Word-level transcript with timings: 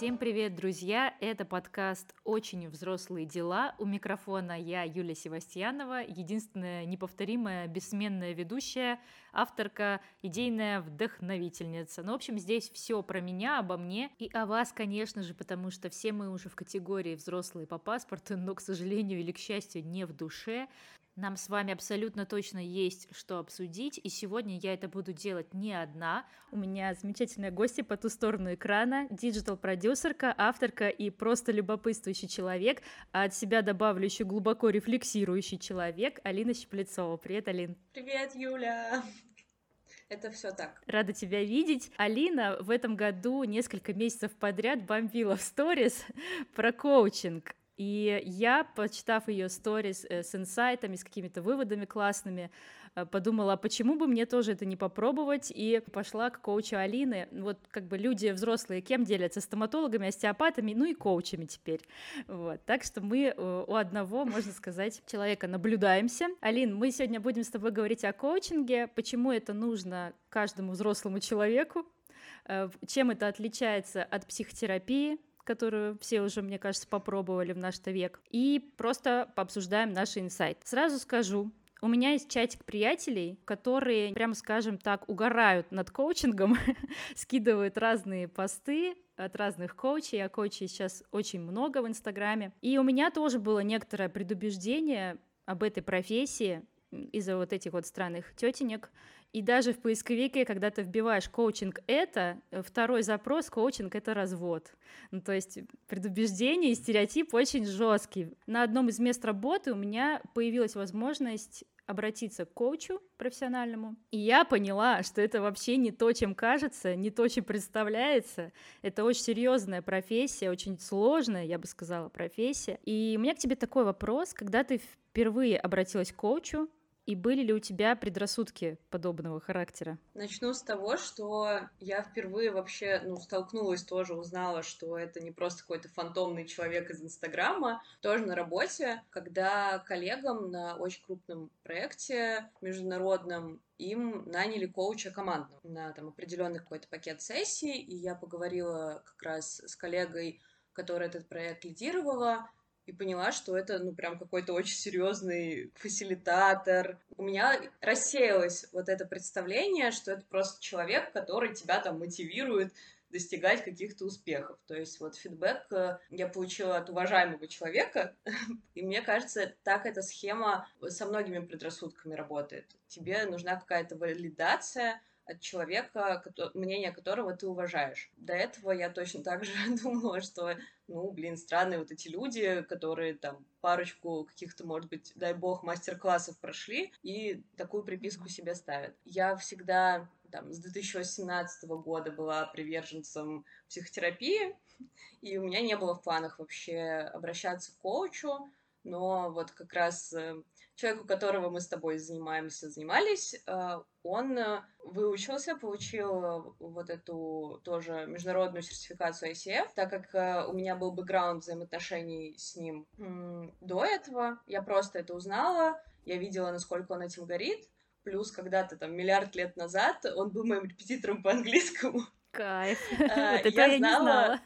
Всем 0.00 0.16
привет, 0.16 0.54
друзья! 0.54 1.14
Это 1.20 1.44
подкаст 1.44 2.14
«Очень 2.24 2.70
взрослые 2.70 3.26
дела». 3.26 3.74
У 3.76 3.84
микрофона 3.84 4.58
я, 4.58 4.82
Юлия 4.82 5.14
Севастьянова, 5.14 6.00
единственная 6.02 6.86
неповторимая, 6.86 7.66
бессменная 7.66 8.32
ведущая, 8.32 8.98
авторка, 9.34 10.00
идейная 10.22 10.80
вдохновительница. 10.80 12.02
Ну, 12.02 12.12
в 12.12 12.14
общем, 12.14 12.38
здесь 12.38 12.70
все 12.70 13.02
про 13.02 13.20
меня, 13.20 13.58
обо 13.58 13.76
мне 13.76 14.10
и 14.18 14.30
о 14.32 14.46
вас, 14.46 14.72
конечно 14.72 15.22
же, 15.22 15.34
потому 15.34 15.70
что 15.70 15.90
все 15.90 16.12
мы 16.12 16.30
уже 16.30 16.48
в 16.48 16.54
категории 16.54 17.14
взрослые 17.14 17.66
по 17.66 17.76
паспорту, 17.76 18.38
но, 18.38 18.54
к 18.54 18.62
сожалению 18.62 19.20
или 19.20 19.32
к 19.32 19.38
счастью, 19.38 19.84
не 19.84 20.06
в 20.06 20.16
душе. 20.16 20.68
Нам 21.20 21.36
с 21.36 21.50
вами 21.50 21.74
абсолютно 21.74 22.24
точно 22.24 22.64
есть 22.64 23.14
что 23.14 23.40
обсудить, 23.40 24.00
и 24.02 24.08
сегодня 24.08 24.58
я 24.58 24.72
это 24.72 24.88
буду 24.88 25.12
делать 25.12 25.52
не 25.52 25.74
одна. 25.74 26.24
У 26.50 26.56
меня 26.56 26.94
замечательная 26.94 27.50
гостья 27.50 27.84
по 27.84 27.98
ту 27.98 28.08
сторону 28.08 28.54
экрана, 28.54 29.06
диджитал-продюсерка, 29.10 30.34
авторка 30.34 30.88
и 30.88 31.10
просто 31.10 31.52
любопытствующий 31.52 32.26
человек, 32.26 32.80
а 33.12 33.24
от 33.24 33.34
себя 33.34 33.60
добавлю 33.60 34.06
еще 34.06 34.24
глубоко 34.24 34.70
рефлексирующий 34.70 35.58
человек 35.58 36.20
Алина 36.24 36.54
Щеплецова. 36.54 37.18
Привет, 37.18 37.48
Алин. 37.48 37.76
Привет, 37.92 38.34
Юля. 38.34 39.02
Это 40.08 40.30
все 40.30 40.52
так. 40.52 40.80
Рада 40.86 41.12
тебя 41.12 41.44
видеть. 41.44 41.92
Алина 41.98 42.56
в 42.60 42.70
этом 42.70 42.96
году 42.96 43.44
несколько 43.44 43.92
месяцев 43.92 44.32
подряд 44.36 44.86
бомбила 44.86 45.36
в 45.36 45.42
сторис 45.42 46.02
про 46.54 46.72
коучинг. 46.72 47.54
И 47.80 48.20
я, 48.26 48.64
почитав 48.64 49.28
ее 49.28 49.48
сторис 49.48 50.04
э, 50.10 50.22
с 50.22 50.34
инсайтами, 50.34 50.96
с 50.96 51.02
какими-то 51.02 51.40
выводами 51.40 51.86
классными, 51.86 52.50
э, 52.94 53.06
подумала, 53.06 53.54
а 53.54 53.56
почему 53.56 53.96
бы 53.96 54.06
мне 54.06 54.26
тоже 54.26 54.52
это 54.52 54.66
не 54.66 54.76
попробовать, 54.76 55.50
и 55.50 55.82
пошла 55.90 56.28
к 56.28 56.42
коучу 56.42 56.76
Алины. 56.76 57.26
Вот 57.32 57.56
как 57.70 57.84
бы 57.84 57.96
люди 57.96 58.28
взрослые 58.32 58.82
кем 58.82 59.04
делятся? 59.04 59.40
Стоматологами, 59.40 60.08
остеопатами, 60.08 60.74
ну 60.74 60.84
и 60.84 60.92
коучами 60.92 61.46
теперь. 61.46 61.80
Вот. 62.26 62.62
Так 62.66 62.82
что 62.82 63.00
мы 63.00 63.32
э, 63.34 63.64
у 63.66 63.74
одного, 63.74 64.26
можно 64.26 64.52
сказать, 64.52 65.00
человека 65.06 65.48
наблюдаемся. 65.48 66.26
Алин, 66.42 66.76
мы 66.76 66.90
сегодня 66.90 67.18
будем 67.18 67.44
с 67.44 67.48
тобой 67.48 67.70
говорить 67.70 68.04
о 68.04 68.12
коучинге, 68.12 68.88
почему 68.88 69.32
это 69.32 69.54
нужно 69.54 70.12
каждому 70.28 70.72
взрослому 70.72 71.18
человеку, 71.18 71.86
чем 72.86 73.10
это 73.10 73.26
отличается 73.28 74.04
от 74.04 74.26
психотерапии, 74.26 75.18
которую 75.44 75.98
все 75.98 76.22
уже, 76.22 76.42
мне 76.42 76.58
кажется, 76.58 76.88
попробовали 76.88 77.52
в 77.52 77.58
наш 77.58 77.76
век, 77.86 78.20
и 78.30 78.72
просто 78.76 79.30
пообсуждаем 79.34 79.92
наши 79.92 80.20
инсайты. 80.20 80.60
Сразу 80.64 80.98
скажу, 80.98 81.50
у 81.82 81.88
меня 81.88 82.10
есть 82.10 82.30
чатик 82.30 82.64
приятелей, 82.64 83.38
которые, 83.44 84.12
прямо 84.12 84.34
скажем 84.34 84.76
так, 84.76 85.08
угорают 85.08 85.70
над 85.72 85.90
коучингом, 85.90 86.56
скидывают 87.14 87.78
разные 87.78 88.28
посты 88.28 88.94
от 89.16 89.36
разных 89.36 89.76
коучей, 89.76 90.22
а 90.24 90.28
коучей 90.28 90.68
сейчас 90.68 91.02
очень 91.10 91.40
много 91.40 91.82
в 91.82 91.88
Инстаграме. 91.88 92.52
И 92.60 92.76
у 92.78 92.82
меня 92.82 93.10
тоже 93.10 93.38
было 93.38 93.60
некоторое 93.60 94.08
предубеждение 94.08 95.18
об 95.46 95.62
этой 95.62 95.82
профессии 95.82 96.62
из-за 96.90 97.36
вот 97.36 97.52
этих 97.52 97.72
вот 97.72 97.86
странных 97.86 98.34
тетенек, 98.34 98.90
и 99.32 99.42
даже 99.42 99.72
в 99.72 99.80
поисковике, 99.80 100.44
когда 100.44 100.70
ты 100.70 100.82
вбиваешь 100.82 101.28
коучинг 101.28 101.80
это, 101.86 102.40
второй 102.62 103.02
запрос 103.02 103.48
коучинг 103.50 103.94
это 103.94 104.14
развод. 104.14 104.72
Ну, 105.10 105.20
то 105.20 105.32
есть 105.32 105.58
предубеждение 105.86 106.72
и 106.72 106.74
стереотип 106.74 107.32
очень 107.34 107.64
жесткий. 107.64 108.32
На 108.46 108.62
одном 108.62 108.88
из 108.88 108.98
мест 108.98 109.24
работы 109.24 109.72
у 109.72 109.76
меня 109.76 110.20
появилась 110.34 110.74
возможность 110.74 111.64
обратиться 111.86 112.44
к 112.44 112.52
коучу 112.52 113.00
профессиональному. 113.16 113.96
И 114.12 114.18
я 114.18 114.44
поняла, 114.44 115.02
что 115.02 115.20
это 115.20 115.40
вообще 115.40 115.76
не 115.76 115.90
то, 115.90 116.12
чем 116.12 116.34
кажется, 116.34 116.94
не 116.94 117.10
то, 117.10 117.26
чем 117.26 117.44
представляется. 117.44 118.52
Это 118.82 119.04
очень 119.04 119.22
серьезная 119.22 119.82
профессия, 119.82 120.50
очень 120.50 120.78
сложная, 120.78 121.44
я 121.44 121.58
бы 121.58 121.66
сказала, 121.66 122.08
профессия. 122.08 122.78
И 122.84 123.14
у 123.18 123.20
меня 123.20 123.34
к 123.34 123.38
тебе 123.38 123.56
такой 123.56 123.84
вопрос. 123.84 124.34
Когда 124.34 124.62
ты 124.62 124.78
впервые 124.78 125.58
обратилась 125.58 126.12
к 126.12 126.16
коучу, 126.16 126.68
и 127.10 127.16
были 127.16 127.42
ли 127.42 127.52
у 127.52 127.58
тебя 127.58 127.96
предрассудки 127.96 128.78
подобного 128.88 129.40
характера? 129.40 129.98
Начну 130.14 130.54
с 130.54 130.62
того, 130.62 130.96
что 130.96 131.62
я 131.80 132.02
впервые 132.02 132.52
вообще 132.52 133.02
ну, 133.04 133.16
столкнулась 133.16 133.82
тоже, 133.82 134.14
узнала, 134.14 134.62
что 134.62 134.96
это 134.96 135.18
не 135.20 135.32
просто 135.32 135.62
какой-то 135.62 135.88
фантомный 135.88 136.46
человек 136.46 136.88
из 136.88 137.02
Инстаграма, 137.02 137.82
тоже 138.00 138.24
на 138.24 138.36
работе, 138.36 139.02
когда 139.10 139.80
коллегам 139.80 140.52
на 140.52 140.76
очень 140.76 141.02
крупном 141.02 141.50
проекте 141.64 142.48
международном 142.60 143.60
им 143.78 144.22
наняли 144.26 144.66
коуча 144.66 145.10
командного 145.10 145.60
на 145.64 145.92
там 145.92 146.08
определенный 146.08 146.60
какой-то 146.60 146.86
пакет 146.86 147.22
сессий, 147.22 147.80
и 147.80 147.96
я 147.96 148.14
поговорила 148.14 149.02
как 149.04 149.20
раз 149.20 149.60
с 149.66 149.74
коллегой, 149.74 150.40
которая 150.72 151.08
этот 151.08 151.28
проект 151.28 151.64
лидировала, 151.64 152.48
и 152.86 152.92
поняла, 152.92 153.32
что 153.32 153.56
это, 153.56 153.78
ну, 153.78 153.92
прям 153.92 154.18
какой-то 154.18 154.52
очень 154.52 154.76
серьезный 154.76 155.72
фасилитатор. 155.76 156.98
У 157.16 157.22
меня 157.22 157.60
рассеялось 157.80 158.66
вот 158.72 158.88
это 158.88 159.04
представление, 159.04 159.90
что 159.90 160.12
это 160.12 160.24
просто 160.28 160.62
человек, 160.62 161.12
который 161.12 161.54
тебя 161.54 161.80
там 161.80 161.98
мотивирует 161.98 162.72
достигать 163.10 163.64
каких-то 163.64 164.04
успехов. 164.04 164.58
То 164.66 164.74
есть 164.74 165.00
вот 165.00 165.16
фидбэк 165.16 165.72
э, 165.72 165.98
я 166.10 166.28
получила 166.28 166.76
от 166.76 166.90
уважаемого 166.90 167.46
человека, 167.48 168.14
и 168.74 168.82
мне 168.82 169.02
кажется, 169.02 169.54
так 169.64 169.86
эта 169.86 170.02
схема 170.02 170.68
со 170.88 171.06
многими 171.06 171.44
предрассудками 171.44 172.14
работает. 172.14 172.66
Тебе 172.86 173.24
нужна 173.26 173.56
какая-то 173.56 173.96
валидация, 173.96 175.00
от 175.30 175.40
человека, 175.40 176.22
мнение 176.54 176.92
которого 176.92 177.34
ты 177.34 177.46
уважаешь. 177.46 178.10
До 178.16 178.32
этого 178.32 178.72
я 178.72 178.90
точно 178.90 179.22
так 179.22 179.44
же 179.44 179.52
думала, 179.82 180.20
что, 180.20 180.56
ну, 180.88 181.10
блин, 181.10 181.36
странные 181.36 181.78
вот 181.78 181.90
эти 181.90 182.08
люди, 182.08 182.62
которые 182.68 183.14
там 183.14 183.44
парочку 183.60 184.24
каких-то, 184.24 184.66
может 184.66 184.88
быть, 184.90 185.12
дай 185.14 185.34
бог, 185.34 185.62
мастер-классов 185.62 186.38
прошли 186.38 186.92
и 187.02 187.42
такую 187.56 187.84
приписку 187.84 188.28
себе 188.28 188.54
ставят. 188.54 188.94
Я 189.04 189.36
всегда 189.36 190.08
там, 190.30 190.52
с 190.52 190.58
2018 190.58 191.68
года 191.68 192.10
была 192.10 192.46
приверженцем 192.46 193.44
психотерапии, 193.68 194.56
и 195.20 195.36
у 195.38 195.44
меня 195.44 195.60
не 195.60 195.76
было 195.76 195.94
в 195.94 196.02
планах 196.02 196.38
вообще 196.38 197.10
обращаться 197.12 197.72
к 197.72 197.76
коучу, 197.78 198.48
но 198.84 199.30
вот 199.30 199.50
как 199.50 199.72
раз 199.72 200.12
э, 200.12 200.42
человек, 200.80 201.02
у 201.02 201.06
которого 201.06 201.50
мы 201.50 201.60
с 201.60 201.68
тобой 201.68 201.98
занимаемся, 201.98 202.70
занимались, 202.70 203.34
э, 203.46 203.80
он 204.02 204.38
э, 204.38 204.62
выучился, 204.84 205.54
получил 205.56 206.24
э, 206.24 206.42
вот 206.58 206.88
эту 206.88 207.60
тоже 207.64 208.06
международную 208.06 208.62
сертификацию 208.62 209.32
ICF, 209.32 209.68
так 209.74 209.90
как 209.90 210.48
у 210.48 210.52
меня 210.52 210.76
был 210.76 210.92
бэкграунд 210.92 211.42
взаимоотношений 211.42 212.34
с 212.38 212.56
ним 212.56 212.86
до 213.60 213.84
этого, 213.84 214.40
я 214.46 214.62
просто 214.62 215.00
это 215.00 215.14
узнала, 215.14 215.80
я 216.04 216.16
видела, 216.16 216.50
насколько 216.50 216.92
он 216.92 217.02
этим 217.02 217.26
горит, 217.26 217.68
плюс 218.02 218.30
когда-то 218.30 218.76
там 218.76 218.94
миллиард 218.94 219.34
лет 219.36 219.56
назад 219.56 220.06
он 220.16 220.30
был 220.30 220.44
моим 220.44 220.64
репетитором 220.64 221.22
по 221.22 221.30
английскому. 221.30 222.00
Кайф. 222.30 222.78
Вот 222.98 223.00
это 223.10 223.48
я 223.48 223.68
не 223.68 223.78
знала. 223.78 224.40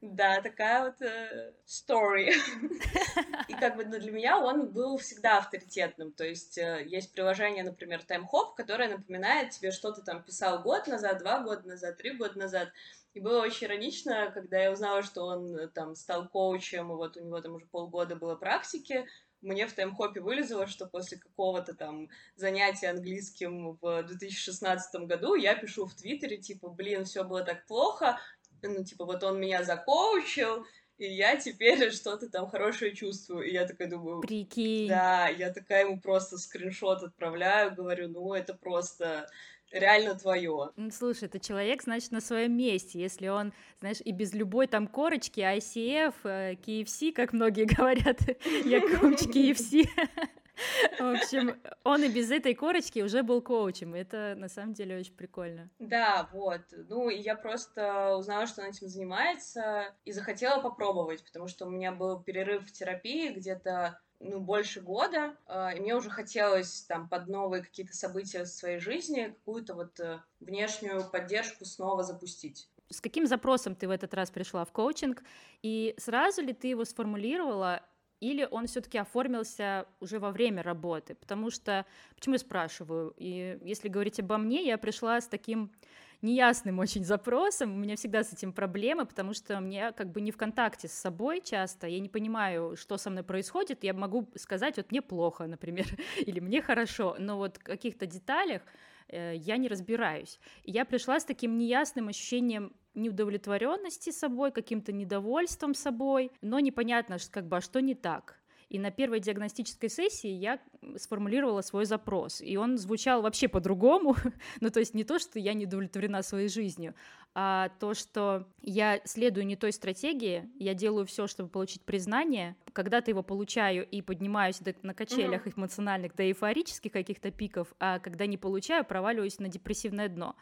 Да, 0.00 0.40
такая 0.40 0.86
вот 0.86 1.02
э, 1.02 1.52
story. 1.66 2.32
И 3.48 3.54
как 3.54 3.76
бы 3.76 3.84
ну, 3.84 3.98
для 3.98 4.10
меня 4.10 4.38
он 4.38 4.70
был 4.70 4.96
всегда 4.96 5.38
авторитетным. 5.38 6.12
То 6.12 6.24
есть 6.24 6.56
э, 6.56 6.84
есть 6.86 7.12
приложение, 7.12 7.64
например, 7.64 8.00
TimeHop, 8.08 8.54
которое 8.56 8.88
напоминает 8.88 9.50
тебе, 9.50 9.70
что 9.70 9.92
ты 9.92 10.00
там 10.00 10.22
писал 10.22 10.62
год 10.62 10.86
назад, 10.86 11.18
два 11.18 11.40
года 11.40 11.68
назад, 11.68 11.98
три 11.98 12.16
года 12.16 12.38
назад. 12.38 12.70
И 13.12 13.20
было 13.20 13.42
очень 13.42 13.66
иронично, 13.66 14.30
когда 14.32 14.58
я 14.58 14.72
узнала, 14.72 15.02
что 15.02 15.24
он 15.24 15.54
э, 15.54 15.68
там 15.68 15.94
стал 15.94 16.28
коучем, 16.28 16.90
и 16.92 16.94
вот 16.94 17.18
у 17.18 17.20
него 17.20 17.38
там 17.42 17.56
уже 17.56 17.66
полгода 17.66 18.16
было 18.16 18.36
практики, 18.36 19.06
мне 19.42 19.66
в 19.66 19.72
таймхопе 19.72 20.20
вылезло, 20.20 20.66
что 20.66 20.86
после 20.86 21.18
какого-то 21.18 21.74
там 21.74 22.08
занятия 22.36 22.90
английским 22.90 23.78
в 23.80 24.02
2016 24.02 25.06
году 25.06 25.34
я 25.34 25.54
пишу 25.54 25.86
в 25.86 25.94
Твиттере, 25.94 26.36
типа, 26.36 26.68
блин, 26.68 27.04
все 27.04 27.24
было 27.24 27.42
так 27.42 27.66
плохо, 27.66 28.18
ну, 28.68 28.84
типа, 28.84 29.04
вот 29.04 29.22
он 29.22 29.40
меня 29.40 29.64
закоучил, 29.64 30.64
и 30.98 31.06
я 31.06 31.36
теперь 31.36 31.90
что-то 31.92 32.28
там 32.28 32.48
хорошее 32.48 32.94
чувствую. 32.94 33.48
И 33.48 33.52
я 33.52 33.66
такая 33.66 33.88
думаю... 33.88 34.20
Прикинь. 34.20 34.88
Да, 34.88 35.28
я 35.28 35.52
такая 35.52 35.86
ему 35.86 36.00
просто 36.00 36.38
скриншот 36.38 37.02
отправляю, 37.02 37.74
говорю, 37.74 38.08
ну, 38.08 38.34
это 38.34 38.54
просто 38.54 39.26
реально 39.72 40.14
твое. 40.14 40.70
Ну, 40.76 40.90
слушай, 40.90 41.24
это 41.24 41.38
человек, 41.38 41.82
значит, 41.82 42.10
на 42.10 42.20
своем 42.20 42.56
месте. 42.56 43.00
Если 43.00 43.28
он, 43.28 43.52
знаешь, 43.80 43.98
и 44.04 44.12
без 44.12 44.34
любой 44.34 44.66
там 44.66 44.86
корочки, 44.86 45.40
ICF, 45.40 46.14
KFC, 46.22 47.10
э, 47.10 47.12
как 47.12 47.32
многие 47.32 47.64
говорят, 47.76 48.20
я 48.64 48.80
коуч 48.80 49.22
KFC, 49.22 49.88
В 50.98 51.16
общем, 51.16 51.60
он 51.84 52.02
и 52.04 52.08
без 52.08 52.30
этой 52.30 52.54
корочки 52.54 53.00
уже 53.00 53.22
был 53.22 53.42
коучем. 53.42 53.94
Это 53.94 54.34
на 54.36 54.48
самом 54.48 54.74
деле 54.74 54.98
очень 54.98 55.14
прикольно. 55.14 55.70
Да, 55.78 56.28
вот. 56.32 56.62
Ну, 56.88 57.08
и 57.08 57.18
я 57.18 57.34
просто 57.34 58.16
узнала, 58.16 58.46
что 58.46 58.62
он 58.62 58.68
этим 58.68 58.88
занимается, 58.88 59.94
и 60.04 60.12
захотела 60.12 60.60
попробовать, 60.60 61.24
потому 61.24 61.48
что 61.48 61.66
у 61.66 61.70
меня 61.70 61.92
был 61.92 62.20
перерыв 62.20 62.66
в 62.66 62.72
терапии 62.72 63.30
где-то 63.30 64.00
ну, 64.20 64.38
больше 64.38 64.80
года, 64.82 65.34
а, 65.46 65.72
и 65.72 65.80
мне 65.80 65.94
уже 65.94 66.10
хотелось 66.10 66.82
там 66.82 67.08
под 67.08 67.26
новые 67.28 67.62
какие-то 67.62 67.96
события 67.96 68.44
в 68.44 68.48
своей 68.48 68.78
жизни 68.78 69.34
какую-то 69.38 69.74
вот 69.74 69.98
э, 69.98 70.20
внешнюю 70.40 71.08
поддержку 71.10 71.64
снова 71.64 72.02
запустить. 72.02 72.68
С 72.90 73.00
каким 73.00 73.26
запросом 73.26 73.74
ты 73.74 73.88
в 73.88 73.90
этот 73.90 74.12
раз 74.14 74.30
пришла 74.30 74.64
в 74.64 74.72
коучинг? 74.72 75.22
И 75.62 75.94
сразу 75.96 76.42
ли 76.42 76.52
ты 76.52 76.68
его 76.68 76.84
сформулировала, 76.84 77.82
или 78.20 78.46
он 78.50 78.66
все-таки 78.66 78.98
оформился 78.98 79.86
уже 80.00 80.18
во 80.18 80.30
время 80.30 80.62
работы? 80.62 81.14
Потому 81.14 81.50
что, 81.50 81.86
почему 82.14 82.34
я 82.34 82.38
спрашиваю? 82.38 83.14
И 83.16 83.58
если 83.62 83.88
говорить 83.88 84.20
обо 84.20 84.36
мне, 84.36 84.66
я 84.66 84.78
пришла 84.78 85.20
с 85.20 85.26
таким 85.26 85.72
неясным 86.22 86.78
очень 86.78 87.04
запросом, 87.04 87.72
у 87.72 87.76
меня 87.76 87.96
всегда 87.96 88.22
с 88.22 88.32
этим 88.32 88.52
проблемы, 88.52 89.06
потому 89.06 89.32
что 89.32 89.58
мне 89.60 89.92
как 89.92 90.12
бы 90.12 90.20
не 90.20 90.30
в 90.30 90.36
контакте 90.36 90.86
с 90.86 90.92
собой 90.92 91.40
часто, 91.40 91.86
я 91.86 91.98
не 91.98 92.08
понимаю, 92.08 92.76
что 92.76 92.98
со 92.98 93.10
мной 93.10 93.24
происходит, 93.24 93.84
я 93.84 93.94
могу 93.94 94.28
сказать, 94.36 94.76
вот 94.76 94.90
мне 94.90 95.00
плохо, 95.00 95.46
например, 95.46 95.86
или 96.18 96.40
мне 96.40 96.60
хорошо, 96.60 97.16
но 97.18 97.38
вот 97.38 97.56
в 97.56 97.64
каких-то 97.64 98.06
деталях 98.06 98.62
я 99.12 99.56
не 99.56 99.68
разбираюсь. 99.68 100.38
И 100.62 100.70
я 100.70 100.84
пришла 100.84 101.20
с 101.20 101.24
таким 101.24 101.56
неясным 101.58 102.08
ощущением 102.08 102.72
неудовлетворенности 102.94 104.10
собой, 104.10 104.52
каким-то 104.52 104.92
недовольством 104.92 105.74
собой, 105.74 106.32
но 106.42 106.60
непонятно, 106.60 107.18
как 107.30 107.46
бы, 107.46 107.58
а 107.58 107.60
что 107.60 107.80
не 107.80 107.94
так. 107.94 108.40
И 108.70 108.78
на 108.78 108.92
первой 108.92 109.18
диагностической 109.18 109.90
сессии 109.90 110.30
я 110.30 110.60
сформулировала 110.96 111.60
свой 111.60 111.84
запрос, 111.84 112.40
и 112.40 112.56
он 112.56 112.78
звучал 112.78 113.20
вообще 113.20 113.48
по-другому, 113.48 114.14
ну 114.60 114.70
то 114.70 114.78
есть 114.78 114.94
не 114.94 115.02
то, 115.02 115.18
что 115.18 115.40
я 115.40 115.54
не 115.54 115.66
удовлетворена 115.66 116.22
своей 116.22 116.48
жизнью, 116.48 116.94
а 117.34 117.70
то, 117.80 117.94
что 117.94 118.46
я 118.62 119.00
следую 119.04 119.46
не 119.46 119.56
той 119.56 119.72
стратегии, 119.72 120.48
я 120.56 120.74
делаю 120.74 121.04
все, 121.04 121.26
чтобы 121.26 121.48
получить 121.48 121.82
признание, 121.82 122.54
когда-то 122.72 123.10
его 123.10 123.24
получаю 123.24 123.84
и 123.88 124.02
поднимаюсь 124.02 124.60
на 124.82 124.94
качелях 124.94 125.46
mm-hmm. 125.46 125.54
эмоциональных 125.56 126.14
до 126.14 126.22
эйфорических 126.22 126.92
каких-то 126.92 127.32
пиков, 127.32 127.74
а 127.80 127.98
когда 127.98 128.26
не 128.26 128.36
получаю, 128.36 128.84
проваливаюсь 128.84 129.40
на 129.40 129.48
депрессивное 129.48 130.08
дно. 130.08 130.36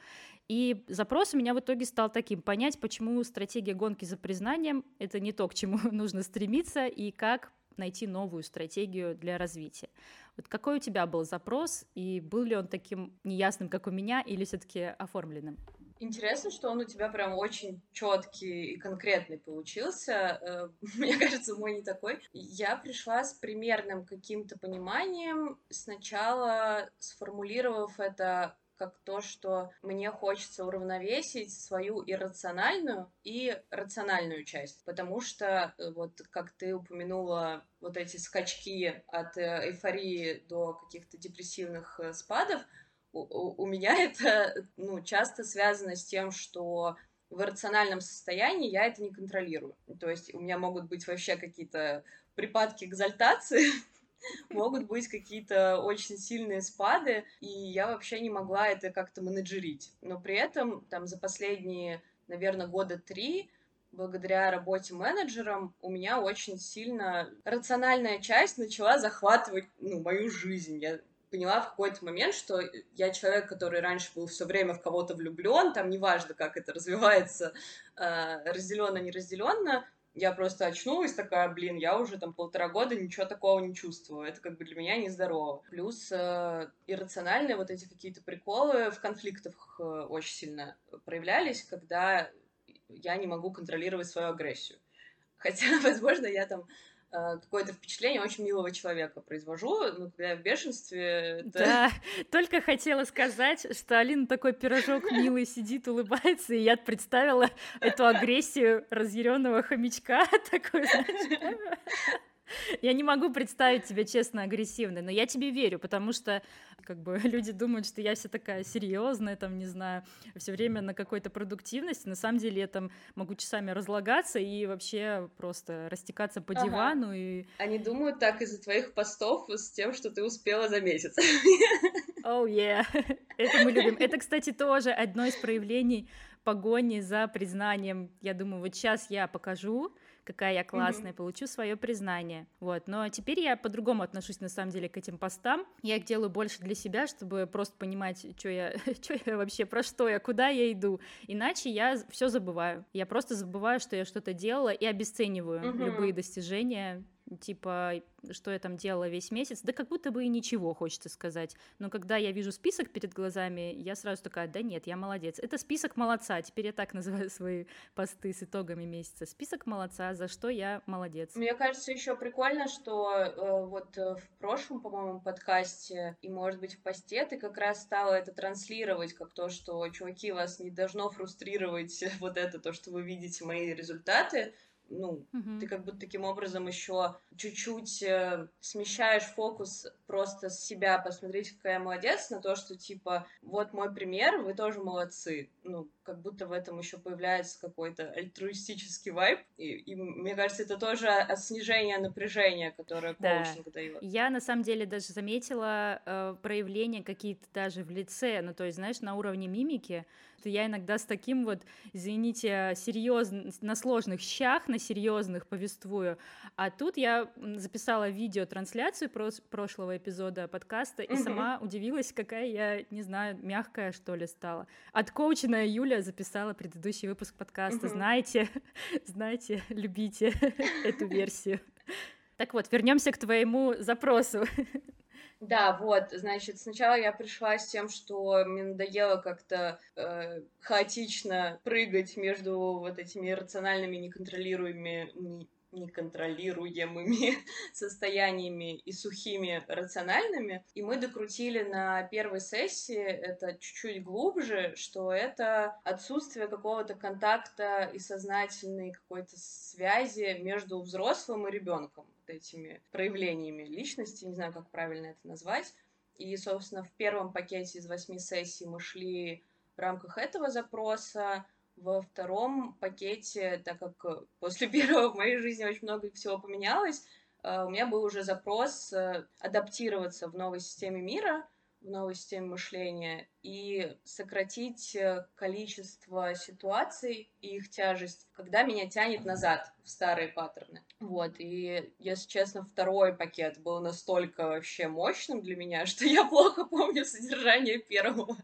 И 0.49 0.85
запрос 0.89 1.35
у 1.35 1.39
меня 1.39 1.53
в 1.53 1.61
итоге 1.61 1.85
стал 1.87 2.11
таким, 2.11 2.41
понять, 2.43 2.79
почему 2.79 3.23
стратегия 3.25 3.75
гонки 3.75 4.05
за 4.05 4.17
признанием— 4.17 4.85
это 4.99 5.19
не 5.19 5.33
то, 5.33 5.49
к 5.49 5.55
чему 5.55 5.79
нужно 5.93 6.23
стремиться, 6.23 6.87
и 6.87 7.11
как 7.11 7.53
найти 7.79 8.07
новую 8.07 8.43
стратегию 8.43 9.17
для 9.17 9.39
развития. 9.39 9.89
Вот 10.37 10.49
какой 10.49 10.77
у 10.77 10.81
тебя 10.81 11.07
был 11.07 11.25
запрос, 11.25 11.85
и 11.95 12.21
был 12.21 12.45
ли 12.45 12.57
он 12.57 12.69
таким 12.69 13.19
неясным, 13.25 13.69
как 13.69 13.87
у 13.87 13.91
меня, 13.91 14.21
или 14.21 14.45
все-таки 14.45 14.83
оформленным? 14.83 15.59
Интересно, 16.01 16.51
что 16.51 16.71
он 16.71 16.79
у 16.79 16.85
тебя 16.85 17.09
прям 17.09 17.35
очень 17.35 17.83
четкий 17.93 18.73
и 18.73 18.77
конкретный 18.77 19.39
получился. 19.39 20.13
Э, 20.13 20.69
мне 20.97 21.17
кажется, 21.19 21.57
мой 21.57 21.75
не 21.75 21.83
такой. 21.83 22.21
Я 22.33 22.77
пришла 22.77 23.25
с 23.25 23.35
примерным 23.35 24.05
каким-то 24.05 24.59
пониманием, 24.59 25.59
сначала 25.71 26.89
сформулировав 26.99 27.99
это 27.99 28.57
как 28.79 28.97
то, 29.05 29.21
что 29.21 29.71
мне 29.83 30.11
хочется 30.11 30.65
уравновесить 30.65 31.53
свою 31.53 32.03
иррациональную 32.07 33.11
и 33.25 33.61
рациональную 33.71 34.45
часть, 34.45 34.85
потому 34.85 35.21
что 35.21 35.75
э, 35.77 35.91
вот 35.91 36.23
как 36.31 36.53
ты 36.53 36.75
упомянула 36.75 37.65
вот 37.81 37.97
эти 37.97 38.17
скачки 38.17 39.03
от 39.09 39.37
э, 39.37 39.71
эйфории 39.71 40.45
до 40.49 40.75
каких-то 40.75 41.19
депрессивных 41.19 41.99
э, 42.01 42.13
спадов, 42.13 42.63
у, 43.13 43.63
у, 43.63 43.67
меня 43.67 43.97
это 44.03 44.67
ну, 44.77 45.03
часто 45.03 45.45
связано 45.45 45.97
с 45.97 46.05
тем, 46.05 46.31
что 46.31 46.97
в 47.31 47.41
рациональном 47.41 48.01
состоянии 48.01 48.71
я 48.71 48.87
это 48.87 49.03
не 49.03 49.11
контролирую. 49.11 49.77
То 50.01 50.09
есть 50.09 50.33
у 50.35 50.41
меня 50.41 50.59
могут 50.59 50.85
быть 50.85 51.07
вообще 51.07 51.37
какие-то 51.37 52.05
припадки 52.35 52.85
экзальтации, 52.85 53.67
могут 54.51 54.87
быть 54.87 55.09
какие-то 55.09 55.79
очень 55.79 56.19
сильные 56.19 56.63
спады, 56.63 57.25
и 57.41 57.49
я 57.49 57.89
вообще 57.89 58.21
не 58.21 58.31
могла 58.31 58.69
это 58.69 58.91
как-то 58.91 59.23
менеджерить. 59.23 59.93
Но 60.01 60.21
при 60.21 60.37
этом 60.37 60.85
там 60.91 61.07
за 61.07 61.19
последние, 61.19 62.03
наверное, 62.27 62.67
года 62.67 62.99
три 62.99 63.51
благодаря 63.93 64.51
работе 64.51 64.95
менеджером 64.95 65.75
у 65.81 65.91
меня 65.91 66.21
очень 66.21 66.59
сильно 66.59 67.31
рациональная 67.45 68.21
часть 68.21 68.59
начала 68.59 68.99
захватывать 68.99 69.65
ну, 69.81 70.01
мою 70.01 70.31
жизнь. 70.31 70.79
Я 70.79 71.01
поняла 71.31 71.61
в 71.61 71.71
какой-то 71.71 72.05
момент, 72.05 72.35
что 72.35 72.61
я 72.95 73.11
человек, 73.11 73.49
который 73.49 73.81
раньше 73.81 74.11
был 74.15 74.27
все 74.27 74.45
время 74.45 74.75
в 74.75 74.83
кого-то 74.83 75.15
влюблен, 75.15 75.73
там 75.73 75.91
неважно, 75.91 76.35
как 76.35 76.57
это 76.57 76.73
развивается, 76.73 77.53
э, 77.97 78.51
разделенно, 78.51 78.99
неразделенно, 78.99 79.87
я 80.19 80.33
просто 80.33 80.67
очнулась 80.67 81.15
такая, 81.15 81.49
блин, 81.49 81.77
я 81.77 81.99
уже 81.99 82.19
там 82.19 82.35
полтора 82.35 82.69
года 82.69 82.95
ничего 82.95 83.25
такого 83.25 83.61
не 83.61 83.75
чувствую. 83.75 84.29
Это 84.29 84.41
как 84.41 84.59
бы 84.59 84.65
для 84.65 84.75
меня 84.75 84.97
нездорово. 84.97 85.63
Плюс 85.71 86.11
э, 86.11 86.71
иррациональные 86.87 87.57
вот 87.57 87.71
эти 87.71 87.89
какие-то 87.89 88.23
приколы 88.23 88.91
в 88.91 89.01
конфликтах 89.01 89.77
э, 89.79 89.83
очень 89.83 90.35
сильно 90.35 90.77
проявлялись, 91.05 91.63
когда 91.63 92.31
я 92.89 93.17
не 93.17 93.27
могу 93.27 93.53
контролировать 93.53 94.09
свою 94.09 94.29
агрессию. 94.29 94.79
Хотя, 95.37 95.67
возможно, 95.83 96.27
я 96.27 96.47
там 96.47 96.67
какое-то 97.11 97.73
впечатление 97.73 98.21
очень 98.21 98.45
милого 98.45 98.71
человека 98.71 99.21
произвожу, 99.21 99.79
но 99.93 100.11
когда 100.11 100.31
я 100.31 100.37
в 100.37 100.43
бешенстве... 100.43 101.45
Это... 101.47 101.59
Да, 101.59 101.91
только 102.31 102.61
хотела 102.61 103.05
сказать, 103.05 103.67
что 103.77 103.99
Алина 103.99 104.27
такой 104.27 104.53
пирожок 104.53 105.11
милый 105.11 105.47
сидит, 105.47 105.89
улыбается, 105.89 106.55
и 106.55 106.61
я 106.61 106.77
представила 106.77 107.49
эту 107.81 108.07
агрессию 108.07 108.87
разъяренного 108.91 109.63
хомячка, 109.63 110.27
такой, 110.51 110.85
знаешь, 110.87 111.57
я 112.83 112.93
не 112.93 113.03
могу 113.03 113.33
представить 113.33 113.85
тебя 113.85 114.05
честно 114.05 114.43
агрессивной, 114.43 115.03
но 115.03 115.11
я 115.11 115.27
тебе 115.27 115.51
верю, 115.51 115.79
потому 115.79 116.13
что 116.13 116.43
как 116.85 116.99
бы 116.99 117.19
люди 117.25 117.53
думают, 117.53 117.87
что 117.87 118.01
я 118.01 118.15
вся 118.15 118.29
такая 118.29 118.65
серьезная, 118.65 119.37
там, 119.37 119.59
не 119.59 119.67
знаю, 119.67 120.03
все 120.37 120.53
время 120.53 120.81
на 120.81 120.95
какой-то 120.95 121.31
продуктивности. 121.31 122.09
На 122.09 122.15
самом 122.15 122.39
деле 122.39 122.61
я 122.61 122.67
там 122.67 122.91
могу 123.15 123.35
часами 123.35 123.71
разлагаться 123.71 124.39
и 124.39 124.67
вообще 124.67 125.29
просто 125.37 125.89
растекаться 125.91 126.41
по 126.41 126.55
ага. 126.55 126.65
дивану. 126.65 127.13
И... 127.13 127.47
Они 127.59 127.79
думают 127.79 128.19
так 128.19 128.43
из-за 128.43 128.61
твоих 128.63 128.95
постов 128.95 129.49
с 129.49 129.71
тем, 129.71 129.93
что 129.93 130.11
ты 130.11 130.25
успела 130.25 130.69
за 130.69 130.81
месяц. 130.81 131.17
Oh 132.25 132.45
yeah, 132.45 132.85
это 133.39 133.65
мы 133.65 133.71
любим. 133.73 133.97
Это, 133.99 134.19
кстати, 134.19 134.53
тоже 134.53 134.91
одно 134.91 135.25
из 135.25 135.37
проявлений 135.37 136.11
погони 136.45 137.01
за 137.01 137.27
признанием. 137.29 138.11
Я 138.21 138.35
думаю, 138.35 138.61
вот 138.61 138.75
сейчас 138.75 139.11
я 139.11 139.29
покажу, 139.29 139.95
какая 140.29 140.53
я 140.53 140.63
классная, 140.63 141.13
mm-hmm. 141.13 141.17
получу 141.17 141.47
свое 141.47 141.75
признание. 141.75 142.47
Вот. 142.61 142.87
Но 142.87 143.09
теперь 143.09 143.41
я 143.41 143.57
по-другому 143.57 144.03
отношусь 144.03 144.41
на 144.41 144.51
самом 144.51 144.71
деле 144.71 144.87
к 144.91 144.99
этим 144.99 145.17
постам. 145.17 145.65
Я 145.81 145.97
их 145.97 146.05
делаю 146.05 146.29
больше 146.29 146.61
для 146.61 146.75
себя, 146.75 147.07
чтобы 147.07 147.49
просто 147.51 147.75
понимать, 147.79 148.27
что 148.39 148.51
я, 148.51 148.75
что 149.03 149.15
я 149.25 149.39
вообще, 149.39 149.65
про 149.65 149.83
что 149.83 150.07
я, 150.07 150.19
куда 150.19 150.49
я 150.49 150.71
иду. 150.71 151.01
Иначе 151.27 151.71
я 151.71 151.97
все 152.11 152.29
забываю. 152.29 152.85
Я 152.93 153.07
просто 153.07 153.35
забываю, 153.35 153.81
что 153.81 153.97
я 153.97 154.05
что-то 154.05 154.35
делала 154.35 154.69
и 154.69 154.85
обесцениваю 154.85 155.61
mm-hmm. 155.61 155.85
любые 155.87 156.13
достижения 156.13 157.03
типа, 157.37 158.03
что 158.31 158.51
я 158.51 158.59
там 158.59 158.77
делала 158.77 159.09
весь 159.09 159.31
месяц, 159.31 159.61
да 159.63 159.73
как 159.73 159.89
будто 159.89 160.11
бы 160.11 160.25
и 160.25 160.29
ничего, 160.29 160.75
хочется 160.75 161.09
сказать. 161.09 161.57
Но 161.79 161.91
когда 161.91 162.17
я 162.17 162.33
вижу 162.33 162.53
список 162.53 162.91
перед 162.91 163.13
глазами, 163.13 163.75
я 163.77 163.95
сразу 163.95 164.23
такая, 164.23 164.49
да 164.49 164.63
нет, 164.63 164.87
я 164.87 164.97
молодец. 164.97 165.39
Это 165.39 165.59
список 165.59 165.97
молодца, 165.97 166.41
теперь 166.43 166.67
я 166.67 166.73
так 166.73 166.95
называю 166.99 167.31
свои 167.31 167.67
посты 167.95 168.33
с 168.33 168.43
итогами 168.43 168.85
месяца. 168.85 169.27
Список 169.27 169.67
молодца, 169.67 170.15
за 170.15 170.29
что 170.29 170.49
я 170.49 170.83
молодец. 170.87 171.35
Мне 171.35 171.55
кажется, 171.55 171.93
еще 171.93 172.17
прикольно, 172.17 172.69
что 172.69 173.13
э, 173.13 173.67
вот 173.67 173.97
э, 173.99 174.17
в 174.17 174.29
прошлом, 174.39 174.81
по-моему, 174.81 175.21
подкасте 175.21 176.17
и, 176.23 176.29
может 176.29 176.61
быть, 176.61 176.75
в 176.75 176.83
посте 176.83 177.25
ты 177.25 177.39
как 177.39 177.57
раз 177.57 177.83
стала 177.83 178.13
это 178.15 178.33
транслировать, 178.33 179.13
как 179.13 179.33
то, 179.33 179.49
что, 179.49 179.87
чуваки, 179.89 180.33
вас 180.33 180.59
не 180.59 180.71
должно 180.71 181.11
фрустрировать 181.11 182.05
вот 182.21 182.37
это, 182.37 182.59
то, 182.59 182.73
что 182.73 182.91
вы 182.91 183.03
видите 183.03 183.45
мои 183.45 183.75
результаты, 183.75 184.55
ну, 184.91 185.27
угу. 185.33 185.61
ты 185.61 185.67
как 185.67 185.85
будто 185.85 185.99
таким 185.99 186.25
образом 186.25 186.67
еще 186.67 187.17
чуть-чуть 187.37 188.03
э, 188.03 188.49
смещаешь 188.61 189.25
фокус 189.25 189.87
просто 190.07 190.49
с 190.49 190.61
себя, 190.65 190.99
посмотреть, 190.99 191.53
какая 191.53 191.75
я 191.75 191.79
молодец, 191.81 192.31
на 192.31 192.41
то, 192.41 192.57
что 192.57 192.77
типа, 192.77 193.27
вот 193.43 193.73
мой 193.73 193.93
пример, 193.93 194.39
вы 194.39 194.55
тоже 194.55 194.81
молодцы. 194.81 195.51
Ну, 195.63 195.89
как 196.03 196.21
будто 196.21 196.47
в 196.47 196.53
этом 196.53 196.79
еще 196.79 196.99
появляется 196.99 197.61
какой-то 197.61 198.11
альтруистический 198.11 199.13
вайб. 199.13 199.41
И, 199.59 199.69
и 199.73 199.95
мне 199.95 200.35
кажется, 200.35 200.63
это 200.63 200.79
тоже 200.79 201.09
от 201.09 201.39
снижения 201.39 201.99
напряжения, 201.99 202.73
которое 202.73 203.15
коучинг 203.15 203.67
да. 203.67 203.71
дает. 203.73 203.99
Я 204.03 204.31
на 204.31 204.41
самом 204.41 204.63
деле 204.63 204.87
даже 204.87 205.13
заметила 205.13 206.01
э, 206.07 206.35
проявления 206.43 207.03
какие-то 207.03 207.47
даже 207.53 207.85
в 207.85 207.91
лице, 207.91 208.41
ну, 208.43 208.55
то 208.55 208.65
есть, 208.65 208.77
знаешь, 208.77 209.01
на 209.01 209.17
уровне 209.17 209.49
мимики, 209.49 210.07
я 210.45 210.67
иногда 210.67 210.99
с 210.99 211.05
таким 211.05 211.45
вот, 211.45 211.63
извините, 211.93 212.75
серьезно, 212.77 213.51
на 213.61 213.75
сложных 213.75 214.21
щах, 214.21 214.69
на 214.69 214.79
серьезных 214.79 215.47
повествую. 215.47 216.19
А 216.57 216.71
тут 216.71 216.97
я 216.97 217.31
записала 217.57 218.09
видео-трансляцию 218.09 219.11
про 219.11 219.31
прошлого 219.51 219.97
эпизода 219.97 220.49
подкаста 220.49 221.03
и 221.03 221.15
угу. 221.15 221.23
сама 221.23 221.59
удивилась, 221.61 222.13
какая 222.13 222.47
я, 222.47 222.85
не 222.91 223.03
знаю, 223.03 223.39
мягкая, 223.43 223.93
что 223.93 224.15
ли, 224.15 224.27
стала. 224.27 224.67
Откоученная 224.93 225.67
Юля 225.67 226.03
записала 226.03 226.55
предыдущий 226.55 227.09
выпуск 227.09 227.35
подкаста. 227.35 227.87
Угу. 227.87 227.95
Знаете, 227.95 228.49
знаете, 229.07 229.63
любите 229.69 230.33
эту 230.85 231.07
версию. 231.07 231.61
Так 232.37 232.55
вот, 232.55 232.71
вернемся 232.71 233.11
к 233.11 233.19
твоему 233.19 233.75
запросу. 233.79 234.45
Да, 235.41 235.77
вот, 235.79 236.11
значит, 236.11 236.59
сначала 236.59 236.97
я 236.97 237.13
пришла 237.13 237.59
с 237.59 237.69
тем, 237.69 237.89
что 237.89 238.45
мне 238.45 238.65
надоело 238.65 239.19
как-то 239.19 239.79
э, 239.95 240.43
хаотично 240.59 241.61
прыгать 241.63 242.17
между 242.17 242.59
вот 242.59 242.99
этими 242.99 243.31
рациональными, 243.31 243.97
неконтролируемыми 243.97 245.47
неконтролируемыми 245.73 247.37
состояниями 247.73 248.77
и 248.79 248.93
сухими 248.93 249.63
рациональными. 249.69 250.65
И 250.75 250.83
мы 250.83 250.97
докрутили 250.97 251.63
на 251.63 252.03
первой 252.05 252.41
сессии 252.41 252.97
это 252.97 253.53
чуть-чуть 253.53 254.03
глубже, 254.03 254.75
что 254.77 255.13
это 255.13 255.79
отсутствие 255.85 256.49
какого-то 256.49 256.95
контакта 256.95 257.91
и 257.93 257.99
сознательной 257.99 258.93
какой-то 258.93 259.37
связи 259.37 260.39
между 260.41 260.81
взрослым 260.81 261.47
и 261.49 261.51
ребенком, 261.51 262.07
этими 262.29 262.83
проявлениями 262.91 263.65
личности, 263.65 264.25
не 264.25 264.35
знаю, 264.35 264.53
как 264.53 264.71
правильно 264.71 265.07
это 265.07 265.27
назвать. 265.27 265.75
И, 266.17 266.37
собственно, 266.37 266.83
в 266.83 266.93
первом 266.93 267.33
пакете 267.33 267.79
из 267.79 267.87
восьми 267.87 268.19
сессий 268.19 268.67
мы 268.67 268.81
шли 268.81 269.45
в 269.77 269.79
рамках 269.79 270.19
этого 270.19 270.51
запроса, 270.51 271.47
во 271.81 272.03
втором 272.03 272.75
пакете, 272.75 273.63
так 273.65 273.79
как 273.79 274.25
после 274.41 274.69
первого 274.69 275.13
в 275.13 275.17
моей 275.17 275.39
жизни 275.39 275.65
очень 275.65 275.85
много 275.85 276.11
всего 276.11 276.39
поменялось, 276.39 277.05
э, 277.43 277.65
у 277.65 277.71
меня 277.71 277.87
был 277.87 278.03
уже 278.03 278.23
запрос 278.23 278.93
э, 278.93 279.27
адаптироваться 279.39 280.29
в 280.29 280.35
новой 280.35 280.61
системе 280.61 281.01
мира, 281.01 281.49
в 281.81 281.89
новой 281.89 282.15
системе 282.15 282.49
мышления 282.49 283.29
и 283.43 283.97
сократить 284.05 284.97
количество 285.35 286.35
ситуаций 286.35 287.31
и 287.41 287.57
их 287.57 287.71
тяжесть, 287.71 288.27
когда 288.33 288.63
меня 288.63 288.89
тянет 288.89 289.25
назад 289.25 289.73
в 289.85 289.89
старые 289.89 290.29
паттерны. 290.29 290.83
Вот, 291.01 291.35
и, 291.39 291.93
если 291.99 292.29
честно, 292.29 292.65
второй 292.65 293.15
пакет 293.15 293.61
был 293.61 293.81
настолько 293.81 294.47
вообще 294.49 294.89
мощным 294.89 295.41
для 295.41 295.57
меня, 295.57 295.87
что 295.87 296.05
я 296.05 296.25
плохо 296.25 296.65
помню 296.65 297.05
содержание 297.05 297.79
первого. 297.79 298.37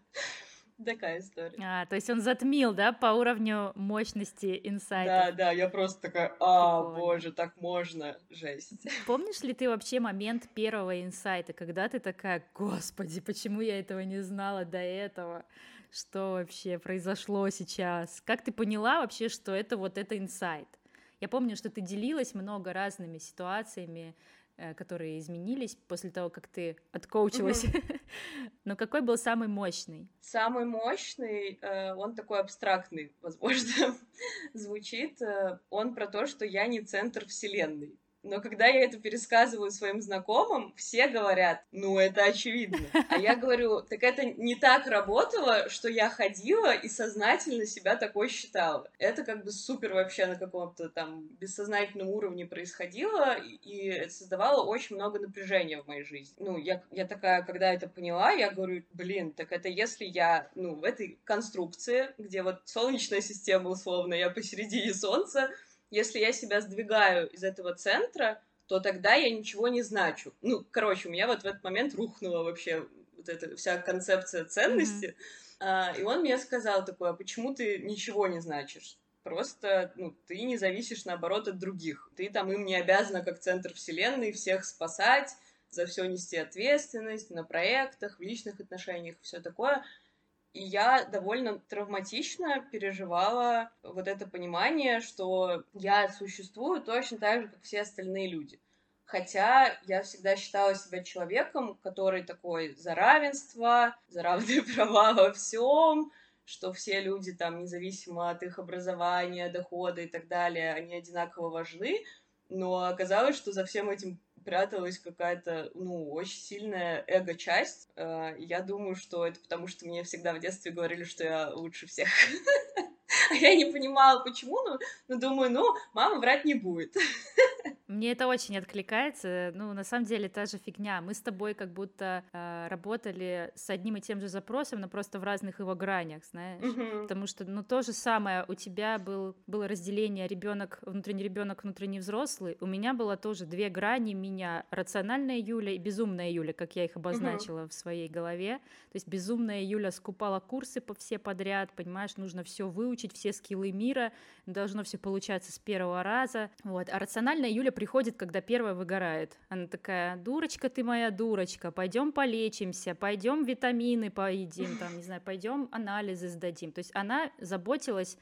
Такая 0.85 1.21
история. 1.21 1.57
А, 1.63 1.87
то 1.87 1.95
есть 1.95 2.11
он 2.11 2.21
затмил, 2.21 2.75
да, 2.75 2.93
по 2.93 3.07
уровню 3.07 3.73
мощности 3.75 4.61
инсайта. 4.65 5.31
Да, 5.31 5.33
да, 5.33 5.51
я 5.53 5.69
просто 5.69 6.01
такая, 6.01 6.35
а, 6.41 6.81
Прикольно. 6.81 6.99
боже, 6.99 7.33
так 7.33 7.57
можно, 7.57 8.19
жесть. 8.31 8.87
Помнишь 9.07 9.41
ли 9.43 9.55
ты 9.55 9.69
вообще 9.69 10.01
момент 10.01 10.49
первого 10.55 11.03
инсайта, 11.03 11.53
когда 11.53 11.89
ты 11.89 12.01
такая, 12.01 12.45
господи, 12.55 13.21
почему 13.21 13.61
я 13.61 13.79
этого 13.79 14.01
не 14.01 14.21
знала 14.21 14.65
до 14.65 14.79
этого? 14.79 15.45
Что 15.93 16.33
вообще 16.33 16.79
произошло 16.79 17.49
сейчас? 17.51 18.21
Как 18.25 18.43
ты 18.43 18.51
поняла 18.51 19.01
вообще, 19.01 19.29
что 19.29 19.53
это 19.53 19.77
вот 19.77 19.97
это 19.97 20.19
инсайт? 20.19 20.67
Я 21.21 21.29
помню, 21.29 21.57
что 21.57 21.71
ты 21.71 21.81
делилась 21.81 22.35
много 22.35 22.73
разными 22.73 23.19
ситуациями, 23.19 24.17
которые 24.77 25.19
изменились 25.19 25.77
после 25.89 26.11
того, 26.11 26.31
как 26.31 26.47
ты 26.49 26.77
откоучилась. 26.93 27.65
Mm-hmm. 27.65 28.01
Но 28.65 28.77
какой 28.77 29.01
был 29.01 29.17
самый 29.17 29.49
мощный? 29.49 30.09
Самый 30.21 30.65
мощный, 30.65 31.59
э, 31.61 31.95
он 31.95 32.15
такой 32.15 32.41
абстрактный, 32.41 33.13
возможно, 33.21 33.97
звучит. 34.55 35.21
Э, 35.23 35.59
он 35.71 35.95
про 35.95 36.07
то, 36.07 36.27
что 36.27 36.45
я 36.45 36.67
не 36.67 36.81
центр 36.81 37.27
вселенной. 37.27 37.99
Но 38.25 38.41
когда 38.41 38.67
я 38.67 38.85
это 38.85 38.99
пересказываю 38.99 39.71
своим 39.71 40.01
знакомым, 40.01 40.73
все 40.77 41.09
говорят, 41.09 41.63
ну 41.73 41.99
это 41.99 42.25
очевидно. 42.25 42.79
А 43.11 43.19
я 43.19 43.37
говорю, 43.37 43.83
так 43.83 44.03
это 44.03 44.25
не 44.25 44.57
так 44.57 44.87
работало, 44.87 45.69
что 45.69 45.89
я 45.89 46.09
ходила 46.09 46.75
и 46.75 46.89
сознательно 46.89 47.67
себя 47.67 47.97
такой 47.97 48.29
считала. 48.29 48.89
Это 48.99 49.25
как 49.25 49.45
бы 49.45 49.53
супер 49.53 49.93
вообще 49.93 50.27
на 50.27 50.37
каком-то 50.37 50.89
там 50.89 51.29
бессознательном 51.39 52.09
уровне 52.09 52.47
происходило, 52.47 53.37
и 53.37 53.89
это 53.89 54.13
создавало 54.13 54.65
очень 54.65 54.97
много 54.97 55.21
напряжения 55.21 55.83
в 55.83 55.87
моей 55.87 56.03
жизни. 56.03 56.35
Ну, 56.39 56.57
я, 56.57 56.83
я 56.91 57.07
такая, 57.07 57.43
когда 57.43 57.73
это 57.73 57.89
поняла, 57.89 58.31
я 58.31 58.51
говорю, 58.51 58.83
блин, 58.93 59.33
так 59.33 59.53
это 59.53 59.69
если 59.69 60.07
я, 60.07 60.51
ну, 60.55 60.75
в 60.75 60.85
этой 60.85 61.19
конструкции, 61.25 62.09
где 62.19 62.43
вот 62.43 62.63
солнечная 62.65 63.21
система 63.21 63.71
условно, 63.71 64.15
я 64.15 64.31
посередине 64.31 64.95
солнца, 64.95 65.51
если 65.95 66.19
я 66.19 66.33
себя 66.33 66.61
сдвигаю 66.61 67.29
из 67.31 67.45
этого 67.45 67.75
центра, 67.75 68.43
то 68.67 68.81
тогда 68.81 69.15
я 69.15 69.31
ничего 69.31 69.69
не 69.69 69.83
значу. 69.83 70.33
Ну, 70.43 70.65
короче, 70.71 71.09
у 71.09 71.13
меня 71.13 71.27
вот 71.27 71.43
в 71.43 71.47
этот 71.47 71.63
момент 71.63 71.95
рухнула 71.95 72.43
вообще 72.43 72.87
вот 73.17 73.29
эта 73.29 73.55
вся 73.57 73.79
концепция 73.79 74.45
ценности. 74.45 75.07
Mm-hmm. 75.07 75.57
А, 75.61 75.95
и 75.97 76.03
он 76.03 76.21
мне 76.21 76.37
сказал 76.39 76.85
такое, 76.85 77.11
а 77.11 77.15
почему 77.15 77.55
ты 77.55 77.79
ничего 77.79 78.27
не 78.27 78.41
значишь? 78.41 78.97
Просто, 79.23 79.93
ну, 79.97 80.15
ты 80.27 80.43
не 80.43 80.57
зависишь, 80.57 81.05
наоборот, 81.05 81.47
от 81.49 81.59
других. 81.59 82.11
Ты 82.17 82.29
там 82.29 82.53
им 82.53 82.65
не 82.65 82.75
обязана, 82.75 83.23
как 83.23 83.39
центр 83.39 83.73
вселенной, 83.73 84.33
всех 84.33 84.65
спасать, 84.65 85.31
за 85.71 85.87
все 85.87 86.05
нести 86.05 86.37
ответственность 86.37 87.31
на 87.31 87.45
проектах, 87.45 88.19
в 88.19 88.23
личных 88.23 88.61
отношениях, 88.61 89.17
все 89.23 89.41
такое. 89.41 89.85
И 90.55 90.63
я 90.63 91.05
довольно 91.05 91.59
травматично 91.59 92.65
переживала 92.71 93.73
вот 93.83 94.07
это 94.07 94.25
понимание, 94.25 95.01
что 95.01 95.65
я 95.73 96.09
существую 96.09 96.81
точно 96.81 97.19
так 97.19 97.43
же, 97.43 97.49
как 97.49 97.63
все 97.63 97.81
остальные 97.81 98.29
люди. 98.29 98.61
Хотя 99.05 99.77
я 99.87 100.03
всегда 100.03 100.37
считала 100.37 100.77
себя 100.77 101.03
человеком, 101.03 101.75
который 101.83 102.23
такой 102.23 102.73
за 102.75 102.95
равенство, 102.95 103.97
за 104.07 104.23
равные 104.23 104.63
права 104.75 105.13
во 105.13 105.33
всем, 105.33 106.13
что 106.45 106.73
все 106.73 107.01
люди 107.01 107.33
там, 107.33 107.59
независимо 107.59 108.31
от 108.31 108.45
их 108.45 108.61
образования, 108.61 109.51
дохода 109.51 110.03
и 110.03 110.07
так 110.07 110.29
далее, 110.29 110.73
они 110.73 110.95
одинаково 110.95 111.51
важны. 111.51 112.05
Но 112.49 112.85
оказалось, 112.85 113.37
что 113.37 113.51
за 113.51 113.65
всем 113.65 113.91
этим 113.91 114.21
пряталась 114.45 114.99
какая-то, 114.99 115.71
ну, 115.75 116.11
очень 116.11 116.39
сильная 116.39 117.05
эго-часть. 117.07 117.89
Э, 117.97 118.35
я 118.39 118.61
думаю, 118.61 118.95
что 118.95 119.27
это 119.27 119.41
потому, 119.41 119.67
что 119.67 119.87
мне 119.87 120.05
всегда 120.05 120.35
в 120.35 120.41
детстве 120.41 120.73
говорили, 120.73 121.05
что 121.05 121.25
я 121.25 121.51
лучше 121.51 121.87
всех. 121.87 122.09
А 123.31 123.35
я 123.35 123.55
не 123.55 123.67
понимала, 123.67 124.21
почему, 124.21 124.59
но, 124.67 124.79
но 125.09 125.17
думаю, 125.17 125.51
ну, 125.51 125.75
мама 125.93 126.21
врать 126.21 126.45
не 126.45 126.55
будет. 126.55 126.97
Мне 127.87 128.13
это 128.13 128.27
очень 128.27 128.57
откликается. 128.57 129.53
Ну, 129.55 129.73
на 129.73 129.85
самом 129.85 130.07
деле, 130.07 130.29
та 130.29 130.47
же 130.47 130.59
фигня. 130.59 131.01
Мы 131.01 131.13
с 131.13 131.21
тобой 131.21 131.55
как 131.55 131.73
будто 131.73 132.25
э, 132.33 132.67
работали 132.69 133.53
с 133.55 133.69
одним 133.69 133.97
и 133.97 134.01
тем 134.01 134.21
же 134.21 134.29
запросом, 134.29 134.81
но 134.81 134.89
просто 134.89 135.19
в 135.19 135.25
разных 135.25 135.61
его 135.61 135.75
гранях, 135.75 136.25
знаешь. 136.25 136.63
Mm-hmm. 136.63 137.03
Потому 137.03 137.27
что, 137.27 137.45
ну, 137.45 137.63
то 137.63 137.83
же 137.83 137.93
самое. 137.93 138.45
У 138.49 138.55
тебя 138.55 138.99
был, 138.99 139.37
было 139.47 139.69
разделение 139.69 140.27
ребенок, 140.27 140.79
внутренний 140.83 141.23
ребенок, 141.23 141.63
внутренний 141.63 142.01
взрослый. 142.01 142.57
У 142.61 142.67
меня 142.67 142.95
было 142.95 143.17
тоже 143.17 143.45
две 143.45 143.69
грани 143.69 144.15
меня. 144.15 144.65
Рациональная 144.71 145.39
Юля 145.39 145.73
и 145.73 145.79
безумная 145.79 146.31
Юля, 146.31 146.53
как 146.53 146.77
я 146.77 146.87
их 146.87 146.97
обозначила 146.97 147.61
mm-hmm. 147.61 147.69
в 147.69 147.75
своей 147.75 148.09
голове. 148.09 148.59
То 148.93 148.97
есть 148.97 149.07
безумная 149.07 149.63
Юля 149.63 149.91
скупала 149.91 150.41
курсы 150.41 150.81
по 150.81 150.95
все 150.95 151.19
подряд, 151.19 151.71
понимаешь, 151.77 152.17
нужно 152.17 152.45
все 152.45 152.69
выучить, 152.69 153.13
все 153.15 153.33
скиллы 153.33 153.73
мира, 153.73 154.13
должно 154.47 154.85
все 154.85 154.99
получаться 154.99 155.53
с 155.53 155.59
первого 155.59 156.03
раза. 156.03 156.51
Вот. 156.63 156.89
А 156.91 156.99
рациональная 156.99 157.51
Юля 157.51 157.73
приходит, 157.73 158.17
когда 158.17 158.41
первая 158.41 158.75
выгорает. 158.75 159.39
Она 159.49 159.67
такая, 159.67 160.17
дурочка 160.17 160.69
ты 160.69 160.85
моя 160.85 161.11
дурочка, 161.11 161.71
пойдем 161.71 162.13
полечимся, 162.13 162.95
пойдем 162.95 163.45
витамины 163.45 164.11
поедим, 164.11 164.77
там, 164.79 164.97
не 164.97 165.03
знаю, 165.03 165.21
пойдем 165.23 165.69
анализы 165.73 166.29
сдадим. 166.29 166.73
То 166.73 166.81
есть 166.81 166.91
она 166.95 167.31
заботилась 167.39 168.19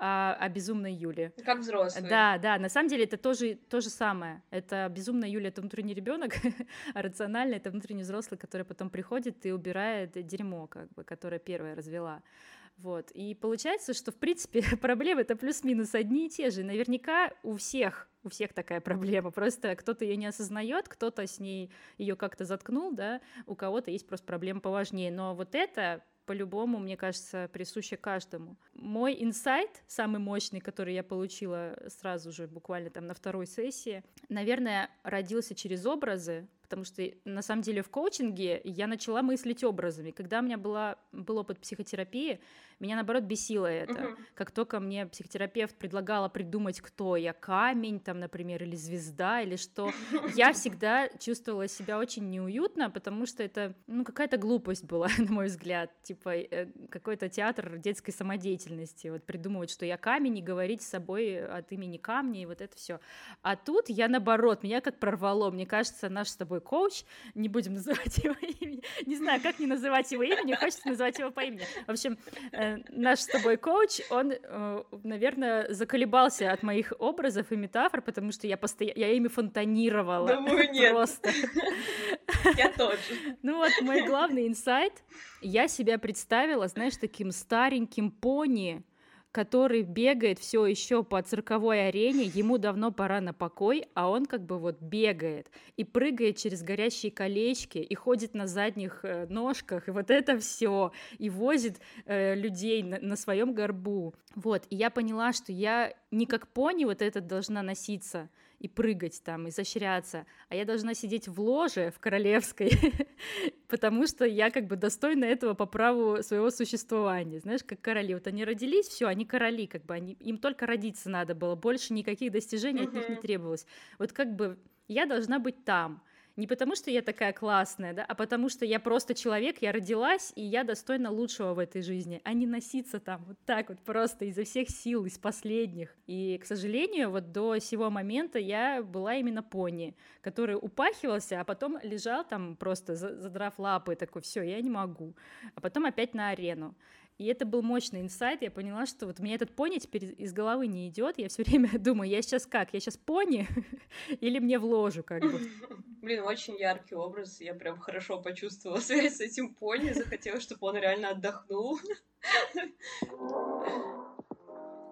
о, 0.00 0.32
о 0.32 0.48
безумной 0.48 0.94
Юле. 0.94 1.32
Как 1.44 1.58
взрослый. 1.58 2.08
Да, 2.08 2.38
да, 2.38 2.58
на 2.58 2.68
самом 2.68 2.88
деле 2.88 3.04
это 3.04 3.18
тоже 3.18 3.58
то 3.68 3.80
же 3.80 3.90
самое. 3.90 4.42
Это 4.50 4.88
безумная 4.90 5.28
Юля, 5.28 5.48
это 5.48 5.60
внутренний 5.60 5.94
ребенок, 5.94 6.32
а 6.94 7.02
рациональный 7.02 7.58
это 7.58 7.70
внутренний 7.70 8.02
взрослый, 8.02 8.38
который 8.38 8.64
потом 8.64 8.88
приходит 8.88 9.44
и 9.44 9.52
убирает 9.52 10.12
дерьмо, 10.26 10.66
как 10.66 10.90
бы, 10.92 11.04
которое 11.04 11.38
первая 11.38 11.74
развела. 11.74 12.22
Вот. 12.82 13.10
И 13.10 13.34
получается, 13.34 13.92
что, 13.92 14.10
в 14.10 14.16
принципе, 14.16 14.62
проблемы 14.80 15.22
это 15.22 15.36
плюс-минус 15.36 15.94
одни 15.94 16.26
и 16.26 16.30
те 16.30 16.50
же. 16.50 16.64
Наверняка 16.64 17.32
у 17.42 17.56
всех, 17.56 18.08
у 18.22 18.30
всех 18.30 18.52
такая 18.52 18.80
проблема. 18.80 19.30
Просто 19.30 19.76
кто-то 19.76 20.04
ее 20.04 20.16
не 20.16 20.26
осознает, 20.26 20.88
кто-то 20.88 21.26
с 21.26 21.38
ней 21.38 21.70
ее 21.98 22.16
как-то 22.16 22.44
заткнул, 22.44 22.92
да, 22.92 23.20
у 23.46 23.54
кого-то 23.54 23.90
есть 23.90 24.06
просто 24.06 24.26
проблема 24.26 24.60
поважнее. 24.60 25.10
Но 25.10 25.34
вот 25.34 25.54
это 25.54 26.02
по-любому, 26.24 26.78
мне 26.78 26.96
кажется, 26.96 27.50
присуще 27.52 27.96
каждому. 27.96 28.56
Мой 28.72 29.16
инсайт, 29.18 29.82
самый 29.86 30.20
мощный, 30.20 30.60
который 30.60 30.94
я 30.94 31.02
получила 31.02 31.76
сразу 31.88 32.30
же, 32.30 32.46
буквально 32.46 32.88
там 32.90 33.06
на 33.06 33.14
второй 33.14 33.46
сессии, 33.46 34.04
наверное, 34.28 34.90
родился 35.02 35.54
через 35.54 35.84
образы, 35.86 36.46
потому 36.70 36.84
что 36.84 37.02
на 37.24 37.42
самом 37.42 37.62
деле 37.62 37.82
в 37.82 37.90
коучинге 37.90 38.60
я 38.62 38.86
начала 38.86 39.22
мыслить 39.22 39.64
образами. 39.64 40.12
Когда 40.12 40.38
у 40.38 40.42
меня 40.42 40.56
была, 40.56 40.96
был 41.12 41.38
опыт 41.38 41.58
психотерапии, 41.58 42.40
меня, 42.80 42.94
наоборот, 42.94 43.24
бесило 43.24 43.66
это. 43.66 43.92
Uh-huh. 43.92 44.16
Как 44.34 44.52
только 44.52 44.80
мне 44.80 45.04
психотерапевт 45.04 45.76
предлагала 45.76 46.30
придумать, 46.30 46.80
кто 46.80 47.16
я, 47.16 47.34
камень, 47.34 48.00
там, 48.00 48.20
например, 48.20 48.62
или 48.62 48.74
звезда, 48.74 49.42
или 49.42 49.56
что, 49.56 49.90
я 50.34 50.54
всегда 50.54 51.08
чувствовала 51.18 51.68
себя 51.68 51.98
очень 51.98 52.30
неуютно, 52.30 52.88
потому 52.88 53.26
что 53.26 53.42
это, 53.42 53.74
ну, 53.86 54.02
какая-то 54.02 54.38
глупость 54.38 54.84
была, 54.84 55.08
на 55.18 55.30
мой 55.30 55.46
взгляд, 55.46 55.90
типа 56.02 56.36
э, 56.36 56.68
какой-то 56.88 57.28
театр 57.28 57.76
детской 57.76 58.12
самодеятельности, 58.12 59.08
вот 59.08 59.24
придумывать, 59.24 59.70
что 59.70 59.84
я 59.84 59.98
камень, 59.98 60.38
и 60.38 60.42
говорить 60.42 60.80
с 60.80 60.88
собой 60.88 61.44
от 61.44 61.70
имени 61.72 61.98
камня, 61.98 62.42
и 62.42 62.46
вот 62.46 62.62
это 62.62 62.74
все. 62.76 63.00
А 63.42 63.56
тут 63.56 63.90
я, 63.90 64.08
наоборот, 64.08 64.62
меня 64.62 64.80
как 64.80 64.98
прорвало, 64.98 65.50
мне 65.50 65.66
кажется, 65.66 66.08
наш 66.08 66.28
с 66.28 66.36
тобой 66.36 66.59
тобой 66.60 66.88
коуч, 66.88 67.04
не 67.34 67.48
будем 67.48 67.74
называть 67.80 68.18
его 68.18 68.34
имя, 68.60 68.80
не 69.06 69.16
знаю, 69.16 69.40
как 69.42 69.58
не 69.58 69.66
называть 69.66 70.12
его 70.12 70.22
имя, 70.22 70.42
не 70.44 70.54
хочется 70.54 70.88
называть 70.88 71.18
его 71.18 71.30
по 71.30 71.40
имени. 71.40 71.62
В 71.86 71.90
общем, 71.90 72.18
э, 72.52 72.76
наш 72.88 73.20
с 73.20 73.26
тобой 73.26 73.56
коуч, 73.56 74.00
он, 74.10 74.32
э, 74.32 74.82
наверное, 75.02 75.72
заколебался 75.72 76.52
от 76.52 76.62
моих 76.62 76.92
образов 76.98 77.52
и 77.52 77.56
метафор, 77.56 78.02
потому 78.02 78.32
что 78.32 78.46
я 78.46 78.56
постоянно, 78.56 78.98
я 78.98 79.12
ими 79.12 79.28
фонтанировала. 79.28 80.34
Думаю, 80.34 80.70
нет. 80.72 80.92
Просто. 80.92 81.30
Я 82.56 82.70
тоже. 82.70 82.98
Ну 83.42 83.56
вот, 83.56 83.70
мой 83.82 84.06
главный 84.06 84.46
инсайт, 84.46 84.92
я 85.40 85.68
себя 85.68 85.98
представила, 85.98 86.68
знаешь, 86.68 86.96
таким 86.96 87.30
стареньким 87.30 88.10
пони, 88.10 88.82
который 89.32 89.82
бегает 89.82 90.38
все 90.38 90.66
еще 90.66 91.04
по 91.04 91.22
цирковой 91.22 91.88
арене, 91.88 92.24
ему 92.24 92.58
давно 92.58 92.90
пора 92.90 93.20
на 93.20 93.32
покой, 93.32 93.86
а 93.94 94.10
он 94.10 94.26
как 94.26 94.44
бы 94.44 94.58
вот 94.58 94.80
бегает 94.80 95.50
и 95.76 95.84
прыгает 95.84 96.36
через 96.36 96.62
горящие 96.62 97.12
колечки 97.12 97.78
и 97.78 97.94
ходит 97.94 98.34
на 98.34 98.46
задних 98.46 99.04
э, 99.04 99.26
ножках, 99.28 99.88
и 99.88 99.92
вот 99.92 100.10
это 100.10 100.38
все, 100.38 100.92
и 101.18 101.30
возит 101.30 101.80
э, 102.06 102.34
людей 102.34 102.82
на, 102.82 102.98
на 102.98 103.16
своем 103.16 103.54
горбу. 103.54 104.14
Вот, 104.34 104.64
и 104.70 104.76
я 104.76 104.90
поняла, 104.90 105.32
что 105.32 105.52
я 105.52 105.92
не 106.10 106.26
как 106.26 106.48
пони 106.48 106.84
вот 106.84 107.02
это 107.02 107.20
должна 107.20 107.62
носиться, 107.62 108.28
и 108.60 108.68
прыгать 108.68 109.22
там, 109.24 109.48
изощряться, 109.48 110.26
а 110.50 110.54
я 110.54 110.66
должна 110.66 110.92
сидеть 110.94 111.26
в 111.26 111.40
ложе 111.40 111.90
в 111.90 111.98
королевской, 111.98 112.70
потому 113.68 114.06
что 114.06 114.26
я 114.26 114.50
как 114.50 114.66
бы 114.66 114.76
достойна 114.76 115.24
этого 115.24 115.54
по 115.54 115.64
праву 115.64 116.22
своего 116.22 116.50
существования, 116.50 117.40
знаешь, 117.40 117.64
как 117.64 117.80
короли. 117.80 118.14
Вот 118.14 118.26
они 118.26 118.44
родились, 118.44 118.86
все, 118.86 119.06
они 119.06 119.24
короли, 119.24 119.66
как 119.66 119.84
бы 119.86 119.94
они, 119.94 120.12
им 120.20 120.36
только 120.36 120.66
родиться 120.66 121.08
надо 121.08 121.34
было, 121.34 121.54
больше 121.54 121.94
никаких 121.94 122.32
достижений 122.32 122.84
от 122.84 122.92
них 122.92 123.08
не 123.08 123.16
требовалось. 123.16 123.66
Вот 123.98 124.12
как 124.12 124.36
бы 124.36 124.58
я 124.88 125.06
должна 125.06 125.38
быть 125.38 125.64
там, 125.64 126.02
не 126.36 126.46
потому, 126.46 126.74
что 126.74 126.90
я 126.90 127.02
такая 127.02 127.32
классная, 127.32 127.92
да, 127.92 128.04
а 128.04 128.14
потому 128.14 128.48
что 128.48 128.64
я 128.64 128.80
просто 128.80 129.14
человек, 129.14 129.58
я 129.60 129.72
родилась, 129.72 130.32
и 130.36 130.42
я 130.42 130.64
достойна 130.64 131.10
лучшего 131.10 131.54
в 131.54 131.58
этой 131.58 131.82
жизни, 131.82 132.20
а 132.24 132.32
не 132.32 132.46
носиться 132.46 133.00
там 133.00 133.24
вот 133.26 133.36
так 133.44 133.68
вот 133.68 133.78
просто 133.80 134.24
изо 134.26 134.44
всех 134.44 134.70
сил, 134.70 135.04
из 135.04 135.18
последних. 135.18 135.94
И, 136.06 136.38
к 136.38 136.46
сожалению, 136.46 137.10
вот 137.10 137.32
до 137.32 137.58
сего 137.58 137.90
момента 137.90 138.38
я 138.38 138.82
была 138.82 139.14
именно 139.16 139.42
пони, 139.42 139.94
который 140.20 140.56
упахивался, 140.56 141.40
а 141.40 141.44
потом 141.44 141.78
лежал 141.82 142.24
там 142.24 142.56
просто 142.56 142.94
задрав 142.94 143.58
лапы, 143.58 143.94
такой, 143.94 144.22
все, 144.22 144.42
я 144.42 144.60
не 144.60 144.70
могу. 144.70 145.14
А 145.54 145.60
потом 145.60 145.86
опять 145.86 146.14
на 146.14 146.30
арену. 146.30 146.74
И 147.20 147.26
это 147.26 147.44
был 147.44 147.60
мощный 147.60 148.00
инсайт. 148.00 148.40
Я 148.40 148.50
поняла, 148.50 148.86
что 148.86 149.04
вот 149.04 149.18
мне 149.18 149.34
этот 149.34 149.54
пони 149.54 149.76
теперь 149.76 150.14
из 150.16 150.32
головы 150.32 150.66
не 150.68 150.88
идет. 150.88 151.18
Я 151.18 151.28
все 151.28 151.42
время 151.44 151.78
думаю, 151.78 152.08
я 152.08 152.22
сейчас 152.22 152.46
как? 152.46 152.72
Я 152.72 152.80
сейчас 152.80 152.96
пони 152.96 153.46
или 154.22 154.38
мне 154.38 154.58
в 154.58 154.64
ложу 154.64 155.02
как 155.02 155.20
бы? 155.20 155.38
Блин, 156.00 156.22
очень 156.22 156.56
яркий 156.56 156.94
образ. 156.94 157.38
Я 157.42 157.52
прям 157.52 157.78
хорошо 157.78 158.22
почувствовала 158.22 158.80
связь 158.80 159.18
с 159.18 159.20
этим 159.20 159.54
пони. 159.54 159.92
Захотела, 159.92 160.40
чтобы 160.40 160.66
он 160.68 160.76
реально 160.76 161.10
отдохнул. 161.10 161.78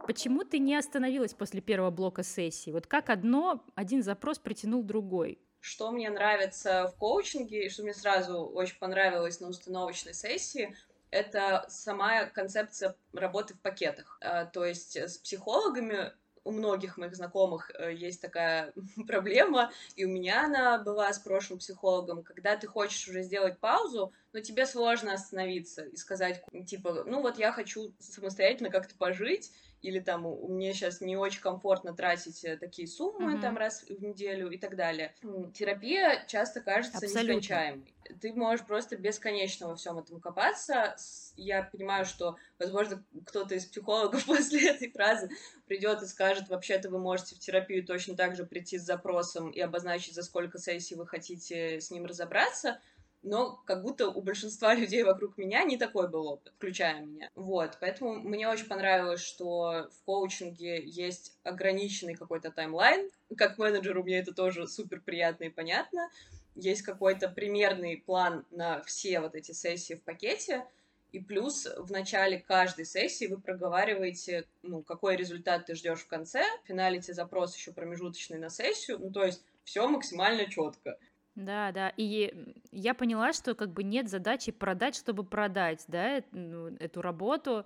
Почему 0.07 0.45
ты 0.45 0.59
не 0.59 0.77
остановилась 0.77 1.33
после 1.33 1.63
первого 1.63 1.91
блока 1.91 2.23
сессии? 2.23 2.73
Вот 2.73 2.87
как 2.87 3.09
одно, 3.09 3.65
один 3.75 4.03
запрос 4.03 4.39
притянул 4.39 4.83
другой? 4.83 5.39
Что 5.61 5.91
мне 5.91 6.11
нравится 6.11 6.89
в 6.89 6.99
коучинге, 6.99 7.65
и 7.65 7.69
что 7.71 7.85
мне 7.85 7.95
сразу 7.95 8.45
очень 8.45 8.79
понравилось 8.79 9.41
на 9.41 9.49
установочной 9.49 10.13
сессии, 10.13 10.77
это 11.11 11.65
сама 11.69 12.27
концепция 12.27 12.95
работы 13.13 13.55
в 13.55 13.61
пакетах. 13.61 14.19
А, 14.21 14.45
то 14.47 14.65
есть 14.65 14.97
с 14.97 15.19
психологами 15.19 16.13
у 16.45 16.53
многих 16.53 16.97
моих 16.97 17.15
знакомых 17.15 17.71
э, 17.79 17.95
есть 17.95 18.23
такая 18.23 18.73
проблема, 19.07 19.71
и 19.97 20.05
у 20.05 20.09
меня 20.09 20.45
она 20.45 20.79
была 20.79 21.13
с 21.13 21.19
прошлым 21.19 21.59
психологом, 21.59 22.23
когда 22.23 22.57
ты 22.57 22.67
хочешь 22.67 23.07
уже 23.09 23.23
сделать 23.23 23.59
паузу, 23.59 24.13
но 24.39 24.45
тебе 24.45 24.67
сложно 24.67 25.15
остановиться 25.15 25.83
и 25.83 25.97
сказать, 25.97 26.45
типа, 26.67 27.03
ну 27.05 27.21
вот 27.21 27.39
я 27.39 27.51
хочу 27.51 27.93
самостоятельно 27.99 28.71
как-то 28.71 28.95
пожить, 28.95 29.51
или 29.83 29.99
там 29.99 30.23
меня 30.23 30.73
сейчас 30.75 31.01
не 31.01 31.17
очень 31.17 31.41
комфортно 31.41 31.93
тратить 31.93 32.45
э, 32.45 32.57
такие 32.57 32.87
суммы 32.87 33.35
mm-hmm. 33.35 33.41
там 33.41 33.57
раз 33.57 33.83
в 33.83 34.01
неделю 34.01 34.51
и 34.51 34.59
так 34.59 34.77
далее. 34.77 35.13
Терапия 35.55 36.25
часто 36.27 36.61
кажется 36.61 36.99
Абсолютно. 36.99 37.33
нескончаемой. 37.33 37.95
Ты 38.21 38.33
можешь 38.33 38.65
просто 38.65 38.97
бесконечно 38.97 39.69
во 39.69 39.77
всем 39.77 39.99
этом 39.99 40.21
копаться. 40.21 40.97
Я 41.37 41.65
понимаю, 41.65 42.05
что, 42.05 42.37
возможно, 42.59 43.03
кто-то 43.27 43.57
из 43.57 43.67
психологов 43.67 44.25
после 44.27 44.69
этой 44.71 44.91
фразы 44.91 45.31
придет 45.67 46.03
и 46.03 46.07
скажет, 46.07 46.49
вообще-то 46.49 46.91
вы 46.91 46.99
можете 46.99 47.35
в 47.35 47.41
терапию 47.41 47.85
точно 47.85 48.17
так 48.17 48.37
же 48.37 48.45
прийти 48.45 48.79
с 48.79 48.83
запросом 48.83 49.51
и 49.51 49.61
обозначить, 49.61 50.15
за 50.15 50.23
сколько 50.23 50.59
сессий 50.59 50.95
вы 50.95 51.09
хотите 51.09 51.81
с 51.81 51.91
ним 51.91 52.07
разобраться 52.07 52.81
но 53.23 53.61
как 53.67 53.83
будто 53.83 54.09
у 54.09 54.21
большинства 54.21 54.75
людей 54.77 55.03
вокруг 55.03 55.39
меня 55.39 55.65
не 55.65 55.77
такой 55.77 56.09
был 56.09 56.27
опыт, 56.27 56.53
включая 56.57 57.05
меня. 57.05 57.31
Вот, 57.35 57.79
поэтому 57.81 58.15
мне 58.15 58.49
очень 58.49 58.67
понравилось, 58.67 59.21
что 59.21 59.89
в 59.93 60.05
коучинге 60.05 60.83
есть 60.85 61.37
ограниченный 61.43 62.15
какой-то 62.15 62.51
таймлайн. 62.51 63.11
Как 63.37 63.59
менеджеру 63.59 64.03
мне 64.03 64.19
это 64.19 64.33
тоже 64.33 64.67
супер 64.67 65.01
приятно 65.01 65.45
и 65.45 65.51
понятно. 65.51 66.11
Есть 66.55 66.83
какой-то 66.83 67.29
примерный 67.29 68.03
план 68.05 68.45
на 68.51 68.83
все 68.83 69.21
вот 69.21 69.35
эти 69.35 69.53
сессии 69.53 69.95
в 69.95 70.03
пакете, 70.03 70.65
и 71.13 71.21
плюс 71.21 71.67
в 71.79 71.91
начале 71.91 72.39
каждой 72.39 72.85
сессии 72.85 73.27
вы 73.27 73.41
проговариваете, 73.41 74.45
ну, 74.63 74.83
какой 74.83 75.17
результат 75.17 75.67
ты 75.67 75.75
ждешь 75.75 76.01
в 76.01 76.07
конце, 76.07 76.43
финалите 76.65 77.15
запрос 77.15 77.57
еще 77.57 77.73
промежуточный 77.73 78.39
на 78.39 78.51
сессию, 78.51 78.99
ну, 78.99 79.11
то 79.11 79.25
есть 79.25 79.43
все 79.65 79.89
максимально 79.89 80.51
четко. 80.51 80.99
Да, 81.39 81.71
да. 81.71 81.93
И 81.97 82.35
я 82.73 82.95
поняла, 82.95 83.33
что 83.33 83.55
как 83.55 83.73
бы 83.73 83.85
нет 83.85 84.09
задачи 84.09 84.51
продать, 84.51 84.97
чтобы 84.97 85.23
продать, 85.23 85.85
да, 85.87 86.21
ну, 86.33 86.67
эту 86.81 87.01
работу. 87.01 87.65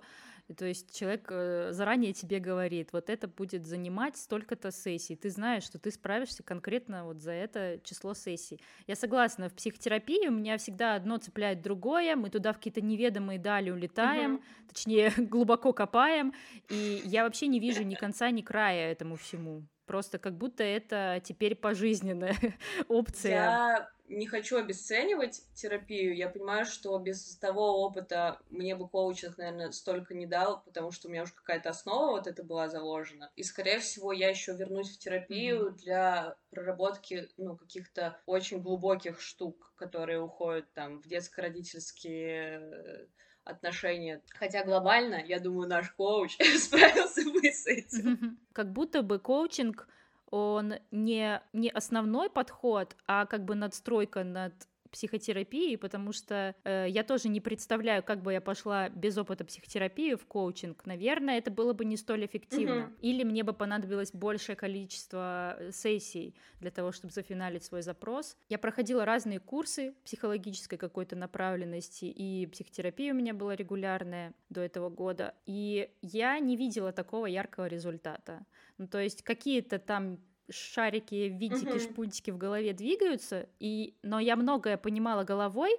То 0.55 0.65
есть 0.65 0.95
человек 0.95 1.25
э, 1.31 1.69
заранее 1.71 2.13
тебе 2.13 2.37
говорит, 2.37 2.89
вот 2.93 3.09
это 3.09 3.27
будет 3.27 3.65
занимать 3.65 4.15
столько-то 4.15 4.71
сессий. 4.71 5.15
Ты 5.15 5.31
знаешь, 5.31 5.63
что 5.63 5.79
ты 5.79 5.89
справишься 5.89 6.43
конкретно 6.43 7.05
вот 7.05 7.21
за 7.21 7.31
это 7.31 7.79
число 7.83 8.13
сессий. 8.13 8.61
Я 8.85 8.95
согласна, 8.95 9.49
в 9.49 9.55
психотерапии 9.55 10.27
у 10.27 10.33
меня 10.33 10.59
всегда 10.59 10.93
одно 10.93 11.17
цепляет 11.17 11.63
другое, 11.63 12.15
мы 12.15 12.29
туда 12.29 12.53
в 12.53 12.57
какие-то 12.57 12.81
неведомые 12.81 13.39
дали 13.39 13.71
улетаем, 13.71 14.35
угу. 14.35 14.43
точнее 14.67 15.11
глубоко 15.17 15.73
копаем, 15.73 16.33
и 16.69 17.01
я 17.05 17.23
вообще 17.23 17.47
не 17.47 17.59
вижу 17.59 17.81
ни 17.83 17.95
конца, 17.95 18.29
ни 18.29 18.41
края 18.41 18.91
этому 18.91 19.15
всему. 19.15 19.63
Просто 19.85 20.17
как 20.17 20.37
будто 20.37 20.63
это 20.63 21.21
теперь 21.23 21.55
пожизненная 21.55 22.37
опция. 22.87 23.31
Я 23.31 23.89
не 24.07 24.27
хочу 24.27 24.57
обесценивать 24.57 25.41
терапию. 25.53 26.15
Я 26.15 26.29
понимаю, 26.29 26.65
что 26.65 26.97
без 26.99 27.37
того 27.37 27.83
опыта 27.83 28.39
мне 28.49 28.75
бы 28.75 28.87
коучинг, 28.87 29.37
наверное, 29.37 29.71
столько 29.71 30.13
не 30.13 30.25
дал, 30.25 30.61
потому 30.63 30.91
что 30.91 31.07
у 31.07 31.11
меня 31.11 31.23
уже 31.23 31.33
какая-то 31.33 31.69
основа 31.69 32.11
вот 32.11 32.27
это 32.27 32.43
была 32.43 32.69
заложена. 32.69 33.31
И, 33.35 33.43
скорее 33.43 33.79
всего, 33.79 34.11
я 34.11 34.29
еще 34.29 34.53
вернусь 34.53 34.95
в 34.95 34.99
терапию 34.99 35.67
mm-hmm. 35.67 35.77
для 35.77 36.35
проработки, 36.49 37.29
ну, 37.37 37.57
каких-то 37.57 38.19
очень 38.25 38.61
глубоких 38.61 39.21
штук, 39.21 39.73
которые 39.75 40.21
уходят 40.21 40.71
там 40.73 41.01
в 41.01 41.07
детско-родительские 41.07 42.59
э, 42.59 43.07
отношения. 43.45 44.21
Хотя 44.29 44.63
глобально, 44.63 45.23
я 45.25 45.39
думаю, 45.39 45.69
наш 45.69 45.91
коуч 45.91 46.37
справился 46.59 47.23
бы 47.23 47.51
с 47.51 47.67
этим. 47.67 48.37
Как 48.53 48.71
будто 48.71 49.01
бы 49.01 49.19
коучинг 49.19 49.87
он 50.29 50.75
не, 50.89 51.41
не 51.53 51.69
основной 51.69 52.29
подход, 52.29 52.95
а 53.05 53.27
как 53.27 53.45
бы 53.45 53.53
надстройка 53.53 54.23
над 54.23 54.53
психотерапии, 54.93 55.75
потому 55.75 56.13
что 56.13 56.55
э, 56.63 56.85
я 56.87 57.03
тоже 57.03 57.27
не 57.27 57.41
представляю, 57.41 58.03
как 58.03 58.21
бы 58.21 58.31
я 58.31 58.41
пошла 58.41 58.89
без 58.89 59.17
опыта 59.17 59.43
психотерапии 59.43 60.13
в 60.13 60.25
коучинг. 60.25 60.85
Наверное, 60.85 61.39
это 61.39 61.49
было 61.51 61.73
бы 61.73 61.83
не 61.83 61.97
столь 61.97 62.25
эффективно. 62.25 62.73
Mm-hmm. 62.73 62.99
Или 63.01 63.23
мне 63.23 63.43
бы 63.43 63.53
понадобилось 63.53 64.11
большее 64.13 64.55
количество 64.55 65.57
э, 65.59 65.71
сессий 65.71 66.35
для 66.59 66.69
того, 66.69 66.91
чтобы 66.91 67.11
зафиналить 67.11 67.63
свой 67.63 67.81
запрос. 67.81 68.37
Я 68.49 68.59
проходила 68.59 69.03
разные 69.03 69.39
курсы 69.39 69.95
психологической 70.05 70.77
какой-то 70.77 71.15
направленности, 71.15 72.05
и 72.05 72.45
психотерапия 72.45 73.13
у 73.13 73.17
меня 73.17 73.33
была 73.33 73.55
регулярная 73.55 74.33
до 74.49 74.61
этого 74.61 74.89
года, 74.89 75.33
и 75.47 75.89
я 76.01 76.39
не 76.39 76.55
видела 76.55 76.91
такого 76.91 77.25
яркого 77.25 77.65
результата. 77.65 78.45
Ну, 78.77 78.87
то 78.87 78.99
есть 78.99 79.23
какие-то 79.23 79.79
там 79.79 80.19
шарики, 80.49 81.29
винтики, 81.29 81.67
uh-huh. 81.67 81.91
шпунтики 81.91 82.31
в 82.31 82.37
голове 82.37 82.73
двигаются, 82.73 83.47
и, 83.59 83.95
но 84.03 84.19
я 84.19 84.35
многое 84.35 84.77
понимала 84.77 85.23
головой, 85.23 85.75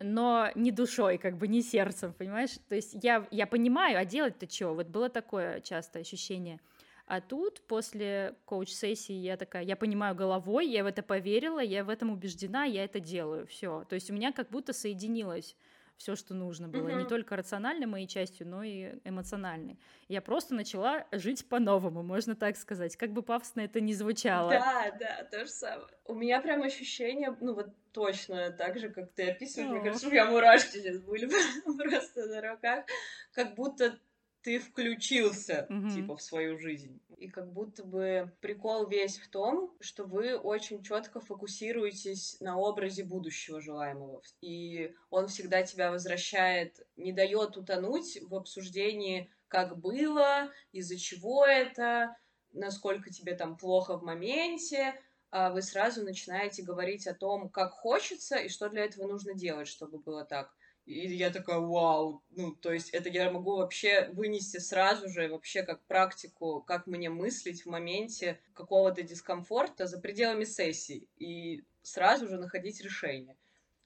но 0.00 0.50
не 0.54 0.70
душой, 0.70 1.18
как 1.18 1.36
бы 1.36 1.48
не 1.48 1.62
сердцем, 1.62 2.12
понимаешь? 2.12 2.58
То 2.68 2.74
есть 2.74 2.96
я, 3.02 3.26
я 3.30 3.46
понимаю, 3.46 3.98
а 3.98 4.04
делать-то 4.04 4.48
что? 4.48 4.74
Вот 4.74 4.86
было 4.88 5.08
такое 5.08 5.60
частое 5.60 6.02
ощущение. 6.02 6.60
А 7.06 7.22
тут 7.22 7.62
после 7.62 8.34
коуч-сессии 8.44 9.14
я 9.14 9.38
такая, 9.38 9.64
я 9.64 9.76
понимаю 9.76 10.14
головой, 10.14 10.68
я 10.68 10.84
в 10.84 10.86
это 10.86 11.02
поверила, 11.02 11.60
я 11.60 11.82
в 11.82 11.88
этом 11.88 12.10
убеждена, 12.10 12.64
я 12.64 12.84
это 12.84 13.00
делаю, 13.00 13.46
все. 13.46 13.84
То 13.88 13.94
есть 13.94 14.10
у 14.10 14.14
меня 14.14 14.30
как 14.30 14.50
будто 14.50 14.74
соединилось 14.74 15.56
все, 15.98 16.16
что 16.16 16.32
нужно 16.32 16.68
было, 16.68 16.88
mm-hmm. 16.88 17.02
не 17.02 17.04
только 17.04 17.36
рациональной 17.36 17.86
моей 17.86 18.06
частью, 18.06 18.46
но 18.46 18.62
и 18.62 18.94
эмоциональной. 19.04 19.78
Я 20.06 20.22
просто 20.22 20.54
начала 20.54 21.06
жить 21.12 21.46
по-новому, 21.48 22.02
можно 22.02 22.34
так 22.34 22.56
сказать, 22.56 22.96
как 22.96 23.12
бы 23.12 23.22
пафосно 23.22 23.60
это 23.60 23.80
ни 23.80 23.92
звучало. 23.92 24.50
Да, 24.50 24.96
да, 24.98 25.24
то 25.30 25.44
же 25.44 25.50
самое. 25.50 25.88
У 26.04 26.14
меня 26.14 26.40
прям 26.40 26.62
ощущение, 26.62 27.36
ну 27.40 27.54
вот 27.54 27.74
точно 27.92 28.50
так 28.50 28.78
же, 28.78 28.90
как 28.90 29.12
ты 29.12 29.30
описываешь, 29.30 29.70
oh. 29.70 29.72
мне 29.72 29.84
кажется, 29.84 30.06
у 30.06 30.10
меня 30.10 30.26
мурашки 30.26 30.78
сейчас 30.78 30.98
были 30.98 31.28
просто 31.78 32.26
на 32.26 32.40
руках, 32.40 32.84
как 33.32 33.54
будто 33.56 33.98
ты 34.42 34.58
включился, 34.58 35.66
mm-hmm. 35.68 35.94
типа, 35.94 36.16
в 36.16 36.22
свою 36.22 36.58
жизнь. 36.58 37.00
И 37.16 37.28
как 37.28 37.52
будто 37.52 37.84
бы 37.84 38.32
прикол 38.40 38.86
весь 38.86 39.18
в 39.18 39.28
том, 39.28 39.74
что 39.80 40.04
вы 40.04 40.36
очень 40.36 40.82
четко 40.82 41.20
фокусируетесь 41.20 42.40
на 42.40 42.56
образе 42.56 43.04
будущего 43.04 43.60
желаемого. 43.60 44.22
И 44.40 44.94
он 45.10 45.26
всегда 45.26 45.62
тебя 45.62 45.90
возвращает, 45.90 46.86
не 46.96 47.12
дает 47.12 47.56
утонуть 47.56 48.18
в 48.22 48.34
обсуждении, 48.34 49.30
как 49.48 49.78
было, 49.78 50.52
из-за 50.72 50.96
чего 50.96 51.44
это, 51.44 52.16
насколько 52.52 53.10
тебе 53.10 53.34
там 53.34 53.56
плохо 53.56 53.98
в 53.98 54.02
моменте, 54.02 54.94
а 55.30 55.50
вы 55.50 55.62
сразу 55.62 56.04
начинаете 56.04 56.62
говорить 56.62 57.06
о 57.06 57.14
том, 57.14 57.50
как 57.50 57.72
хочется 57.72 58.36
и 58.36 58.48
что 58.48 58.68
для 58.68 58.84
этого 58.84 59.06
нужно 59.06 59.34
делать, 59.34 59.68
чтобы 59.68 59.98
было 59.98 60.24
так. 60.24 60.54
И 60.88 61.14
я 61.14 61.28
такая, 61.28 61.58
вау, 61.58 62.22
ну, 62.30 62.54
то 62.54 62.72
есть 62.72 62.88
это 62.90 63.10
я 63.10 63.30
могу 63.30 63.56
вообще 63.56 64.08
вынести 64.14 64.56
сразу 64.56 65.06
же, 65.10 65.28
вообще 65.28 65.62
как 65.62 65.82
практику, 65.82 66.64
как 66.66 66.86
мне 66.86 67.10
мыслить 67.10 67.66
в 67.66 67.68
моменте 67.68 68.40
какого-то 68.54 69.02
дискомфорта 69.02 69.86
за 69.86 70.00
пределами 70.00 70.44
сессии 70.44 71.06
и 71.18 71.62
сразу 71.82 72.26
же 72.26 72.38
находить 72.38 72.80
решение. 72.80 73.36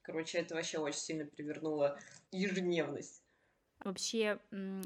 Короче, 0.03 0.38
это 0.38 0.55
вообще 0.55 0.79
очень 0.79 1.01
сильно 1.01 1.27
привернуло 1.27 1.99
ежедневность. 2.31 3.25
Вообще, 3.81 4.38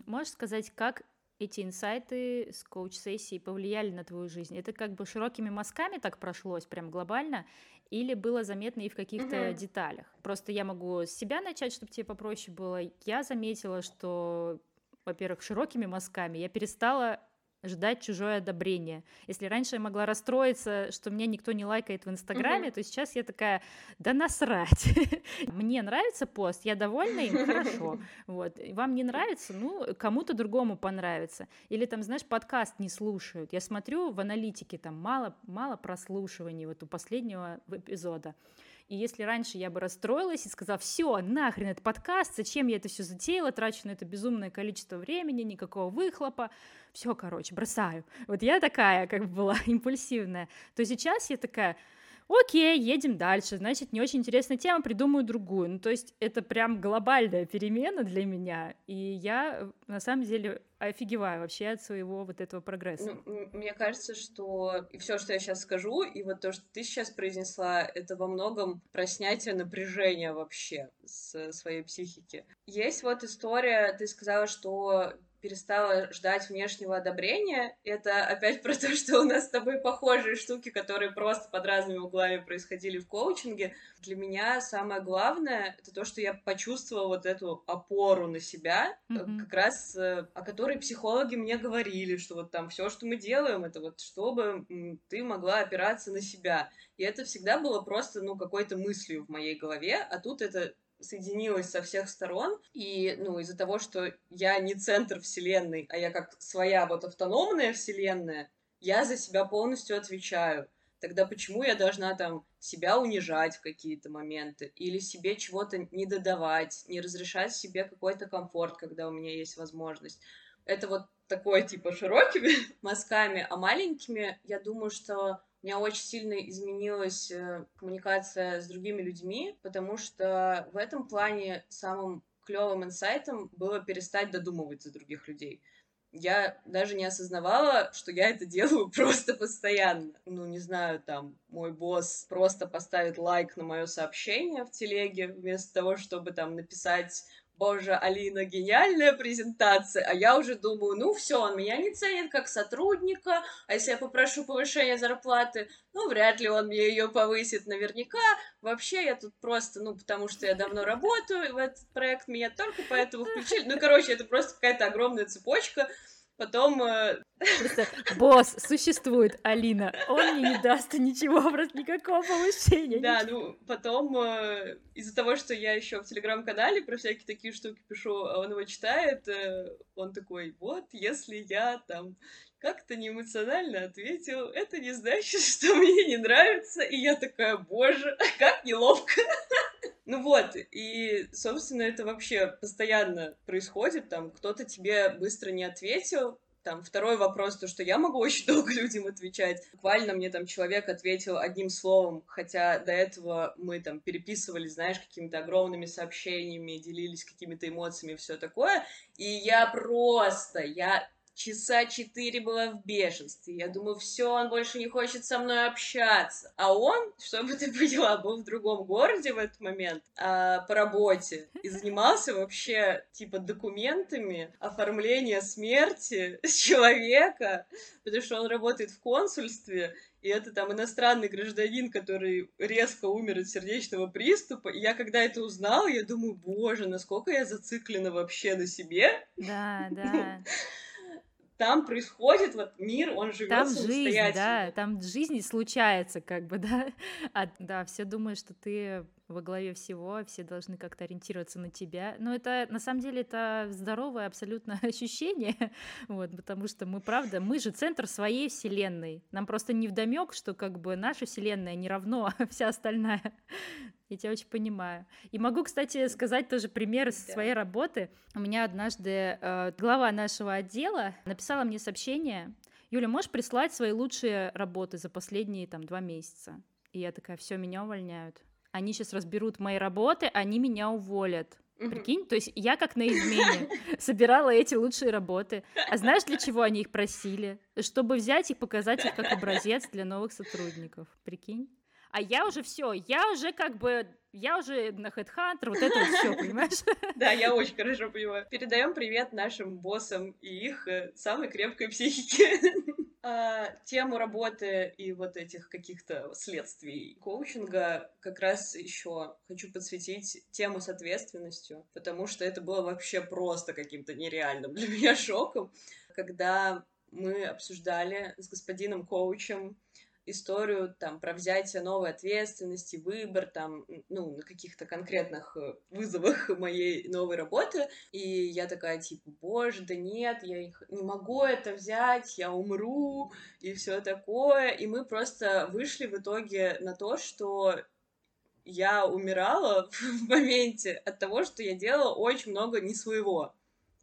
можешь 0.06 0.32
сказать, 0.32 0.72
как 0.74 1.02
эти 1.38 1.60
инсайты 1.60 2.50
с 2.50 2.64
коуч-сессии 2.64 3.38
повлияли 3.38 3.90
на 3.90 4.04
твою 4.04 4.30
жизнь? 4.30 4.56
Это 4.56 4.72
как 4.72 4.94
бы 4.94 5.04
широкими 5.04 5.50
мазками 5.50 5.98
так 5.98 6.18
прошлось, 6.18 6.64
прям 6.64 6.90
глобально, 6.90 7.44
или 7.90 8.14
было 8.14 8.44
заметно 8.44 8.82
и 8.82 8.88
в 8.88 8.94
каких-то 8.94 9.36
uh-huh. 9.36 9.54
деталях? 9.54 10.06
Просто 10.22 10.52
я 10.52 10.64
могу 10.64 11.02
с 11.02 11.10
себя 11.10 11.40
начать, 11.40 11.72
чтобы 11.72 11.92
тебе 11.92 12.04
попроще 12.04 12.54
было. 12.54 12.80
Я 13.04 13.22
заметила, 13.22 13.82
что, 13.82 14.58
во-первых, 15.04 15.42
широкими 15.42 15.86
мазками 15.86 16.38
я 16.38 16.48
перестала 16.48 17.20
ждать 17.68 18.00
чужое 18.00 18.38
одобрение. 18.38 19.02
Если 19.26 19.46
раньше 19.46 19.76
я 19.76 19.80
могла 19.80 20.06
расстроиться, 20.06 20.90
что 20.92 21.10
меня 21.10 21.26
никто 21.26 21.52
не 21.52 21.64
лайкает 21.64 22.06
в 22.06 22.10
Инстаграме, 22.10 22.68
mm-hmm. 22.68 22.72
то 22.72 22.82
сейчас 22.82 23.16
я 23.16 23.22
такая, 23.22 23.62
да 23.98 24.12
насрать. 24.12 24.86
Мне 25.52 25.82
нравится 25.82 26.26
пост, 26.26 26.64
я 26.64 26.74
довольна 26.74 27.20
им, 27.20 27.46
хорошо. 27.46 27.98
Вот. 28.26 28.58
Вам 28.72 28.94
не 28.94 29.04
нравится, 29.04 29.52
ну, 29.52 29.86
кому-то 29.96 30.34
другому 30.34 30.76
понравится. 30.76 31.48
Или 31.68 31.86
там, 31.86 32.02
знаешь, 32.02 32.24
подкаст 32.24 32.78
не 32.78 32.88
слушают. 32.88 33.52
Я 33.52 33.60
смотрю 33.60 34.10
в 34.10 34.20
аналитике, 34.20 34.78
там 34.78 35.00
мало, 35.00 35.36
мало 35.42 35.76
прослушиваний 35.76 36.66
вот 36.66 36.82
у 36.82 36.86
последнего 36.86 37.60
эпизода. 37.70 38.34
И 38.88 38.94
если 38.94 39.24
раньше 39.24 39.58
я 39.58 39.68
бы 39.68 39.80
расстроилась 39.80 40.46
и 40.46 40.48
сказала, 40.48 40.78
все, 40.78 41.18
нахрен 41.18 41.68
этот 41.68 41.82
подкаст, 41.82 42.36
зачем 42.36 42.68
я 42.68 42.76
это 42.76 42.88
все 42.88 43.02
затеяла, 43.02 43.50
трачу 43.50 43.80
на 43.84 43.90
это 43.90 44.04
безумное 44.04 44.48
количество 44.48 44.96
времени, 44.96 45.42
никакого 45.42 45.90
выхлопа, 45.90 46.50
все, 46.92 47.16
короче, 47.16 47.52
бросаю. 47.52 48.04
Вот 48.28 48.42
я 48.42 48.60
такая, 48.60 49.08
как 49.08 49.22
бы 49.22 49.34
была 49.34 49.56
импульсивная. 49.66 50.48
То 50.76 50.84
сейчас 50.84 51.30
я 51.30 51.36
такая, 51.36 51.76
окей, 52.28 52.78
едем 52.78 53.16
дальше, 53.16 53.56
значит, 53.56 53.92
не 53.92 54.00
очень 54.00 54.20
интересная 54.20 54.56
тема, 54.56 54.82
придумаю 54.82 55.24
другую. 55.24 55.70
Ну, 55.70 55.78
то 55.78 55.90
есть 55.90 56.14
это 56.20 56.42
прям 56.42 56.80
глобальная 56.80 57.46
перемена 57.46 58.04
для 58.04 58.24
меня, 58.24 58.74
и 58.86 58.94
я, 58.94 59.70
на 59.86 60.00
самом 60.00 60.24
деле, 60.24 60.62
офигеваю 60.78 61.40
вообще 61.40 61.68
от 61.68 61.82
своего 61.82 62.24
вот 62.24 62.40
этого 62.40 62.60
прогресса. 62.60 63.16
Ну, 63.24 63.48
мне 63.52 63.72
кажется, 63.72 64.14
что 64.14 64.86
все, 64.98 65.18
что 65.18 65.32
я 65.32 65.38
сейчас 65.38 65.60
скажу, 65.60 66.02
и 66.02 66.22
вот 66.22 66.40
то, 66.40 66.52
что 66.52 66.64
ты 66.72 66.82
сейчас 66.82 67.10
произнесла, 67.10 67.82
это 67.82 68.16
во 68.16 68.26
многом 68.26 68.82
про 68.92 69.06
снятие 69.06 69.54
напряжения 69.54 70.32
вообще 70.32 70.90
с 71.04 71.52
своей 71.52 71.82
психики. 71.82 72.44
Есть 72.66 73.02
вот 73.02 73.24
история, 73.24 73.96
ты 73.98 74.06
сказала, 74.06 74.46
что 74.46 75.14
перестала 75.46 76.12
ждать 76.12 76.50
внешнего 76.50 76.96
одобрения. 76.96 77.76
Это 77.84 78.24
опять 78.24 78.62
про 78.62 78.74
то, 78.74 78.88
что 78.96 79.20
у 79.20 79.22
нас 79.22 79.46
с 79.46 79.50
тобой 79.50 79.78
похожие 79.78 80.34
штуки, 80.34 80.70
которые 80.70 81.12
просто 81.12 81.48
под 81.48 81.64
разными 81.64 81.98
углами 81.98 82.38
происходили 82.38 82.98
в 82.98 83.06
коучинге. 83.06 83.74
Для 84.00 84.16
меня 84.16 84.60
самое 84.60 85.00
главное— 85.00 85.76
это 85.78 85.94
то, 85.94 86.04
что 86.04 86.20
я 86.20 86.34
почувствовала 86.34 87.06
вот 87.06 87.26
эту 87.26 87.62
опору 87.68 88.26
на 88.26 88.40
себя, 88.40 88.98
mm-hmm. 89.08 89.38
как 89.38 89.52
раз 89.52 89.96
э, 89.96 90.26
о 90.34 90.42
которой 90.42 90.78
психологи 90.78 91.36
мне 91.36 91.56
говорили, 91.58 92.16
что 92.16 92.34
вот 92.34 92.50
там 92.50 92.68
все, 92.68 92.90
что 92.90 93.06
мы 93.06 93.16
делаем, 93.16 93.64
это 93.64 93.80
вот 93.80 94.00
чтобы 94.00 94.66
ты 95.08 95.22
могла 95.22 95.60
опираться 95.60 96.10
на 96.10 96.20
себя. 96.20 96.70
И 96.96 97.04
это 97.04 97.24
всегда 97.24 97.60
было 97.60 97.82
просто, 97.82 98.20
ну, 98.20 98.36
какой-то 98.36 98.76
мыслью 98.76 99.24
в 99.24 99.28
моей 99.28 99.54
голове, 99.54 99.96
а 99.96 100.18
тут 100.18 100.42
это 100.42 100.74
соединилась 101.00 101.70
со 101.70 101.82
всех 101.82 102.08
сторон, 102.08 102.60
и, 102.72 103.16
ну, 103.18 103.38
из-за 103.38 103.56
того, 103.56 103.78
что 103.78 104.12
я 104.30 104.58
не 104.58 104.74
центр 104.74 105.20
вселенной, 105.20 105.86
а 105.90 105.96
я 105.96 106.10
как 106.10 106.34
своя 106.38 106.86
вот 106.86 107.04
автономная 107.04 107.72
вселенная, 107.72 108.50
я 108.80 109.04
за 109.04 109.16
себя 109.16 109.44
полностью 109.44 109.96
отвечаю. 109.96 110.68
Тогда 111.00 111.26
почему 111.26 111.62
я 111.62 111.74
должна 111.74 112.14
там 112.14 112.46
себя 112.58 112.98
унижать 112.98 113.56
в 113.56 113.60
какие-то 113.60 114.10
моменты 114.10 114.72
или 114.76 114.98
себе 114.98 115.36
чего-то 115.36 115.86
не 115.90 116.06
додавать, 116.06 116.84
не 116.88 117.00
разрешать 117.00 117.54
себе 117.54 117.84
какой-то 117.84 118.26
комфорт, 118.26 118.76
когда 118.76 119.08
у 119.08 119.10
меня 119.10 119.32
есть 119.32 119.56
возможность? 119.56 120.20
Это 120.64 120.88
вот 120.88 121.02
такое 121.28 121.62
типа 121.62 121.92
широкими 121.92 122.50
мазками, 122.82 123.46
а 123.48 123.56
маленькими, 123.56 124.40
я 124.44 124.58
думаю, 124.58 124.90
что 124.90 125.40
у 125.66 125.68
меня 125.68 125.80
очень 125.80 126.04
сильно 126.04 126.34
изменилась 126.34 127.28
э, 127.32 127.64
коммуникация 127.74 128.60
с 128.60 128.68
другими 128.68 129.02
людьми, 129.02 129.58
потому 129.62 129.96
что 129.96 130.68
в 130.72 130.76
этом 130.76 131.08
плане 131.08 131.64
самым 131.68 132.22
клевым 132.44 132.84
инсайтом 132.84 133.50
было 133.56 133.80
перестать 133.80 134.30
додумывать 134.30 134.82
за 134.82 134.92
других 134.92 135.26
людей. 135.26 135.60
Я 136.12 136.56
даже 136.66 136.94
не 136.94 137.04
осознавала, 137.04 137.90
что 137.94 138.12
я 138.12 138.30
это 138.30 138.46
делаю 138.46 138.90
просто 138.94 139.34
постоянно. 139.34 140.12
Ну, 140.24 140.46
не 140.46 140.60
знаю, 140.60 141.02
там, 141.04 141.36
мой 141.48 141.72
босс 141.72 142.26
просто 142.28 142.68
поставит 142.68 143.18
лайк 143.18 143.56
на 143.56 143.64
мое 143.64 143.86
сообщение 143.86 144.64
в 144.64 144.70
телеге, 144.70 145.26
вместо 145.26 145.74
того, 145.74 145.96
чтобы 145.96 146.30
там 146.30 146.54
написать 146.54 147.24
боже, 147.56 147.94
Алина, 147.94 148.44
гениальная 148.44 149.12
презентация, 149.12 150.04
а 150.04 150.14
я 150.14 150.36
уже 150.36 150.54
думаю, 150.56 150.96
ну 150.96 151.14
все, 151.14 151.40
он 151.40 151.56
меня 151.56 151.76
не 151.76 151.92
ценит 151.92 152.30
как 152.30 152.48
сотрудника, 152.48 153.42
а 153.66 153.74
если 153.74 153.92
я 153.92 153.98
попрошу 153.98 154.44
повышения 154.44 154.98
зарплаты, 154.98 155.68
ну, 155.92 156.08
вряд 156.08 156.40
ли 156.40 156.48
он 156.48 156.66
мне 156.66 156.88
ее 156.88 157.08
повысит 157.08 157.66
наверняка, 157.66 158.18
вообще 158.60 159.04
я 159.04 159.16
тут 159.16 159.34
просто, 159.40 159.80
ну, 159.80 159.96
потому 159.96 160.28
что 160.28 160.46
я 160.46 160.54
давно 160.54 160.84
работаю 160.84 161.54
в 161.54 161.56
этот 161.56 161.86
проект, 161.94 162.28
меня 162.28 162.50
только 162.50 162.82
поэтому 162.88 163.24
включили, 163.26 163.68
ну, 163.68 163.78
короче, 163.78 164.12
это 164.12 164.24
просто 164.24 164.54
какая-то 164.54 164.86
огромная 164.86 165.26
цепочка, 165.26 165.88
Потом... 166.36 166.82
Э, 166.82 167.22
просто 167.58 167.86
босс 168.18 168.56
существует, 168.58 169.38
Алина. 169.42 169.94
Он 170.08 170.36
мне 170.36 170.50
не 170.50 170.58
даст 170.62 170.92
ничего, 170.94 171.40
просто 171.50 171.78
никакого 171.78 172.22
повышения. 172.22 173.00
Да, 173.00 173.24
ну, 173.28 173.54
потом 173.66 174.16
э, 174.18 174.78
из-за 174.94 175.14
того, 175.14 175.36
что 175.36 175.54
я 175.54 175.72
еще 175.72 176.00
в 176.00 176.04
телеграм-канале 176.04 176.82
про 176.82 176.96
всякие 176.98 177.26
такие 177.26 177.52
штуки 177.52 177.82
пишу, 177.88 178.26
а 178.26 178.38
он 178.40 178.50
его 178.50 178.62
читает, 178.64 179.26
э, 179.28 179.76
он 179.94 180.12
такой, 180.12 180.54
вот, 180.60 180.84
если 180.92 181.36
я 181.48 181.82
там 181.86 182.16
как-то 182.66 182.96
неэмоционально 182.96 183.84
ответил, 183.84 184.48
это 184.48 184.78
не 184.78 184.92
значит, 184.92 185.40
что 185.52 185.72
мне 185.76 186.06
не 186.06 186.16
нравится. 186.16 186.82
И 186.82 186.96
я 186.96 187.14
такая, 187.14 187.56
боже, 187.56 188.16
как 188.38 188.64
неловко. 188.64 189.20
Ну 190.08 190.22
вот, 190.22 190.54
и, 190.54 191.26
собственно, 191.32 191.82
это 191.82 192.04
вообще 192.04 192.46
постоянно 192.60 193.34
происходит, 193.44 194.08
там, 194.08 194.30
кто-то 194.30 194.64
тебе 194.64 195.08
быстро 195.08 195.50
не 195.50 195.64
ответил, 195.64 196.38
там, 196.62 196.82
второй 196.82 197.16
вопрос, 197.16 197.56
то, 197.56 197.66
что 197.66 197.82
я 197.82 197.98
могу 197.98 198.20
очень 198.20 198.46
долго 198.46 198.72
людям 198.72 199.06
отвечать. 199.06 199.62
Буквально 199.72 200.14
мне 200.14 200.30
там 200.30 200.46
человек 200.46 200.88
ответил 200.88 201.38
одним 201.38 201.70
словом, 201.70 202.22
хотя 202.26 202.78
до 202.78 202.92
этого 202.92 203.54
мы 203.56 203.80
там 203.80 203.98
переписывались, 203.98 204.74
знаешь, 204.74 205.00
какими-то 205.00 205.38
огромными 205.38 205.86
сообщениями, 205.86 206.78
делились 206.78 207.24
какими-то 207.24 207.68
эмоциями, 207.68 208.14
все 208.14 208.36
такое. 208.36 208.84
И 209.16 209.24
я 209.24 209.66
просто, 209.66 210.60
я 210.60 211.08
часа 211.36 211.84
четыре 211.84 212.40
была 212.40 212.70
в 212.70 212.84
бешенстве. 212.84 213.56
Я 213.56 213.68
думаю, 213.68 213.96
все, 213.96 214.32
он 214.32 214.48
больше 214.48 214.78
не 214.78 214.88
хочет 214.88 215.24
со 215.24 215.38
мной 215.38 215.66
общаться. 215.66 216.52
А 216.56 216.74
он, 216.74 217.12
чтобы 217.18 217.54
ты 217.54 217.70
поняла, 217.78 218.16
был 218.16 218.38
в 218.38 218.44
другом 218.44 218.84
городе 218.84 219.32
в 219.32 219.38
этот 219.38 219.60
момент 219.60 220.02
а, 220.16 220.60
по 220.62 220.74
работе 220.74 221.48
и 221.62 221.68
занимался 221.68 222.34
вообще 222.34 223.04
типа 223.12 223.38
документами 223.38 224.52
оформления 224.58 225.42
смерти 225.42 226.40
человека, 226.46 227.66
потому 228.02 228.22
что 228.22 228.40
он 228.40 228.46
работает 228.46 228.90
в 228.90 228.98
консульстве, 229.00 229.94
и 230.22 230.28
это 230.28 230.52
там 230.52 230.72
иностранный 230.72 231.28
гражданин, 231.28 231.90
который 231.90 232.50
резко 232.58 233.04
умер 233.04 233.40
от 233.40 233.48
сердечного 233.48 234.06
приступа. 234.06 234.70
И 234.70 234.80
я 234.80 234.94
когда 234.94 235.22
это 235.22 235.42
узнала, 235.42 235.86
я 235.86 236.02
думаю, 236.02 236.34
боже, 236.34 236.88
насколько 236.88 237.30
я 237.30 237.44
зациклена 237.44 238.10
вообще 238.10 238.56
на 238.56 238.66
себе. 238.66 239.28
Да, 239.36 239.88
да. 239.92 240.42
Там 241.56 241.86
происходит 241.86 242.54
вот 242.54 242.72
мир, 242.78 243.12
он 243.16 243.32
живет 243.32 243.50
там 243.50 243.68
жизнь, 243.68 244.18
да, 244.34 244.70
там 244.72 245.00
жизнь 245.00 245.40
случается, 245.40 246.20
как 246.20 246.46
бы, 246.46 246.58
да. 246.58 246.88
А, 247.32 247.46
да, 247.58 247.84
все 247.84 248.04
думают, 248.04 248.38
что 248.38 248.52
ты 248.54 249.06
во 249.28 249.40
главе 249.40 249.74
всего, 249.74 250.20
все 250.26 250.44
должны 250.44 250.76
как-то 250.76 251.04
ориентироваться 251.04 251.58
на 251.58 251.70
тебя. 251.70 252.14
Но 252.18 252.34
это, 252.34 252.66
на 252.70 252.78
самом 252.78 253.00
деле, 253.00 253.22
это 253.22 253.66
здоровое 253.70 254.26
абсолютно 254.26 254.78
ощущение, 254.82 255.72
вот, 256.08 256.30
потому 256.36 256.68
что 256.68 256.86
мы, 256.86 257.00
правда, 257.00 257.40
мы 257.40 257.58
же 257.58 257.70
центр 257.70 258.06
своей 258.06 258.48
вселенной. 258.48 259.24
Нам 259.32 259.46
просто 259.46 259.72
не 259.72 259.88
вдомек, 259.88 260.32
что 260.32 260.54
как 260.54 260.78
бы 260.78 260.96
наша 260.96 261.26
вселенная 261.26 261.74
не 261.74 261.88
равно, 261.88 262.30
а 262.38 262.46
вся 262.46 262.68
остальная. 262.68 263.32
Я 264.08 264.16
тебя 264.16 264.32
очень 264.32 264.48
понимаю. 264.48 265.06
И 265.32 265.38
могу, 265.38 265.64
кстати, 265.64 266.06
сказать 266.08 266.48
тоже 266.48 266.68
пример 266.68 267.08
из 267.08 267.24
да. 267.24 267.32
своей 267.32 267.52
работы. 267.52 268.10
У 268.34 268.40
меня 268.40 268.64
однажды 268.64 269.38
э, 269.40 269.72
глава 269.78 270.12
нашего 270.12 270.54
отдела 270.54 271.14
написала 271.24 271.64
мне 271.64 271.78
сообщение, 271.78 272.54
Юля, 272.90 273.08
можешь 273.08 273.30
прислать 273.30 273.72
свои 273.74 273.90
лучшие 273.90 274.52
работы 274.54 274.96
за 274.96 275.10
последние 275.10 275.66
там 275.66 275.82
два 275.82 276.00
месяца? 276.00 276.62
И 276.92 277.00
я 277.00 277.10
такая, 277.10 277.36
все, 277.36 277.56
меня 277.56 277.82
увольняют 277.82 278.40
они 278.76 278.92
сейчас 278.92 279.12
разберут 279.12 279.58
мои 279.58 279.78
работы, 279.78 280.26
они 280.26 280.58
меня 280.58 280.90
уволят. 280.90 281.58
Угу. 281.80 281.90
Прикинь, 281.90 282.26
то 282.26 282.34
есть 282.34 282.52
я 282.54 282.76
как 282.76 282.96
на 282.96 283.06
измене 283.06 283.68
собирала 283.98 284.50
эти 284.50 284.74
лучшие 284.74 285.10
работы. 285.10 285.62
А 285.90 285.96
знаешь, 285.96 286.24
для 286.24 286.36
чего 286.36 286.62
они 286.62 286.82
их 286.82 286.90
просили? 286.90 287.58
Чтобы 287.80 288.16
взять 288.16 288.50
и 288.50 288.54
показать 288.54 289.04
их 289.04 289.14
как 289.14 289.32
образец 289.32 289.88
для 289.90 290.04
новых 290.04 290.32
сотрудников. 290.32 291.08
Прикинь? 291.24 291.68
А 292.16 292.20
я 292.22 292.46
уже 292.46 292.62
все, 292.62 292.94
я 292.94 293.30
уже 293.30 293.52
как 293.52 293.76
бы, 293.76 294.06
я 294.32 294.56
уже 294.56 294.90
на 294.92 295.08
Headhunter, 295.08 295.68
вот 295.68 295.82
это 295.82 295.98
вот 295.98 296.08
все, 296.18 296.34
понимаешь? 296.38 296.82
Да, 297.14 297.30
я 297.30 297.54
очень 297.54 297.76
хорошо 297.76 298.10
понимаю. 298.10 298.46
Передаем 298.50 298.94
привет 298.94 299.34
нашим 299.34 299.76
боссам 299.76 300.30
и 300.40 300.48
их 300.48 300.88
э, 300.88 301.12
самой 301.14 301.50
крепкой 301.50 301.88
психике. 301.88 302.58
А, 303.28 303.70
тему 303.84 304.18
работы 304.18 304.94
и 304.96 305.12
вот 305.12 305.36
этих 305.36 305.68
каких-то 305.68 306.32
следствий 306.32 307.16
коучинга 307.20 308.08
как 308.20 308.38
раз 308.38 308.76
еще 308.76 309.36
хочу 309.48 309.72
подсветить 309.72 310.46
тему 310.52 310.80
с 310.80 310.88
ответственностью, 310.88 311.84
потому 311.92 312.28
что 312.28 312.44
это 312.44 312.60
было 312.60 312.82
вообще 312.82 313.20
просто 313.20 313.72
каким-то 313.72 314.14
нереальным 314.14 314.74
для 314.74 314.86
меня 314.96 315.16
шоком, 315.16 315.72
когда 316.14 316.84
мы 317.10 317.46
обсуждали 317.46 318.32
с 318.38 318.48
господином 318.48 319.04
коучем 319.04 319.76
историю 320.26 320.94
там 320.98 321.20
про 321.20 321.32
взятие 321.32 321.82
новой 321.82 322.10
ответственности, 322.10 322.96
выбор 322.96 323.46
там, 323.46 323.86
ну, 324.08 324.36
на 324.36 324.42
каких-то 324.42 324.84
конкретных 324.86 325.56
э, 325.56 325.74
вызовах 325.90 326.48
моей 326.58 327.08
новой 327.08 327.36
работы. 327.36 327.88
И 328.12 328.18
я 328.18 328.66
такая, 328.66 329.00
типа, 329.00 329.30
боже, 329.40 329.82
да 329.82 329.94
нет, 329.94 330.42
я 330.42 330.62
не 330.62 331.02
могу 331.02 331.42
это 331.42 331.72
взять, 331.72 332.38
я 332.38 332.52
умру, 332.52 333.32
и 333.60 333.72
все 333.72 334.00
такое. 334.00 334.70
И 334.70 334.86
мы 334.86 335.04
просто 335.04 335.68
вышли 335.72 336.06
в 336.06 336.14
итоге 336.14 336.78
на 336.80 336.94
то, 336.94 337.16
что 337.16 337.80
я 338.64 339.06
умирала 339.06 339.88
в 339.92 340.28
моменте 340.28 340.94
от 341.04 341.18
того, 341.18 341.44
что 341.44 341.62
я 341.62 341.74
делала 341.74 342.14
очень 342.14 342.50
много 342.50 342.80
не 342.80 342.94
своего 342.94 343.55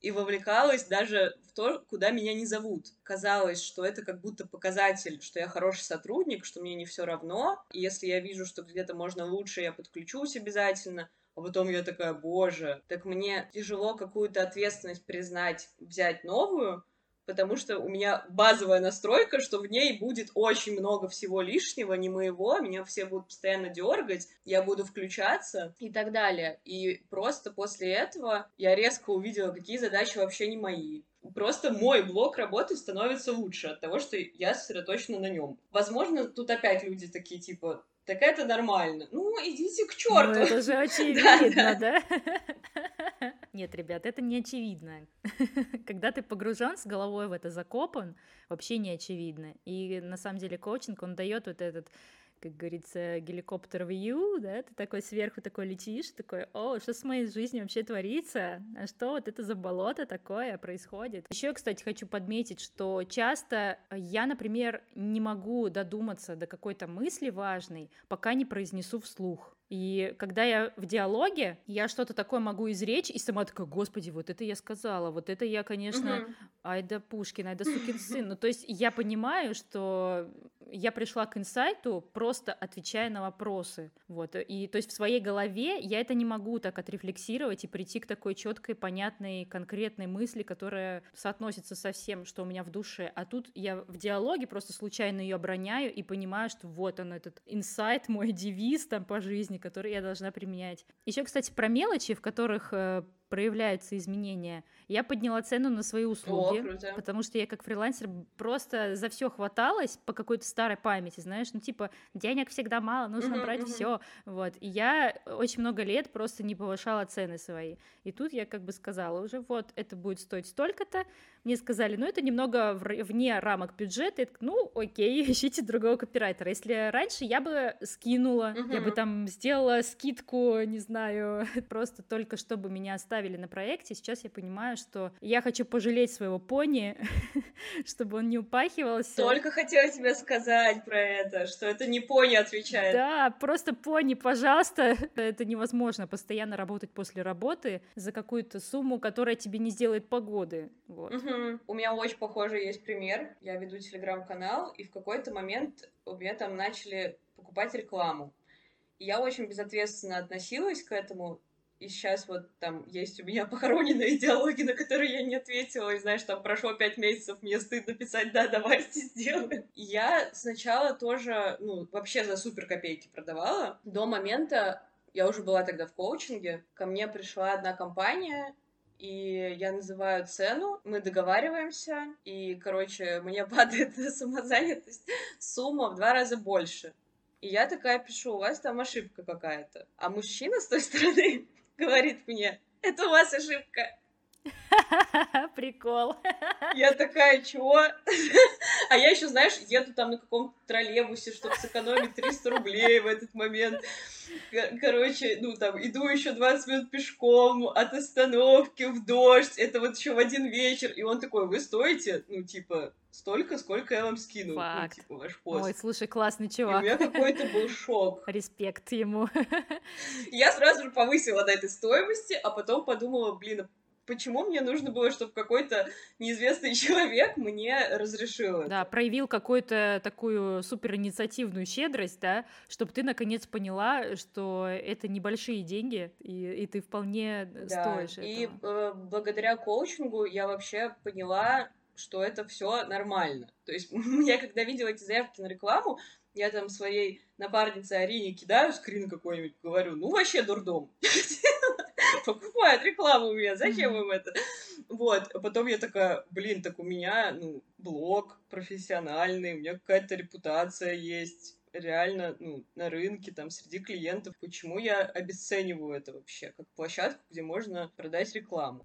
и 0.03 0.11
вовлекалась 0.11 0.83
даже 0.83 1.33
в 1.47 1.53
то, 1.53 1.79
куда 1.79 2.11
меня 2.11 2.33
не 2.33 2.45
зовут. 2.45 2.87
Казалось, 3.03 3.63
что 3.63 3.85
это 3.85 4.03
как 4.03 4.19
будто 4.19 4.45
показатель, 4.45 5.21
что 5.21 5.39
я 5.39 5.47
хороший 5.47 5.83
сотрудник, 5.83 6.43
что 6.43 6.59
мне 6.61 6.75
не 6.75 6.85
все 6.85 7.05
равно, 7.05 7.63
и 7.71 7.79
если 7.79 8.07
я 8.07 8.19
вижу, 8.19 8.45
что 8.45 8.63
где-то 8.63 8.93
можно 8.95 9.25
лучше, 9.25 9.61
я 9.61 9.71
подключусь 9.71 10.35
обязательно, 10.35 11.09
а 11.35 11.41
потом 11.41 11.69
я 11.69 11.83
такая, 11.83 12.13
боже, 12.13 12.83
так 12.89 13.05
мне 13.05 13.49
тяжело 13.53 13.95
какую-то 13.95 14.43
ответственность 14.43 15.05
признать, 15.05 15.69
взять 15.79 16.25
новую, 16.25 16.83
потому 17.25 17.55
что 17.55 17.79
у 17.79 17.88
меня 17.88 18.25
базовая 18.29 18.79
настройка, 18.79 19.39
что 19.39 19.59
в 19.59 19.67
ней 19.67 19.97
будет 19.99 20.29
очень 20.33 20.73
много 20.73 21.07
всего 21.07 21.41
лишнего, 21.41 21.93
не 21.93 22.09
моего, 22.09 22.59
меня 22.59 22.83
все 22.83 23.05
будут 23.05 23.27
постоянно 23.27 23.69
дергать, 23.69 24.27
я 24.45 24.62
буду 24.62 24.86
включаться 24.86 25.75
и 25.79 25.91
так 25.91 26.12
далее. 26.12 26.59
И 26.65 27.03
просто 27.09 27.51
после 27.51 27.93
этого 27.93 28.49
я 28.57 28.75
резко 28.75 29.12
увидела, 29.12 29.51
какие 29.51 29.77
задачи 29.77 30.17
вообще 30.17 30.47
не 30.47 30.57
мои. 30.57 31.03
Просто 31.33 31.71
мой 31.71 32.03
блок 32.03 32.38
работы 32.38 32.75
становится 32.75 33.31
лучше 33.31 33.67
от 33.67 33.79
того, 33.79 33.99
что 33.99 34.17
я 34.17 34.53
сосредоточена 34.53 35.19
на 35.19 35.29
нем. 35.29 35.57
Возможно, 35.71 36.25
тут 36.25 36.49
опять 36.49 36.83
люди 36.83 37.07
такие 37.07 37.39
типа, 37.39 37.86
так 38.05 38.21
это 38.21 38.45
нормально. 38.45 39.07
Ну, 39.11 39.33
идите 39.43 39.85
к 39.85 39.95
черту. 39.95 40.33
Ну, 40.33 40.45
это 40.45 40.61
же 40.61 40.73
очевидно, 40.77 41.75
да? 41.79 42.03
Нет, 43.53 43.75
ребят, 43.75 44.05
это 44.05 44.21
не 44.21 44.39
очевидно. 44.39 45.07
Когда 45.85 46.11
ты 46.11 46.21
погружен 46.21 46.77
с 46.77 46.85
головой 46.85 47.27
в 47.27 47.31
это 47.31 47.49
закопан, 47.49 48.15
вообще 48.49 48.77
не 48.77 48.91
очевидно. 48.91 49.53
И 49.65 50.01
на 50.01 50.17
самом 50.17 50.39
деле 50.39 50.57
коучинг, 50.57 51.03
он 51.03 51.15
дает 51.15 51.47
вот 51.47 51.61
этот 51.61 51.87
как 52.43 52.58
говорится, 52.58 53.21
геликоптер 53.21 53.84
view, 53.84 54.38
да, 54.39 54.62
ты 54.63 54.73
такой 54.75 55.01
сверху 55.01 55.41
такой 55.41 55.65
летишь, 55.65 56.12
такой, 56.12 56.47
о, 56.51 56.77
что 56.77 56.93
с 56.93 57.06
моей 57.06 57.25
жизнью 57.25 57.63
вообще 57.63 57.84
творится, 57.84 58.62
а 58.77 58.86
что 58.86 59.12
вот 59.12 59.29
это 59.29 59.43
за 59.43 59.56
болото 59.56 60.06
такое 60.06 60.58
происходит. 60.58 61.25
Еще, 61.32 61.53
кстати, 61.53 61.82
хочу 61.82 62.06
подметить, 62.06 62.60
что 62.60 63.03
часто 63.06 63.79
я, 63.95 64.25
например, 64.25 64.84
не 64.93 65.21
могу 65.21 65.69
додуматься 65.69 66.36
до 66.36 66.45
какой-то 66.45 66.86
мысли 66.86 67.29
важной, 67.29 67.89
пока 68.10 68.34
не 68.34 68.43
произнесу 68.43 68.99
вслух. 68.99 69.56
И 69.69 70.13
когда 70.19 70.43
я 70.43 70.71
в 70.75 70.86
диалоге, 70.86 71.58
я 71.65 71.88
что-то 71.88 72.13
такое 72.13 72.39
могу 72.39 72.69
изречь, 72.69 73.10
и 73.10 73.17
сама 73.17 73.43
такая, 73.43 73.65
господи, 73.65 74.12
вот 74.12 74.29
это 74.29 74.43
я 74.43 74.56
сказала, 74.56 75.10
вот 75.10 75.29
это 75.29 75.45
я, 75.45 75.63
конечно, 75.63 76.23
угу. 76.23 76.34
айда 76.62 76.99
Пушкин, 76.99 77.47
айда 77.47 77.63
сукин 77.63 77.97
сын. 77.97 78.27
Ну, 78.27 78.36
то 78.36 78.45
есть 78.45 78.65
я 78.67 78.91
понимаю, 78.91 79.56
что 79.56 80.29
я 80.73 80.91
пришла 80.91 81.25
к 81.25 81.38
инсайту, 81.38 82.01
просто 82.13 82.51
отвечая 82.51 83.09
на 83.09 83.21
вопросы. 83.21 83.91
Вот. 84.07 84.36
И 84.36 84.67
то 84.67 84.77
есть 84.77 84.89
в 84.89 84.93
своей 84.93 85.19
голове 85.19 85.79
я 85.79 86.01
это 86.01 86.13
не 86.13 86.25
могу 86.25 86.59
так 86.59 86.77
отрефлексировать 86.79 87.63
и 87.63 87.67
прийти 87.67 87.99
к 87.99 88.07
такой 88.07 88.36
четкой, 88.36 88.75
понятной, 88.75 89.45
конкретной 89.45 90.07
мысли, 90.07 90.43
которая 90.43 91.03
соотносится 91.13 91.75
со 91.75 91.91
всем, 91.91 92.25
что 92.25 92.43
у 92.43 92.45
меня 92.45 92.63
в 92.63 92.71
душе. 92.71 93.12
А 93.15 93.25
тут 93.25 93.49
я 93.53 93.77
в 93.77 93.97
диалоге 93.97 94.47
просто 94.47 94.73
случайно 94.73 95.21
ее 95.21 95.36
обороняю 95.36 95.93
и 95.93 96.01
понимаю, 96.01 96.49
что 96.49 96.67
вот 96.67 96.99
он, 96.99 97.13
этот 97.13 97.41
инсайт, 97.45 98.07
мой 98.09 98.31
девиз 98.31 98.88
там 98.88 99.05
по 99.05 99.21
жизни, 99.21 99.57
которые 99.57 99.93
я 99.93 100.01
должна 100.01 100.31
применять. 100.31 100.86
Еще, 101.05 101.23
кстати, 101.23 101.51
про 101.51 101.67
мелочи, 101.67 102.13
в 102.13 102.21
которых 102.21 102.69
э, 102.73 103.03
проявляются 103.34 103.98
изменения. 103.98 104.63
Я 104.88 105.04
подняла 105.04 105.41
цену 105.41 105.72
на 105.72 105.82
свои 105.82 106.06
услуги, 106.06 106.60
О, 106.60 106.93
потому 106.93 107.24
что 107.24 107.39
я 107.39 107.48
как 107.48 107.63
фрилансер 107.63 108.08
просто 108.38 108.96
за 108.96 109.10
все 109.10 109.32
хваталась 109.32 109.98
по 110.06 110.13
какой-то 110.13 110.46
старой 110.46 110.78
памяти, 110.78 111.19
знаешь, 111.19 111.48
ну 111.52 111.60
типа 111.60 111.89
денег 112.13 112.52
всегда 112.52 112.80
мало, 112.80 113.08
нужно 113.08 113.34
uh-huh, 113.34 113.43
брать 113.43 113.62
uh-huh. 113.62 113.74
все, 113.74 114.00
вот. 114.26 114.54
И 114.60 114.67
я 114.67 115.15
очень 115.26 115.62
много 115.62 115.82
лет 115.82 116.12
просто 116.12 116.43
не 116.43 116.54
повышала 116.54 117.06
цены 117.06 117.39
свои. 117.39 117.78
И 118.04 118.12
тут 118.12 118.34
я 118.34 118.46
как 118.46 118.62
бы 118.62 118.72
сказала 118.72 119.24
уже, 119.24 119.39
вот 119.39 119.72
это 119.76 119.96
будет 119.96 120.19
стоить 120.19 120.46
столько-то. 120.46 121.04
Мне 121.43 121.58
сказали, 121.58 121.96
ну 121.96 122.06
это 122.06 122.22
немного 122.22 122.76
вне 122.76 123.39
рамок 123.39 123.76
бюджета. 123.76 124.22
Я 124.22 124.28
так, 124.28 124.41
ну 124.41 124.72
окей, 124.76 125.24
ищите 125.32 125.63
другого 125.63 125.96
копирайтера. 125.96 126.50
Если 126.50 126.91
раньше 126.91 127.26
я 127.26 127.41
бы 127.41 127.76
скинула, 127.82 128.54
uh-huh. 128.56 128.74
я 128.76 128.82
бы 128.82 128.91
там 128.91 129.28
сделала 129.28 129.82
скидку, 129.82 130.60
не 130.62 130.78
знаю, 130.78 131.48
просто 131.69 132.04
только 132.04 132.38
чтобы 132.38 132.69
меня 132.69 132.93
оставили 132.93 133.22
оставили 133.23 133.38
на 133.38 133.47
проекте, 133.47 133.95
сейчас 133.95 134.23
я 134.23 134.29
понимаю, 134.29 134.75
что 134.75 135.12
я 135.21 135.41
хочу 135.41 135.63
пожалеть 135.65 136.12
своего 136.12 136.39
пони, 136.39 136.97
чтобы 137.86 138.17
он 138.17 138.29
не 138.29 138.38
упахивался. 138.38 139.15
Только 139.15 139.49
хотела 139.49 139.89
тебе 139.89 140.13
сказать 140.13 140.83
про 140.83 140.99
это, 140.99 141.47
что 141.47 141.65
это 141.65 141.88
не 141.88 142.01
пони 142.01 142.36
отвечает. 142.36 142.93
Да, 142.93 143.29
просто 143.39 143.73
пони, 143.73 144.15
пожалуйста. 144.15 144.97
Это 145.15 145.45
невозможно 145.45 146.07
постоянно 146.07 146.57
работать 146.57 146.91
после 146.91 147.21
работы 147.21 147.81
за 147.95 148.12
какую-то 148.12 148.59
сумму, 148.59 148.99
которая 148.99 149.36
тебе 149.36 149.59
не 149.59 149.69
сделает 149.69 150.09
погоды. 150.09 150.69
Вот. 150.88 151.13
Угу. 151.13 151.59
У 151.67 151.73
меня 151.73 151.93
очень 151.93 152.17
похожий 152.17 152.65
есть 152.65 152.83
пример. 152.83 153.36
Я 153.41 153.55
веду 153.55 153.77
телеграм-канал, 153.77 154.73
и 154.77 154.83
в 154.83 154.91
какой-то 154.91 155.31
момент 155.31 155.89
у 156.05 156.15
меня 156.15 156.33
там 156.36 156.55
начали 156.57 157.17
покупать 157.36 157.73
рекламу. 157.73 158.33
И 158.99 159.05
я 159.05 159.21
очень 159.21 159.45
безответственно 159.45 160.17
относилась 160.17 160.83
к 160.83 160.91
этому, 160.91 161.39
И 161.84 161.89
сейчас 161.89 162.30
вот 162.30 162.48
там 162.60 162.86
есть 162.88 163.19
у 163.19 163.26
меня 163.26 163.46
похороненные 163.54 164.17
диалоги, 164.17 164.63
на 164.63 164.74
которые 164.74 165.12
я 165.12 165.24
не 165.24 165.36
ответила. 165.36 165.89
И 165.89 166.00
знаешь, 166.00 166.24
там 166.24 166.41
прошло 166.41 166.74
пять 166.74 166.98
месяцев, 166.98 167.39
мне 167.41 167.60
стыдно 167.60 167.93
писать, 167.93 168.32
да, 168.32 168.48
давайте 168.48 169.02
сделаем. 169.02 169.65
Я 169.76 170.30
сначала 170.34 170.93
тоже, 170.93 171.58
ну, 171.60 171.86
вообще 171.91 172.24
за 172.24 172.38
супер 172.38 172.67
копейки 172.67 173.10
продавала. 173.13 173.82
До 173.84 174.06
момента, 174.06 174.82
я 175.13 175.28
уже 175.28 175.43
была 175.43 175.63
тогда 175.63 175.86
в 175.86 175.93
коучинге, 175.93 176.63
ко 176.74 176.86
мне 176.86 177.06
пришла 177.10 177.52
одна 177.52 177.74
компания, 177.74 178.56
и 178.98 179.54
я 179.60 179.74
называю 179.74 180.26
цену, 180.26 180.80
мы 180.86 181.02
договариваемся, 181.02 182.15
и, 182.24 182.56
короче, 182.56 183.19
мне 183.19 183.46
падает 183.46 183.98
самозанятость, 183.98 185.06
сумма 185.38 185.89
в 185.89 185.96
два 185.96 186.13
раза 186.13 186.38
больше. 186.38 186.93
И 187.41 187.50
я 187.50 187.67
такая 187.67 188.00
пишу, 188.00 188.36
у 188.36 188.39
вас 188.39 188.62
там 188.62 188.80
ошибка 188.80 189.22
какая-то. 189.22 189.86
А 189.98 190.10
мужчина 190.10 190.62
с 190.62 190.67
той 190.67 190.80
стороны 190.80 191.46
говорит 191.77 192.27
мне, 192.27 192.62
это 192.81 193.07
у 193.07 193.09
вас 193.09 193.33
ошибка. 193.33 193.97
Прикол. 195.56 196.15
Я 196.75 196.93
такая, 196.93 197.41
чего? 197.41 197.79
А 198.89 198.97
я 198.97 199.10
еще, 199.10 199.27
знаешь, 199.27 199.53
еду 199.69 199.93
там 199.93 200.12
на 200.12 200.17
каком-то 200.17 200.53
троллейбусе, 200.67 201.32
чтобы 201.32 201.56
сэкономить 201.56 202.13
300 202.15 202.49
рублей 202.49 202.99
в 202.99 203.08
этот 203.08 203.34
момент. 203.34 203.82
Короче, 204.82 205.39
ну 205.41 205.53
там, 205.56 205.82
иду 205.84 206.08
еще 206.08 206.34
20 206.34 206.67
минут 206.67 206.91
пешком 206.91 207.69
от 207.69 207.93
остановки 207.93 208.84
в 208.84 209.03
дождь. 209.06 209.58
Это 209.58 209.79
вот 209.79 209.97
еще 209.97 210.13
в 210.13 210.19
один 210.19 210.45
вечер. 210.45 210.91
И 210.91 211.01
он 211.01 211.19
такой, 211.19 211.47
вы 211.47 211.60
стоите, 211.60 212.23
ну, 212.27 212.43
типа, 212.43 212.93
столько, 213.10 213.58
сколько 213.58 213.95
я 213.95 214.03
вам 214.03 214.17
скину. 214.17 214.53
Ну, 214.53 214.60
Факт. 214.60 214.97
Ну, 214.97 215.03
типа, 215.03 215.15
ваш 215.15 215.39
пост. 215.39 215.65
Ой, 215.65 215.75
слушай, 215.75 216.08
классный 216.08 216.49
чувак. 216.49 216.75
И 216.75 216.77
у 216.77 216.82
меня 216.82 216.97
какой-то 216.97 217.45
был 217.47 217.69
шок. 217.69 218.23
Респект 218.27 218.91
ему. 218.91 219.29
Я 220.32 220.51
сразу 220.51 220.84
же 220.84 220.91
повысила 220.91 221.43
на 221.43 221.51
этой 221.51 221.69
стоимости, 221.69 222.34
а 222.34 222.49
потом 222.49 222.86
подумала, 222.86 223.34
блин, 223.34 223.67
почему 224.05 224.45
мне 224.45 224.61
нужно 224.61 224.91
было, 224.91 225.11
чтобы 225.11 225.31
какой-то 225.31 225.89
неизвестный 226.19 226.73
человек 226.75 227.37
мне 227.37 227.87
разрешил 227.89 228.61
это? 228.61 228.69
Да, 228.69 228.85
проявил 228.85 229.27
какую-то 229.27 230.01
такую 230.03 230.63
супер 230.63 230.95
инициативную 230.95 231.65
щедрость, 231.65 232.19
да, 232.19 232.45
чтобы 232.67 232.91
ты 232.91 233.03
наконец 233.03 233.45
поняла, 233.47 234.15
что 234.15 234.67
это 234.67 235.07
небольшие 235.07 235.63
деньги, 235.63 236.11
и, 236.19 236.63
и 236.63 236.67
ты 236.67 236.81
вполне 236.81 237.45
да, 237.45 237.67
стоишь 237.67 238.17
и 238.17 238.43
этого. 238.43 238.91
э, 238.91 238.93
благодаря 238.93 239.55
коучингу 239.57 240.25
я 240.25 240.47
вообще 240.47 240.95
поняла, 241.03 241.69
что 241.95 242.23
это 242.23 242.45
все 242.45 242.85
нормально. 242.85 243.51
То 243.65 243.71
есть 243.71 243.91
я 244.25 244.37
когда 244.37 244.63
видела 244.63 244.89
эти 244.89 245.03
заявки 245.03 245.41
на 245.41 245.47
рекламу, 245.47 245.99
я 246.33 246.49
там 246.49 246.69
своей 246.69 247.21
напарнице 247.43 247.93
Арине 247.93 248.34
кидаю 248.34 248.73
скрин 248.73 249.10
какой-нибудь, 249.10 249.53
говорю, 249.62 249.95
ну 249.95 250.10
вообще 250.10 250.41
дурдом. 250.41 250.91
покупают 252.25 252.84
рекламу 252.84 253.27
у 253.27 253.34
меня, 253.34 253.56
зачем 253.56 253.95
им 253.95 254.12
это? 254.12 254.34
Вот, 254.89 255.29
а 255.34 255.39
потом 255.39 255.67
я 255.67 255.77
такая, 255.77 256.25
блин, 256.32 256.62
так 256.62 256.79
у 256.79 256.84
меня, 256.84 257.32
ну, 257.32 257.63
блог 257.77 258.39
профессиональный, 258.49 259.53
у 259.53 259.60
меня 259.60 259.73
какая-то 259.73 260.15
репутация 260.15 260.93
есть, 260.93 261.58
реально, 261.73 262.36
ну, 262.39 262.63
на 262.75 262.89
рынке, 262.89 263.32
там, 263.32 263.49
среди 263.49 263.79
клиентов. 263.79 264.36
Почему 264.39 264.77
я 264.77 265.01
обесцениваю 265.01 265.95
это 265.95 266.13
вообще, 266.13 266.53
как 266.56 266.67
площадку, 266.75 267.21
где 267.29 267.41
можно 267.41 267.91
продать 267.97 268.34
рекламу? 268.36 268.84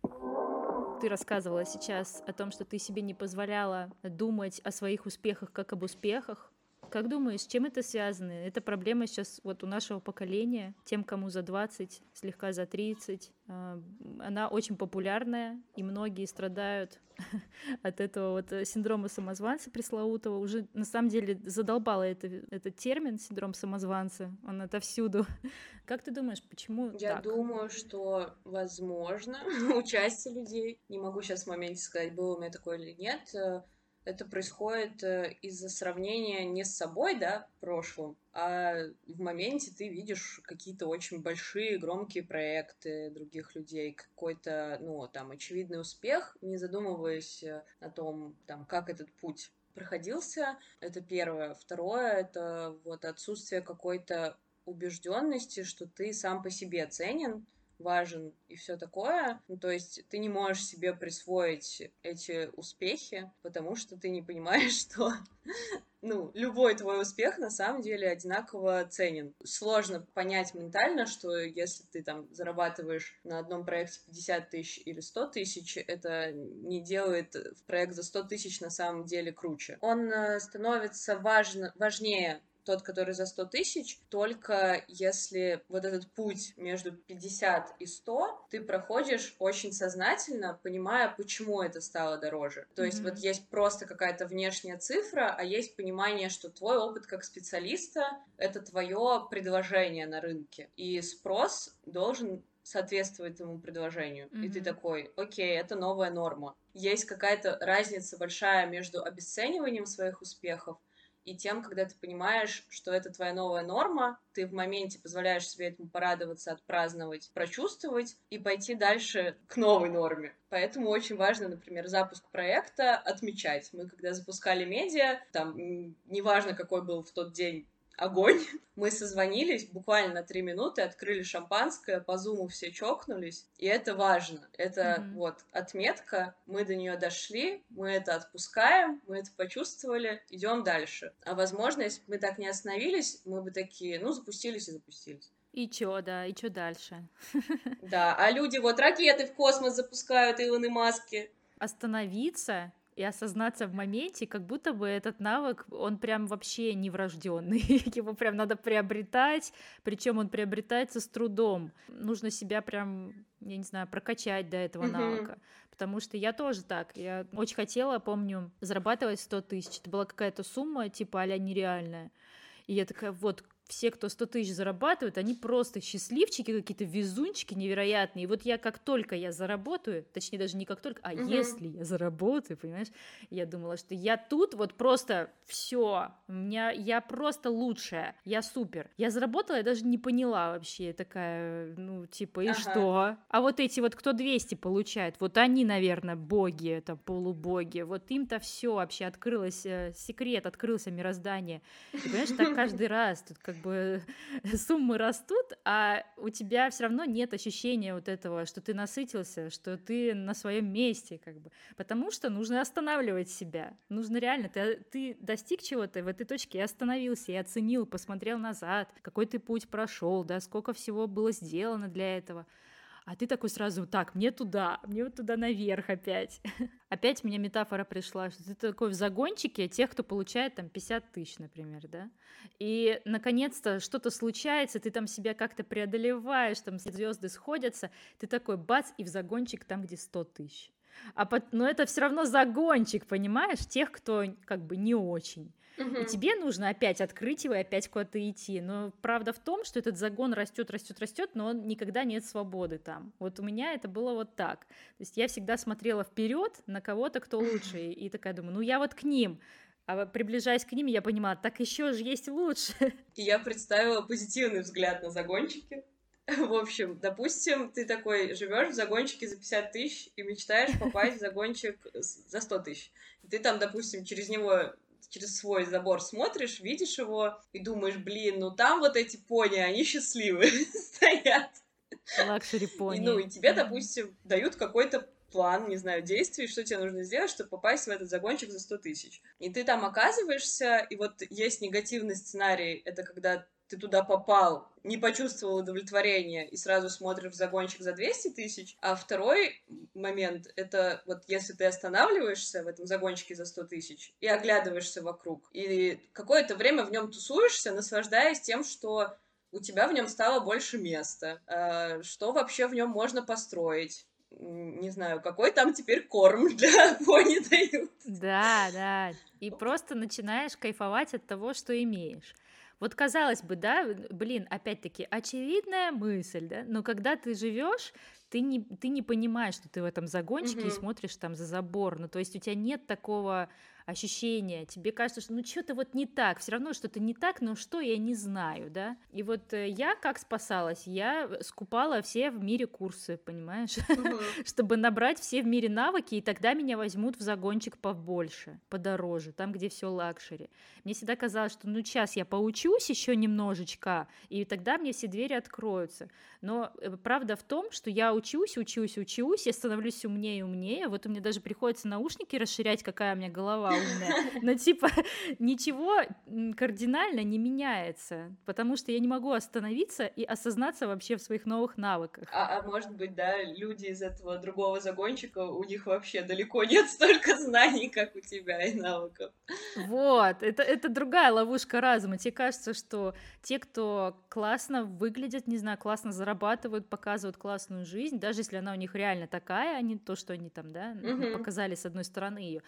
Ты 1.01 1.09
рассказывала 1.09 1.65
сейчас 1.65 2.23
о 2.27 2.33
том, 2.33 2.51
что 2.51 2.65
ты 2.65 2.79
себе 2.79 3.03
не 3.03 3.15
позволяла 3.15 3.93
думать 4.03 4.61
о 4.65 4.73
своих 4.73 5.07
успехах 5.07 5.53
как 5.53 5.73
об 5.73 5.85
успехах, 5.85 6.53
как 6.91 7.09
думаешь, 7.09 7.43
с 7.43 7.47
чем 7.47 7.65
это 7.65 7.83
связано? 7.83 8.33
Это 8.33 8.61
проблема 8.61 9.07
сейчас 9.07 9.41
вот 9.45 9.63
у 9.63 9.67
нашего 9.67 10.01
поколения, 10.01 10.75
тем, 10.85 11.05
кому 11.05 11.31
за 11.31 11.43
20, 11.43 12.03
слегка 12.13 12.53
за 12.53 12.67
30. 12.67 13.31
А, 13.49 13.81
она 14.21 14.49
очень 14.49 14.77
популярная, 14.77 15.61
и 15.77 15.83
многие 15.83 16.27
страдают 16.27 17.01
от 17.83 18.01
этого 18.01 18.33
вот 18.33 18.67
синдрома 18.67 19.09
самозванца 19.09 19.71
пресловутого. 19.71 20.39
Уже 20.39 20.67
на 20.75 20.85
самом 20.85 21.09
деле 21.09 21.41
задолбала 21.45 22.03
это, 22.03 22.27
этот 22.51 22.77
термин 22.77 23.19
синдром 23.19 23.55
самозванца. 23.55 24.31
Он 24.47 24.63
отовсюду. 24.63 25.27
Как 25.87 26.03
ты 26.03 26.11
думаешь, 26.11 26.43
почему 26.43 26.93
Я 26.99 27.15
так? 27.15 27.25
думаю, 27.25 27.71
что 27.71 28.35
возможно 28.45 29.39
у 29.77 29.83
части 29.83 30.29
людей, 30.29 30.81
не 30.89 30.99
могу 30.99 31.23
сейчас 31.23 31.45
в 31.45 31.49
моменте 31.49 31.81
сказать, 31.81 32.15
было 32.15 32.37
у 32.37 32.41
меня 32.41 32.51
такое 32.51 32.79
или 32.79 32.93
нет, 32.93 33.35
э, 33.35 33.63
это 34.09 34.25
происходит 34.25 35.03
э, 35.03 35.37
из-за 35.43 35.69
сравнения 35.69 36.47
не 36.47 36.65
с 36.65 36.75
собой, 36.75 37.19
да, 37.19 37.47
в 37.57 37.61
прошлом, 37.61 38.17
а 38.33 38.75
в 39.07 39.21
моменте 39.21 39.71
ты 39.71 39.89
видишь 39.89 40.41
какие-то 40.45 40.87
очень 40.87 41.21
большие, 41.21 41.79
громкие 41.79 42.25
проекты 42.25 43.11
других 43.11 43.55
людей, 43.55 43.93
какой-то, 43.93 44.79
ну, 44.81 45.07
там, 45.09 45.31
очевидный 45.31 45.79
успех, 45.79 46.39
не 46.41 46.57
задумываясь 46.57 47.43
э, 47.43 47.63
о 47.81 47.91
том, 47.91 48.35
там, 48.47 48.65
как 48.65 48.89
этот 48.89 49.13
путь 49.13 49.53
проходился. 49.75 50.59
Это 50.81 51.03
первое. 51.03 51.53
Второе— 51.53 52.13
это 52.15 52.79
вот 52.85 53.05
отсутствие 53.05 53.61
какой-то 53.61 54.39
убежденности, 54.65 55.65
что 55.65 55.87
ты 55.87 56.15
сам 56.15 56.43
по 56.43 56.49
себе 56.49 56.87
ценен, 56.87 57.47
важен 57.79 58.35
и 58.49 58.57
все 58.57 58.77
такое. 58.77 59.41
Ну, 59.49 59.57
то 59.57 59.71
есть 59.71 60.05
ты 60.09 60.19
не 60.19 60.29
можешь 60.29 60.65
себе 60.65 60.95
присвоить 60.95 61.91
эти 62.03 62.51
успехи, 62.55 63.31
потому 63.43 63.77
что 63.77 63.97
ты 63.97 64.11
не 64.11 64.23
понимаешь, 64.23 64.79
что 64.81 65.13
ну, 66.01 66.31
любой 66.35 66.77
твой 66.77 67.03
успех 67.03 67.39
на 67.39 67.51
самом 67.51 67.83
деле 67.83 68.09
одинаково 68.09 68.87
ценен. 68.87 69.35
Сложно 69.45 70.07
понять 70.15 70.55
ментально, 70.55 71.07
что 71.07 71.37
если 71.37 71.85
ты 71.85 72.03
там 72.03 72.33
зарабатываешь 72.33 73.19
на 73.25 73.41
одном 73.41 73.65
проекте 73.65 74.01
50 74.07 74.51
тысяч 74.51 74.83
или 74.85 75.01
100 75.01 75.27
тысяч, 75.29 75.77
это 75.77 76.33
не 76.33 76.81
делает 76.81 77.35
проект 77.67 77.95
за 77.95 78.03
100 78.03 78.25
тысяч 78.25 78.61
на 78.61 78.71
самом 78.71 79.05
деле 79.07 79.33
круче. 79.33 79.79
Он 79.81 80.11
э, 80.13 80.39
становится 80.41 81.19
важно, 81.19 81.73
важнее 81.77 82.43
тот, 82.65 82.83
который 82.83 83.15
за 83.15 83.27
100 83.27 83.47
тысяч, 83.47 84.01
только 84.09 84.85
если 84.89 85.63
вот 85.69 85.85
этот 85.85 86.11
путь 86.13 86.55
между 86.57 86.93
50 86.93 87.77
и 87.79 87.87
100 87.87 88.47
ты 88.51 88.61
проходишь 88.61 89.35
очень 89.39 89.73
сознательно, 89.73 90.59
понимая, 90.63 91.15
почему 91.17 91.63
это 91.63 91.81
стало 91.81 92.19
дороже. 92.19 92.67
То 92.75 92.83
mm-hmm. 92.83 92.87
есть 92.87 93.01
вот 93.01 93.19
есть 93.19 93.49
просто 93.49 93.87
какая-то 93.87 94.27
внешняя 94.27 94.77
цифра, 94.77 95.35
а 95.37 95.43
есть 95.43 95.77
понимание, 95.77 96.29
что 96.29 96.51
твой 96.51 96.79
опыт 96.79 97.07
как 97.07 97.25
специалиста— 97.25 98.19
это 98.37 98.61
твое 98.61 99.27
предложение 99.31 100.07
на 100.07 100.21
рынке. 100.21 100.71
И 100.77 101.01
спрос 101.01 101.77
должен 101.87 102.43
соответствовать 102.63 103.35
этому 103.35 103.59
предложению. 103.59 104.29
Mm-hmm. 104.29 104.45
И 104.45 104.49
ты 104.51 104.61
такой, 104.61 105.11
окей, 105.17 105.57
это 105.57 105.75
новая 105.75 106.11
норма. 106.11 106.55
Есть 106.75 107.07
какая-то 107.07 107.57
разница 107.61 108.19
большая 108.19 108.67
между 108.67 109.03
обесцениванием 109.03 109.87
своих 109.87 110.21
успехов 110.21 110.79
и 111.29 111.37
тем, 111.37 111.63
когда 111.63 111.85
ты 111.85 111.95
понимаешь, 112.01 112.65
что 112.71 112.91
это 112.91 113.11
твоя 113.11 113.35
новая 113.35 113.63
норма, 113.63 114.19
ты 114.33 114.47
в 114.47 114.53
моменте 114.53 114.99
позволяешь 114.99 115.47
себе 115.47 115.69
этому 115.69 115.89
порадоваться, 115.89 116.53
отпраздновать, 116.53 117.31
прочувствовать 117.35 118.17
и 118.31 118.39
пойти 118.39 118.75
дальше 118.75 119.37
к 119.47 119.57
новой 119.57 119.91
норме. 119.91 120.35
Поэтому 120.49 120.89
очень 120.89 121.17
важно, 121.17 121.49
например, 121.49 121.87
запуск 121.89 122.25
проекта 122.31 122.97
отмечать. 122.97 123.69
Мы 123.73 123.89
когда 123.89 124.15
запускали 124.15 124.65
медиа, 124.65 125.21
там, 125.33 125.55
неважно, 126.07 126.55
какой 126.55 126.83
был 126.83 127.03
в 127.03 127.11
тот 127.11 127.33
день 127.33 127.67
огонь. 127.99 128.41
Мы 128.77 128.91
созвонились 128.93 129.67
буквально 129.67 130.15
на 130.15 130.23
три 130.23 130.41
минуты, 130.41 130.83
открыли 130.83 131.25
шампанское, 131.25 132.01
по 132.01 132.17
зуму 132.17 132.47
все 132.47 132.71
чокнулись, 132.71 133.47
и 133.59 133.67
это 133.67 133.97
важно. 133.97 134.49
Это 134.57 134.81
mm-hmm. 134.81 135.15
вот 135.15 135.45
отметка, 135.51 136.37
мы 136.47 136.65
до 136.65 136.77
нее 136.77 136.97
дошли, 136.97 137.65
мы 137.71 137.91
это 137.91 138.15
отпускаем, 138.15 139.03
мы 139.09 139.19
это 139.19 139.31
почувствовали, 139.37 140.23
идем 140.31 140.63
дальше. 140.63 141.13
А 141.25 141.35
возможно, 141.35 141.83
если 141.83 141.99
бы 142.03 142.15
мы 142.15 142.19
так 142.19 142.39
не 142.39 142.47
остановились, 142.47 143.21
мы 143.25 143.43
бы 143.43 143.51
такие, 143.51 143.99
ну, 143.99 144.13
запустились 144.13 144.69
и 144.69 144.73
запустились. 144.73 145.33
И 145.53 145.69
чё, 145.69 146.01
да, 146.01 146.27
и 146.27 146.35
чё 146.35 146.49
дальше? 146.49 147.05
Да, 147.83 148.15
а 148.15 148.31
люди 148.31 148.59
вот 148.59 148.79
ракеты 148.79 149.27
в 149.27 149.35
космос 149.35 149.75
запускают, 149.75 150.39
Илоны 150.39 150.71
Маски. 150.71 151.33
Остановиться 151.59 152.73
и 152.99 153.05
осознаться 153.05 153.69
в 153.69 153.75
моменте, 153.75 154.27
как 154.27 154.45
будто 154.45 154.73
бы 154.73 154.89
этот 154.89 155.21
навык, 155.21 155.67
он 155.71 155.99
прям 155.99 156.27
вообще 156.27 156.75
не 156.75 156.91
врожденный. 156.91 157.61
Его 157.95 158.13
прям 158.13 158.35
надо 158.35 158.57
приобретать, 158.57 159.53
причем 159.85 160.19
он 160.19 160.29
приобретается 160.29 160.99
с 160.99 161.07
трудом. 161.07 161.71
Нужно 161.87 162.31
себя 162.31 162.61
прям, 162.61 163.13
я 163.41 163.57
не 163.57 163.63
знаю, 163.63 163.87
прокачать 163.87 164.51
до 164.51 164.57
этого 164.57 164.83
mm-hmm. 164.83 164.91
навыка. 164.91 165.39
Потому 165.71 166.01
что 166.01 166.17
я 166.17 166.33
тоже 166.33 166.65
так. 166.65 166.97
Я 166.97 167.25
очень 167.35 167.55
хотела, 167.55 168.01
помню, 168.01 168.51
зарабатывать 168.61 169.21
100 169.21 169.43
тысяч. 169.43 169.79
Это 169.79 169.91
была 169.91 170.05
какая-то 170.05 170.43
сумма, 170.43 170.89
типа 170.89 171.21
а 171.21 171.39
нереальная. 171.39 172.11
И 172.67 172.75
я 172.75 172.85
такая, 172.85 173.13
вот, 173.13 173.45
все, 173.69 173.91
кто 173.91 174.09
100 174.09 174.27
тысяч 174.27 174.55
зарабатывают, 174.55 175.19
они 175.19 175.35
просто 175.35 175.81
счастливчики, 175.81 176.53
какие-то 176.53 176.85
везунчики 176.85 177.55
невероятные. 177.55 178.25
И 178.25 178.27
вот 178.27 178.43
я 178.43 178.57
как 178.57 178.79
только 178.79 179.15
я 179.15 179.31
заработаю, 179.31 180.05
точнее 180.13 180.39
даже 180.39 180.57
не 180.57 180.65
как 180.65 180.81
только, 180.81 181.01
а 181.03 181.13
угу. 181.13 181.29
если 181.29 181.69
я 181.69 181.85
заработаю, 181.85 182.57
понимаешь, 182.57 182.89
я 183.31 183.45
думала, 183.45 183.77
что 183.77 183.95
я 183.95 184.17
тут 184.17 184.55
вот 184.55 184.75
просто 184.75 185.31
все, 185.45 186.09
меня 186.29 186.71
я 186.71 187.03
просто 187.03 187.51
лучшая, 187.51 188.17
я 188.25 188.41
супер. 188.43 188.91
Я 188.97 189.11
заработала, 189.11 189.59
я 189.59 189.63
даже 189.63 189.85
не 189.85 189.99
поняла 189.99 190.53
вообще 190.53 190.95
такая, 190.95 191.75
ну 191.77 192.07
типа 192.07 192.41
и 192.41 192.49
ага. 192.49 192.59
что? 192.59 193.17
А 193.29 193.41
вот 193.43 193.61
эти 193.61 193.81
вот 193.81 193.95
кто 193.95 194.15
200 194.15 194.55
получает, 194.55 195.17
вот 195.21 195.37
они, 195.37 195.67
наверное, 195.67 196.17
боги, 196.17 196.71
это 196.71 196.97
полубоги, 196.97 197.83
вот 197.83 198.05
им-то 198.09 198.39
все 198.39 198.75
вообще 198.75 199.05
открылось 199.05 199.67
э, 199.67 199.93
секрет, 199.95 200.47
открылся 200.47 200.91
мироздание. 200.91 201.61
И, 201.93 201.99
понимаешь, 201.99 202.31
так 202.31 202.55
каждый 202.55 202.87
раз 202.87 203.23
тут 203.23 203.39
как 203.39 203.58
бы 203.61 204.03
суммы 204.55 204.99
растут, 204.99 205.53
а 205.65 206.05
у 206.17 206.29
тебя 206.31 206.71
все 206.71 206.85
равно 206.85 207.05
нет 207.05 207.35
ощущения 207.35 207.95
вот 207.95 208.09
этого, 208.09 208.47
что 208.47 208.61
ты 208.61 208.75
насытился, 208.75 209.51
что 209.51 209.77
ты 209.77 210.15
на 210.15 210.35
своем 210.35 210.73
месте, 210.73 211.21
как 211.25 211.39
бы. 211.41 211.51
Потому 211.77 212.11
что 212.11 212.31
нужно 212.31 212.61
останавливать 212.61 213.31
себя. 213.31 213.77
Нужно 213.89 214.19
реально, 214.19 214.49
ты, 214.49 214.77
ты 214.91 215.17
достиг 215.21 215.63
чего-то 215.63 216.03
в 216.03 216.09
этой 216.09 216.25
точке 216.25 216.59
и 216.59 216.63
остановился, 216.63 217.33
и 217.33 217.37
оценил, 217.37 217.87
посмотрел 217.87 218.39
назад, 218.39 218.93
какой 219.03 219.27
ты 219.27 219.39
путь 219.39 219.69
прошел, 219.69 220.25
да, 220.25 220.41
сколько 220.41 220.73
всего 220.73 221.07
было 221.07 221.33
сделано 221.33 221.89
для 221.89 222.17
этого 222.17 222.47
а 223.09 223.17
ты 223.17 223.27
такой 223.27 223.49
сразу, 223.49 223.87
так, 223.87 224.15
мне 224.15 224.31
туда, 224.31 224.81
мне 224.85 225.03
вот 225.03 225.15
туда 225.15 225.39
наверх 225.39 225.89
опять. 225.89 226.43
опять 226.91 227.25
мне 227.25 227.39
метафора 227.39 227.85
пришла, 227.85 228.31
что 228.31 228.45
ты 228.45 228.55
такой 228.55 228.91
в 228.91 228.93
загончике 228.93 229.67
тех, 229.67 229.89
кто 229.89 230.03
получает 230.03 230.57
там 230.57 230.69
50 230.69 231.13
тысяч, 231.13 231.39
например, 231.39 231.89
да, 231.89 232.11
и 232.59 233.01
наконец-то 233.07 233.81
что-то 233.81 234.11
случается, 234.11 234.79
ты 234.79 234.91
там 234.91 235.07
себя 235.07 235.33
как-то 235.33 235.65
преодолеваешь, 235.65 236.61
там 236.61 236.79
звезды 236.79 237.31
сходятся, 237.31 237.91
ты 238.19 238.27
такой 238.27 238.59
бац, 238.59 238.91
и 238.99 239.05
в 239.05 239.09
загончик 239.09 239.65
там, 239.65 239.81
где 239.81 239.97
100 239.97 240.25
тысяч. 240.25 240.71
А 241.15 241.25
под... 241.25 241.51
Но 241.55 241.67
это 241.67 241.87
все 241.87 242.03
равно 242.03 242.27
загончик, 242.27 243.07
понимаешь, 243.07 243.67
тех, 243.67 243.91
кто 243.91 244.25
как 244.45 244.67
бы 244.67 244.77
не 244.77 244.95
очень. 244.95 245.55
И 245.79 246.05
тебе 246.07 246.35
нужно 246.35 246.69
опять 246.69 247.01
открыть 247.01 247.45
его 247.45 247.55
и 247.55 247.59
опять 247.59 247.89
куда-то 247.89 248.19
идти. 248.31 248.61
Но 248.61 248.93
правда 249.03 249.33
в 249.33 249.39
том, 249.39 249.65
что 249.65 249.79
этот 249.79 249.97
загон 249.97 250.33
растет, 250.33 250.71
растет, 250.71 250.99
растет, 251.01 251.31
но 251.35 251.47
он 251.47 251.67
никогда 251.67 252.05
нет 252.05 252.25
свободы 252.25 252.79
там. 252.79 253.13
Вот 253.19 253.39
у 253.41 253.43
меня 253.43 253.75
это 253.75 253.89
было 253.89 254.15
вот 254.15 254.37
так. 254.37 254.67
То 254.67 255.01
есть 255.01 255.17
я 255.17 255.29
всегда 255.29 255.57
смотрела 255.57 256.05
вперед 256.05 256.61
на 256.67 256.81
кого-то, 256.81 257.21
кто 257.21 257.39
лучше, 257.39 257.79
и 257.91 258.09
такая 258.09 258.33
думаю, 258.33 258.55
ну 258.55 258.61
я 258.61 258.79
вот 258.79 258.95
к 258.95 259.05
ним. 259.05 259.41
А 259.87 260.05
приближаясь 260.05 260.67
к 260.67 260.73
ним, 260.73 260.87
я 260.87 261.01
понимала, 261.01 261.35
так 261.35 261.61
еще 261.61 261.93
же 261.95 262.03
есть 262.03 262.29
лучше. 262.29 262.75
И 263.15 263.23
я 263.23 263.39
представила 263.39 264.03
позитивный 264.03 264.61
взгляд 264.61 265.03
на 265.03 265.09
загончики. 265.09 265.83
В 266.27 266.53
общем, 266.53 266.99
допустим, 266.99 267.71
ты 267.73 267.87
такой 267.87 268.35
живешь 268.35 268.69
в 268.69 268.75
загончике 268.75 269.27
за 269.27 269.37
50 269.37 269.73
тысяч 269.73 270.11
и 270.15 270.23
мечтаешь 270.23 270.79
попасть 270.79 271.17
в 271.17 271.21
загончик 271.21 271.79
за 271.95 272.41
100 272.43 272.59
тысяч. 272.59 272.93
Ты 273.31 273.39
там, 273.39 273.59
допустим, 273.59 274.05
через 274.05 274.29
него 274.29 274.75
через 275.09 275.39
свой 275.39 275.65
забор 275.65 276.01
смотришь, 276.01 276.61
видишь 276.61 276.99
его 276.99 277.41
и 277.53 277.59
думаешь, 277.59 277.97
блин, 277.97 278.41
ну 278.41 278.51
там 278.51 278.81
вот 278.81 278.97
эти 278.97 279.17
пони, 279.17 279.59
они 279.59 279.85
счастливые 279.85 280.51
стоят. 280.75 281.51
Luxury 282.27 282.67
пони. 282.67 282.99
И, 282.99 283.01
ну, 283.01 283.19
и 283.19 283.29
тебе, 283.29 283.53
допустим, 283.53 284.17
дают 284.25 284.57
какой-то 284.57 285.09
план, 285.31 285.69
не 285.69 285.77
знаю, 285.77 286.03
действий, 286.03 286.47
что 286.47 286.65
тебе 286.65 286.79
нужно 286.79 287.03
сделать, 287.03 287.31
чтобы 287.31 287.51
попасть 287.51 287.87
в 287.87 287.91
этот 287.91 288.09
загончик 288.09 288.51
за 288.51 288.61
100 288.61 288.79
тысяч. 288.79 289.23
И 289.39 289.51
ты 289.51 289.65
там 289.65 289.85
оказываешься, 289.85 290.87
и 290.91 290.97
вот 290.97 291.23
есть 291.31 291.61
негативный 291.61 292.17
сценарий, 292.17 292.83
это 292.85 293.03
когда 293.03 293.47
ты 293.69 293.77
туда 293.77 294.03
попал, 294.03 294.69
не 294.83 294.97
почувствовал 294.97 295.57
удовлетворения 295.57 296.47
и 296.49 296.57
сразу 296.57 296.89
смотришь 296.89 297.33
в 297.33 297.37
загончик 297.37 297.83
за 297.83 297.93
200 297.93 298.31
тысяч. 298.31 298.77
А 298.81 298.97
второй 298.97 299.63
момент— 299.95 300.47
это 300.57 301.03
вот 301.07 301.25
если 301.29 301.53
ты 301.53 301.67
останавливаешься 301.67 302.63
в 302.63 302.67
этом 302.67 302.87
загончике 302.87 303.35
за 303.35 303.45
100 303.45 303.65
тысяч 303.65 304.13
и 304.21 304.27
оглядываешься 304.27 305.03
вокруг, 305.03 305.49
и 305.53 306.01
какое-то 306.13 306.57
время 306.57 306.85
в 306.85 306.91
нем 306.91 307.11
тусуешься, 307.11 307.73
наслаждаясь 307.73 308.41
тем, 308.41 308.65
что 308.65 309.17
у 309.53 309.61
тебя 309.61 309.89
в 309.89 309.93
нем 309.93 310.09
стало 310.09 310.41
больше 310.41 310.79
места, 310.79 311.41
а, 311.47 312.03
что 312.03 312.33
вообще 312.33 312.67
в 312.67 312.75
нем 312.75 312.91
можно 312.91 313.23
построить, 313.23 314.07
не 314.31 314.91
знаю, 314.91 315.23
какой 315.23 315.53
там 315.53 315.73
теперь 315.73 316.07
корм 316.07 316.49
для 316.57 316.95
пони 316.95 317.39
дают. 317.49 317.91
Да, 318.05 318.69
да. 318.73 319.13
И 319.41 319.51
просто 319.51 319.95
начинаешь 319.95 320.57
кайфовать 320.57 321.15
от 321.15 321.27
того, 321.27 321.55
что 321.55 321.81
имеешь. 321.83 322.35
Вот 322.81 322.95
казалось 322.95 323.43
бы, 323.43 323.57
да, 323.57 323.87
блин, 324.11 324.47
опять-таки, 324.51 325.07
очевидная 325.11 325.91
мысль, 325.91 326.47
да, 326.47 326.65
но 326.67 326.83
когда 326.83 327.17
ты 327.17 327.35
живешь, 327.35 327.93
ты 328.31 328.41
не, 328.41 328.63
ты 328.63 328.89
не 328.89 329.03
понимаешь, 329.03 329.55
что 329.55 329.69
ты 329.69 329.83
в 329.83 329.85
этом 329.85 330.07
загончике 330.07 330.61
угу. 330.61 330.69
и 330.69 330.71
смотришь 330.71 331.17
там 331.17 331.35
за 331.35 331.47
забор. 331.47 331.99
Ну, 331.99 332.09
то 332.09 332.19
есть 332.19 332.37
у 332.37 332.39
тебя 332.39 332.55
нет 332.55 332.87
такого 332.87 333.49
ощущение, 333.89 334.67
тебе 334.67 334.93
кажется, 334.93 335.23
что 335.23 335.33
ну 335.33 335.43
что-то 335.43 335.75
вот 335.75 335.95
не 335.95 336.05
так, 336.05 336.41
все 336.41 336.53
равно 336.53 336.75
что-то 336.75 337.01
не 337.01 337.15
так, 337.15 337.41
но 337.41 337.57
что 337.57 337.81
я 337.81 337.97
не 337.97 338.15
знаю, 338.15 338.71
да. 338.71 338.99
И 339.13 339.23
вот 339.23 339.55
э, 339.55 339.71
я 339.71 339.95
как 339.95 340.19
спасалась, 340.19 340.87
я 340.87 341.27
скупала 341.41 342.03
все 342.03 342.31
в 342.31 342.43
мире 342.43 342.67
курсы, 342.67 343.17
понимаешь, 343.17 343.77
чтобы 344.45 344.77
набрать 344.77 345.19
все 345.19 345.43
в 345.43 345.47
мире 345.47 345.71
навыки, 345.71 346.17
и 346.17 346.21
тогда 346.21 346.53
меня 346.53 346.77
возьмут 346.77 347.17
в 347.17 347.23
загончик 347.23 347.79
побольше, 347.79 348.61
подороже, 348.69 349.33
там, 349.33 349.53
где 349.53 349.71
все 349.71 349.91
luxury. 349.91 350.51
Мне 350.85 350.93
всегда 350.93 351.17
казалось, 351.17 351.53
что 351.53 351.67
ну 351.67 351.79
сейчас 351.79 352.15
я 352.15 352.27
поучусь 352.27 352.91
еще 352.91 353.17
немножечко, 353.17 354.07
и 354.29 354.45
тогда 354.45 354.77
мне 354.77 354.93
все 354.93 355.07
двери 355.07 355.33
откроются. 355.33 356.11
Но 356.43 356.73
э, 356.83 356.95
правда 357.03 357.37
в 357.37 357.43
том, 357.43 357.71
что 357.71 357.89
я 357.89 358.13
учусь, 358.13 358.59
учусь, 358.59 358.99
учусь, 358.99 359.47
я 359.47 359.55
становлюсь 359.55 360.05
умнее 360.05 360.41
и 360.41 360.43
умнее. 360.43 360.89
Вот 360.89 361.07
у 361.07 361.09
меня 361.09 361.23
даже 361.23 361.41
приходится 361.41 361.89
наушники 361.89 362.37
расширять, 362.37 362.83
какая 362.83 363.15
у 363.15 363.17
меня 363.17 363.31
голова 363.31 363.78
умная. 363.79 364.41
Но 364.43 364.55
типа 364.55 364.89
ничего 365.39 366.03
кардинально 366.57 367.21
не 367.21 367.39
меняется, 367.39 368.35
потому 368.45 368.77
что 368.77 368.93
я 368.93 368.99
не 368.99 369.09
могу 369.09 369.33
остановиться 369.33 370.07
и 370.07 370.25
осознаться 370.25 370.87
вообще 370.87 371.17
в 371.17 371.23
своих 371.23 371.47
новых 371.47 371.77
навыках. 371.77 372.29
А, 372.33 372.59
а 372.59 372.63
может 372.63 372.93
быть, 372.93 373.15
да, 373.15 373.43
люди 373.43 373.87
из 373.87 374.03
этого 374.03 374.39
другого 374.39 374.81
загончика, 374.81 375.39
у 375.39 375.65
них 375.65 375.87
вообще 375.87 376.23
далеко 376.23 376.65
нет 376.65 376.89
столько 376.91 377.37
знаний, 377.37 377.89
как 377.89 378.15
у 378.17 378.21
тебя, 378.21 378.63
и 378.63 378.75
навыков. 378.75 379.33
Вот, 379.77 380.43
это, 380.43 380.63
это 380.63 380.89
другая 380.89 381.33
ловушка 381.33 381.81
разума. 381.81 382.19
Тебе 382.19 382.33
кажется, 382.33 382.75
что 382.75 383.15
те, 383.43 383.59
кто 383.59 384.17
классно 384.29 384.85
выглядят, 384.85 385.47
не 385.47 385.59
знаю, 385.59 385.79
классно 385.79 386.13
зарабатывают, 386.13 386.89
показывают 386.89 387.37
классную 387.37 387.85
жизнь, 387.85 388.19
даже 388.19 388.41
если 388.41 388.57
она 388.57 388.73
у 388.73 388.77
них 388.77 388.95
реально 388.95 389.27
такая, 389.27 389.77
а 389.77 389.81
не 389.81 389.97
то, 389.97 390.17
что 390.17 390.33
они 390.33 390.51
там, 390.51 390.73
да, 390.73 390.97
угу. 391.03 391.39
показали 391.39 391.75
с 391.75 391.87
одной 391.87 392.05
стороны 392.05 392.39
ее 392.39 392.63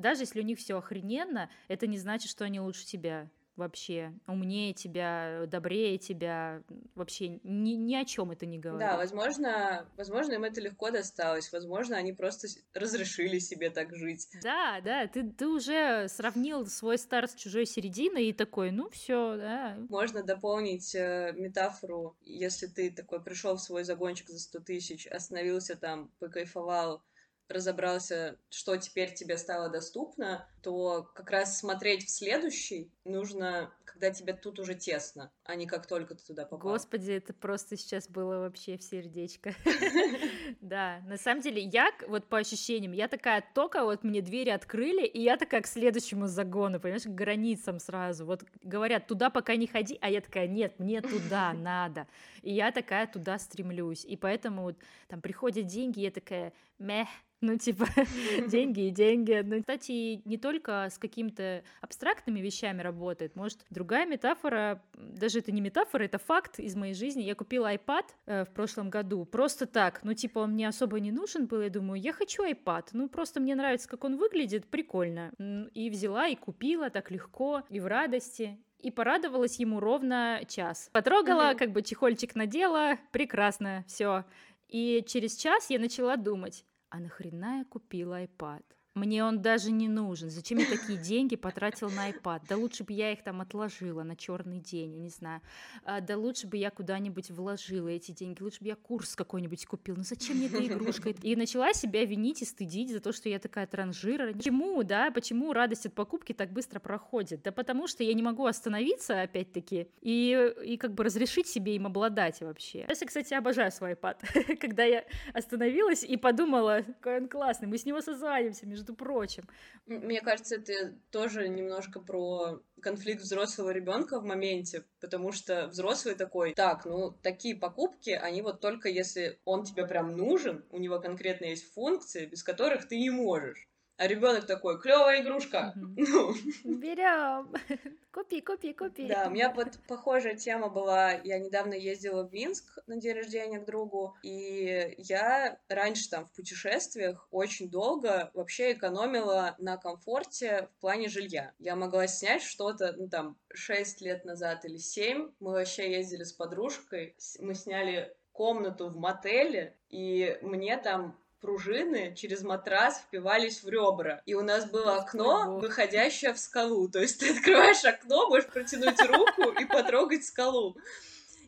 даже 0.00 0.22
если 0.22 0.40
у 0.40 0.44
них 0.44 0.58
все 0.58 0.76
охрененно, 0.76 1.50
это 1.68 1.86
не 1.86 1.98
значит, 1.98 2.30
что 2.30 2.44
они 2.44 2.60
лучше 2.60 2.84
тебя 2.86 3.30
вообще 3.60 4.14
умнее 4.26 4.72
тебя, 4.72 5.44
добрее 5.46 5.98
тебя, 5.98 6.62
вообще 6.94 7.40
ни, 7.44 7.72
ни 7.72 7.94
о 7.94 8.04
чем 8.04 8.30
это 8.30 8.46
не 8.46 8.58
говорит. 8.58 8.88
Да, 8.88 8.96
возможно, 8.96 9.86
возможно, 9.96 10.32
им 10.32 10.44
это 10.44 10.60
легко 10.60 10.90
досталось, 10.90 11.52
возможно, 11.52 11.96
они 11.96 12.12
просто 12.12 12.48
разрешили 12.74 13.38
себе 13.38 13.70
так 13.70 13.94
жить. 13.94 14.28
Да, 14.42 14.80
да, 14.82 15.06
ты, 15.06 15.30
ты 15.30 15.46
уже 15.46 16.08
сравнил 16.08 16.66
свой 16.66 16.98
старт 16.98 17.32
с 17.32 17.34
чужой 17.34 17.66
серединой 17.66 18.26
и 18.28 18.32
такой, 18.32 18.70
ну 18.70 18.88
все, 18.90 19.36
да. 19.36 19.76
Можно 19.88 20.22
дополнить 20.22 20.94
э, 20.94 21.32
метафору, 21.36 22.16
если 22.22 22.66
ты 22.66 22.90
такой 22.90 23.22
пришел 23.22 23.56
в 23.56 23.60
свой 23.60 23.84
загончик 23.84 24.30
за 24.30 24.38
100 24.38 24.60
тысяч, 24.60 25.06
остановился 25.06 25.76
там, 25.76 26.10
покайфовал, 26.18 27.02
разобрался, 27.50 28.36
что 28.50 28.76
теперь 28.76 29.14
тебе 29.14 29.36
стало 29.36 29.68
доступно, 29.68 30.48
то 30.62 31.10
как 31.14 31.30
раз 31.30 31.58
смотреть 31.58 32.04
в 32.06 32.10
следующий 32.10 32.92
нужно, 33.04 33.72
когда 33.84 34.10
тебе 34.10 34.32
тут 34.32 34.58
уже 34.58 34.74
тесно, 34.74 35.32
а 35.44 35.54
не 35.54 35.66
как 35.66 35.86
только 35.86 36.14
ты 36.14 36.24
туда 36.24 36.44
попал. 36.44 36.72
Господи, 36.72 37.12
это 37.12 37.32
просто 37.32 37.76
сейчас 37.76 38.08
было 38.08 38.38
вообще 38.38 38.76
в 38.76 38.82
сердечко. 38.82 39.54
Да, 40.60 41.00
на 41.06 41.16
самом 41.16 41.42
деле, 41.42 41.62
я, 41.62 41.90
вот 42.08 42.26
по 42.26 42.38
ощущениям, 42.38 42.92
я 42.92 43.06
такая, 43.08 43.44
только 43.54 43.84
вот 43.84 44.02
мне 44.02 44.20
двери 44.20 44.50
открыли, 44.50 45.06
и 45.06 45.22
я 45.22 45.36
такая 45.36 45.62
к 45.62 45.66
следующему 45.66 46.26
загону, 46.26 46.80
понимаешь, 46.80 47.04
к 47.04 47.08
границам 47.08 47.78
сразу. 47.78 48.26
Вот 48.26 48.44
говорят, 48.62 49.06
туда 49.06 49.30
пока 49.30 49.56
не 49.56 49.66
ходи, 49.66 49.96
а 50.00 50.10
я 50.10 50.20
такая, 50.20 50.48
нет, 50.48 50.78
мне 50.78 51.00
туда 51.02 51.52
надо. 51.54 52.08
И 52.42 52.52
я 52.52 52.72
такая 52.72 53.06
туда 53.06 53.38
стремлюсь. 53.38 54.04
И 54.04 54.16
поэтому 54.16 54.62
вот 54.62 54.76
там 55.08 55.20
приходят 55.20 55.66
деньги, 55.66 56.00
я 56.00 56.10
такая, 56.10 56.52
мeh, 56.78 57.06
ну, 57.40 57.56
типа, 57.56 57.86
деньги 58.48 58.88
и 58.88 58.90
деньги. 58.90 59.40
Ну, 59.44 59.60
кстати, 59.60 60.20
не 60.26 60.36
только 60.36 60.49
с 60.58 60.98
какими-то 60.98 61.62
абстрактными 61.80 62.40
вещами 62.40 62.82
работает. 62.82 63.36
Может, 63.36 63.64
другая 63.70 64.06
метафора, 64.06 64.82
даже 64.94 65.38
это 65.38 65.52
не 65.52 65.60
метафора, 65.60 66.04
это 66.04 66.18
факт 66.18 66.58
из 66.58 66.74
моей 66.76 66.94
жизни. 66.94 67.22
Я 67.22 67.34
купила 67.34 67.72
iPad 67.74 68.04
э, 68.26 68.44
в 68.44 68.50
прошлом 68.50 68.90
году 68.90 69.24
просто 69.24 69.66
так. 69.66 70.00
Ну, 70.02 70.14
типа, 70.14 70.40
он 70.40 70.52
мне 70.52 70.68
особо 70.68 71.00
не 71.00 71.12
нужен 71.12 71.46
был. 71.46 71.62
Я 71.62 71.70
думаю, 71.70 72.00
я 72.00 72.12
хочу 72.12 72.44
iPad. 72.44 72.88
Ну, 72.92 73.08
просто 73.08 73.40
мне 73.40 73.54
нравится, 73.54 73.88
как 73.88 74.04
он 74.04 74.16
выглядит, 74.16 74.66
прикольно. 74.66 75.32
И 75.74 75.90
взяла, 75.90 76.26
и 76.28 76.36
купила 76.36 76.90
так 76.90 77.10
легко, 77.10 77.62
и 77.68 77.80
в 77.80 77.86
радости. 77.86 78.58
и 78.82 78.90
порадовалась 78.90 79.58
ему 79.58 79.80
ровно 79.80 80.40
час. 80.48 80.88
Потрогала, 80.92 81.52
mm-hmm. 81.52 81.58
как 81.58 81.72
бы 81.72 81.82
чехольчик 81.82 82.34
надела, 82.34 82.98
прекрасно, 83.12 83.84
все. 83.86 84.24
И 84.68 85.04
через 85.06 85.36
час 85.36 85.70
я 85.70 85.78
начала 85.78 86.16
думать, 86.16 86.64
а 86.88 86.98
нахрена 86.98 87.58
я 87.58 87.64
купила 87.64 88.22
iPad? 88.22 88.62
Мне 88.94 89.24
он 89.24 89.40
даже 89.40 89.70
не 89.70 89.88
нужен. 89.88 90.30
Зачем 90.30 90.58
я 90.58 90.66
такие 90.66 90.98
деньги 90.98 91.36
потратил 91.36 91.90
на 91.90 92.10
iPad? 92.10 92.42
Да 92.48 92.56
лучше 92.56 92.82
бы 92.82 92.92
я 92.92 93.12
их 93.12 93.22
там 93.22 93.40
отложила 93.40 94.02
на 94.02 94.16
черный 94.16 94.58
день, 94.58 94.94
я 94.94 95.00
не 95.00 95.10
знаю. 95.10 95.42
А, 95.84 96.00
да 96.00 96.16
лучше 96.16 96.48
бы 96.48 96.56
я 96.56 96.70
куда-нибудь 96.70 97.30
вложила 97.30 97.88
эти 97.88 98.10
деньги. 98.10 98.42
Лучше 98.42 98.60
бы 98.60 98.66
я 98.66 98.74
курс 98.74 99.14
какой-нибудь 99.14 99.64
купил. 99.66 99.94
Ну 99.96 100.02
зачем 100.02 100.38
мне 100.38 100.46
эта 100.46 100.66
игрушка? 100.66 101.10
И 101.10 101.36
начала 101.36 101.72
себя 101.72 102.04
винить 102.04 102.42
и 102.42 102.44
стыдить 102.44 102.90
за 102.90 102.98
то, 102.98 103.12
что 103.12 103.28
я 103.28 103.38
такая 103.38 103.68
транжира. 103.68 104.32
Почему, 104.32 104.82
да? 104.82 105.12
Почему 105.12 105.52
радость 105.52 105.86
от 105.86 105.94
покупки 105.94 106.32
так 106.32 106.50
быстро 106.52 106.80
проходит? 106.80 107.42
Да 107.42 107.52
потому 107.52 107.86
что 107.86 108.02
я 108.02 108.12
не 108.12 108.22
могу 108.22 108.44
остановиться, 108.46 109.22
опять-таки, 109.22 109.88
и, 110.00 110.52
и 110.64 110.76
как 110.76 110.94
бы 110.94 111.04
разрешить 111.04 111.46
себе 111.46 111.76
им 111.76 111.86
обладать 111.86 112.40
вообще. 112.40 112.86
Я, 112.88 113.06
кстати, 113.06 113.34
обожаю 113.34 113.70
свой 113.70 113.92
iPad. 113.92 114.56
Когда 114.60 114.82
я 114.82 115.04
остановилась 115.32 116.02
и 116.02 116.16
подумала, 116.16 116.82
какой 117.00 117.18
он 117.18 117.28
классный, 117.28 117.68
мы 117.68 117.78
с 117.78 117.84
него 117.84 118.00
созваниваемся, 118.00 118.66
между 118.66 118.79
прочим. 118.84 119.48
Мне 119.86 120.20
кажется, 120.20 120.56
это 120.56 120.94
тоже 121.10 121.48
немножко 121.48 122.00
про 122.00 122.60
конфликт 122.80 123.22
взрослого 123.22 123.70
ребенка 123.70 124.20
в 124.20 124.24
моменте, 124.24 124.84
потому 125.00 125.32
что 125.32 125.68
взрослый 125.68 126.14
такой, 126.14 126.54
так, 126.54 126.84
ну, 126.84 127.12
такие 127.22 127.56
покупки, 127.56 128.10
они 128.10 128.42
вот 128.42 128.60
только 128.60 128.88
если 128.88 129.38
он 129.44 129.64
тебе 129.64 129.86
прям 129.86 130.16
нужен, 130.16 130.64
у 130.70 130.78
него 130.78 131.00
конкретно 131.00 131.46
есть 131.46 131.72
функции, 131.72 132.26
без 132.26 132.42
которых 132.42 132.88
ты 132.88 132.98
не 132.98 133.10
можешь. 133.10 133.69
А 134.00 134.06
ребенок 134.06 134.46
такой, 134.46 134.80
клевая 134.80 135.20
игрушка. 135.20 135.74
Ну. 135.76 136.32
Берем. 136.64 137.52
Купи, 138.12 138.40
купи, 138.40 138.72
купи. 138.72 139.06
Да, 139.06 139.26
у 139.26 139.30
меня 139.30 139.52
вот 139.52 139.78
похожая 139.86 140.34
тема 140.34 140.70
была. 140.70 141.12
Я 141.12 141.38
недавно 141.38 141.74
ездила 141.74 142.24
в 142.24 142.32
Минск 142.32 142.78
на 142.86 142.96
день 142.96 143.14
рождения 143.14 143.60
к 143.60 143.66
другу, 143.66 144.16
и 144.22 144.94
я 144.96 145.58
раньше 145.68 146.08
там 146.08 146.26
в 146.26 146.32
путешествиях 146.32 147.28
очень 147.30 147.70
долго 147.70 148.30
вообще 148.32 148.72
экономила 148.72 149.54
на 149.58 149.76
комфорте 149.76 150.68
в 150.76 150.80
плане 150.80 151.08
жилья. 151.08 151.52
Я 151.58 151.76
могла 151.76 152.06
снять 152.06 152.42
что-то, 152.42 152.94
ну 152.96 153.08
там, 153.08 153.36
6 153.52 154.00
лет 154.00 154.24
назад 154.24 154.64
или 154.64 154.78
7. 154.78 155.30
Мы 155.40 155.52
вообще 155.52 155.92
ездили 155.92 156.24
с 156.24 156.32
подружкой, 156.32 157.14
мы 157.38 157.54
сняли 157.54 158.16
комнату 158.32 158.88
в 158.88 158.96
мотеле, 158.96 159.76
и 159.90 160.38
мне 160.40 160.78
там 160.78 161.19
пружины 161.40 162.14
через 162.16 162.42
матрас 162.42 162.98
впивались 162.98 163.62
в 163.62 163.68
ребра. 163.68 164.22
И 164.26 164.34
у 164.34 164.42
нас 164.42 164.70
было 164.70 164.96
окно, 164.96 165.58
выходящее 165.58 166.32
в 166.32 166.38
скалу. 166.38 166.88
То 166.88 167.00
есть 167.00 167.20
ты 167.20 167.30
открываешь 167.30 167.84
окно, 167.84 168.28
можешь 168.28 168.48
протянуть 168.48 169.00
руку 169.00 169.50
и 169.58 169.64
потрогать 169.64 170.24
скалу. 170.24 170.76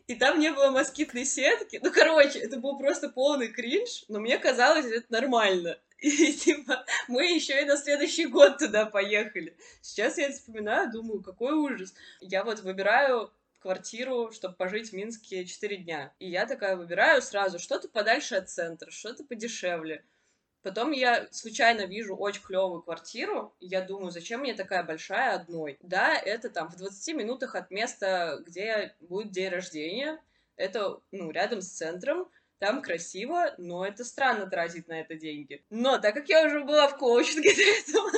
И 0.07 0.15
там 0.15 0.39
не 0.39 0.51
было 0.51 0.69
москитной 0.69 1.25
сетки. 1.25 1.79
Ну, 1.81 1.91
короче, 1.91 2.39
это 2.39 2.57
был 2.57 2.77
просто 2.77 3.09
полный 3.09 3.47
кринж, 3.47 4.05
но 4.09 4.19
мне 4.19 4.37
казалось, 4.37 4.85
это 4.85 5.05
нормально. 5.09 5.77
И 5.99 6.33
типа, 6.33 6.85
мы 7.07 7.25
еще 7.25 7.61
и 7.61 7.65
на 7.65 7.77
следующий 7.77 8.25
год 8.25 8.57
туда 8.57 8.85
поехали. 8.85 9.55
Сейчас 9.81 10.17
я 10.17 10.25
это 10.25 10.33
вспоминаю, 10.33 10.91
думаю, 10.91 11.23
какой 11.23 11.53
ужас. 11.53 11.93
Я 12.19 12.43
вот 12.43 12.59
выбираю 12.59 13.31
квартиру, 13.63 14.31
чтобы 14.31 14.55
пожить 14.55 14.89
в 14.89 14.93
Минске 14.93 15.45
4 15.45 15.77
дня. 15.77 16.13
И 16.19 16.29
я 16.29 16.45
такая 16.45 16.75
выбираю 16.75 17.21
сразу 17.21 17.57
что-то 17.57 17.89
подальше 17.89 18.35
от 18.35 18.49
центра, 18.49 18.91
что-то 18.91 19.23
подешевле. 19.23 20.03
Потом 20.61 20.91
я 20.91 21.27
случайно 21.31 21.85
вижу 21.85 22.15
очень 22.15 22.41
клевую 22.41 22.81
квартиру, 22.83 23.53
и 23.59 23.67
я 23.67 23.81
думаю, 23.81 24.11
зачем 24.11 24.41
мне 24.41 24.53
такая 24.53 24.83
большая 24.83 25.35
одной? 25.35 25.77
Да, 25.81 26.15
это 26.15 26.49
там 26.49 26.69
в 26.69 26.77
20 26.77 27.15
минутах 27.15 27.55
от 27.55 27.71
места, 27.71 28.41
где 28.45 28.95
будет 29.01 29.31
день 29.31 29.49
рождения. 29.49 30.21
Это, 30.55 30.99
ну, 31.11 31.31
рядом 31.31 31.61
с 31.61 31.67
центром. 31.67 32.29
Там 32.59 32.81
красиво, 32.81 33.53
но 33.57 33.85
это 33.85 34.05
странно 34.05 34.45
тратить 34.49 34.87
на 34.87 35.01
это 35.01 35.15
деньги. 35.15 35.65
Но 35.69 35.97
так 35.97 36.13
как 36.13 36.29
я 36.29 36.45
уже 36.45 36.63
была 36.63 36.87
в 36.87 36.97
коучинге 36.97 37.53
до 37.53 37.61
этого, 37.61 38.11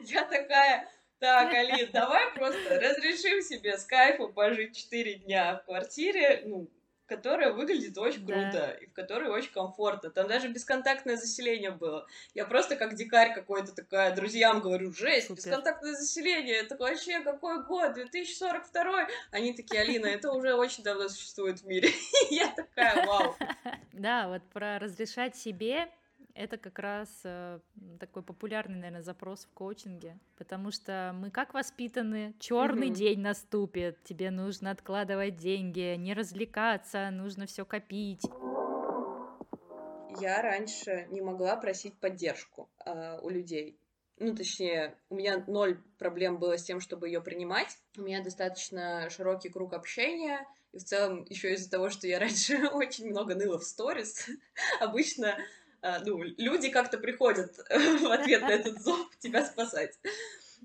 я 0.00 0.24
такая, 0.24 0.88
так, 1.18 1.52
Алин, 1.52 1.90
давай 1.92 2.32
просто 2.34 2.80
разрешим 2.80 3.42
себе 3.42 3.78
с 3.78 3.84
кайфом 3.84 4.32
пожить 4.32 4.76
4 4.76 5.14
дня 5.14 5.56
в 5.56 5.64
квартире, 5.64 6.42
ну, 6.44 6.68
которая 7.06 7.52
выглядит 7.52 7.96
очень 7.98 8.26
круто 8.26 8.50
да. 8.52 8.70
и 8.72 8.86
в 8.86 8.92
которой 8.92 9.28
очень 9.28 9.52
комфортно. 9.52 10.10
Там 10.10 10.26
даже 10.28 10.48
бесконтактное 10.48 11.16
заселение 11.16 11.70
было. 11.70 12.06
Я 12.34 12.44
просто 12.44 12.76
как 12.76 12.94
дикарь 12.94 13.32
какой-то 13.34 13.74
такая 13.74 14.14
друзьям 14.14 14.60
говорю, 14.60 14.92
жесть, 14.92 15.28
Супер. 15.28 15.42
бесконтактное 15.42 15.94
заселение, 15.94 16.56
это 16.56 16.76
вообще 16.76 17.20
какой 17.20 17.64
год, 17.64 17.94
2042? 17.94 19.08
Они 19.30 19.52
такие, 19.54 19.82
Алина, 19.82 20.06
это 20.06 20.32
уже 20.32 20.54
очень 20.54 20.82
давно 20.82 21.08
существует 21.08 21.60
в 21.60 21.66
мире. 21.66 21.90
Я 22.30 22.48
такая, 22.48 23.06
вау. 23.06 23.36
Да, 23.92 24.28
вот 24.28 24.42
про 24.52 24.78
разрешать 24.78 25.36
себе 25.36 25.88
это 26.36 26.58
как 26.58 26.78
раз 26.78 27.08
э, 27.24 27.60
такой 27.98 28.22
популярный, 28.22 28.76
наверное, 28.76 29.02
запрос 29.02 29.44
в 29.44 29.50
коучинге, 29.52 30.18
потому 30.36 30.70
что 30.70 31.12
мы 31.14 31.30
как 31.30 31.54
воспитаны, 31.54 32.34
черный 32.38 32.90
mm-hmm. 32.90 32.94
день 32.94 33.20
наступит, 33.20 34.02
тебе 34.04 34.30
нужно 34.30 34.70
откладывать 34.70 35.36
деньги, 35.36 35.96
не 35.96 36.14
развлекаться, 36.14 37.10
нужно 37.10 37.46
все 37.46 37.64
копить. 37.64 38.22
Я 40.20 40.42
раньше 40.42 41.06
не 41.10 41.20
могла 41.20 41.56
просить 41.56 41.98
поддержку 41.98 42.70
э, 42.84 43.18
у 43.20 43.28
людей. 43.28 43.78
Ну, 44.18 44.34
точнее, 44.34 44.96
у 45.10 45.14
меня 45.14 45.44
ноль 45.46 45.78
проблем 45.98 46.38
было 46.38 46.56
с 46.56 46.64
тем, 46.64 46.80
чтобы 46.80 47.08
ее 47.08 47.20
принимать. 47.20 47.76
У 47.98 48.02
меня 48.02 48.22
достаточно 48.22 49.10
широкий 49.10 49.50
круг 49.50 49.74
общения, 49.74 50.46
и 50.72 50.78
в 50.78 50.84
целом 50.84 51.24
еще 51.28 51.52
из-за 51.52 51.70
того, 51.70 51.90
что 51.90 52.06
я 52.06 52.18
раньше 52.18 52.68
очень 52.72 53.10
много 53.10 53.34
ныла 53.34 53.58
в 53.58 53.64
сторис, 53.64 54.28
обычно 54.80 55.36
ну, 56.04 56.22
люди 56.22 56.70
как-то 56.70 56.98
приходят 56.98 57.56
в 57.68 58.12
ответ 58.12 58.42
на 58.42 58.52
этот 58.52 58.80
зов 58.82 59.10
тебя 59.18 59.44
спасать. 59.44 59.98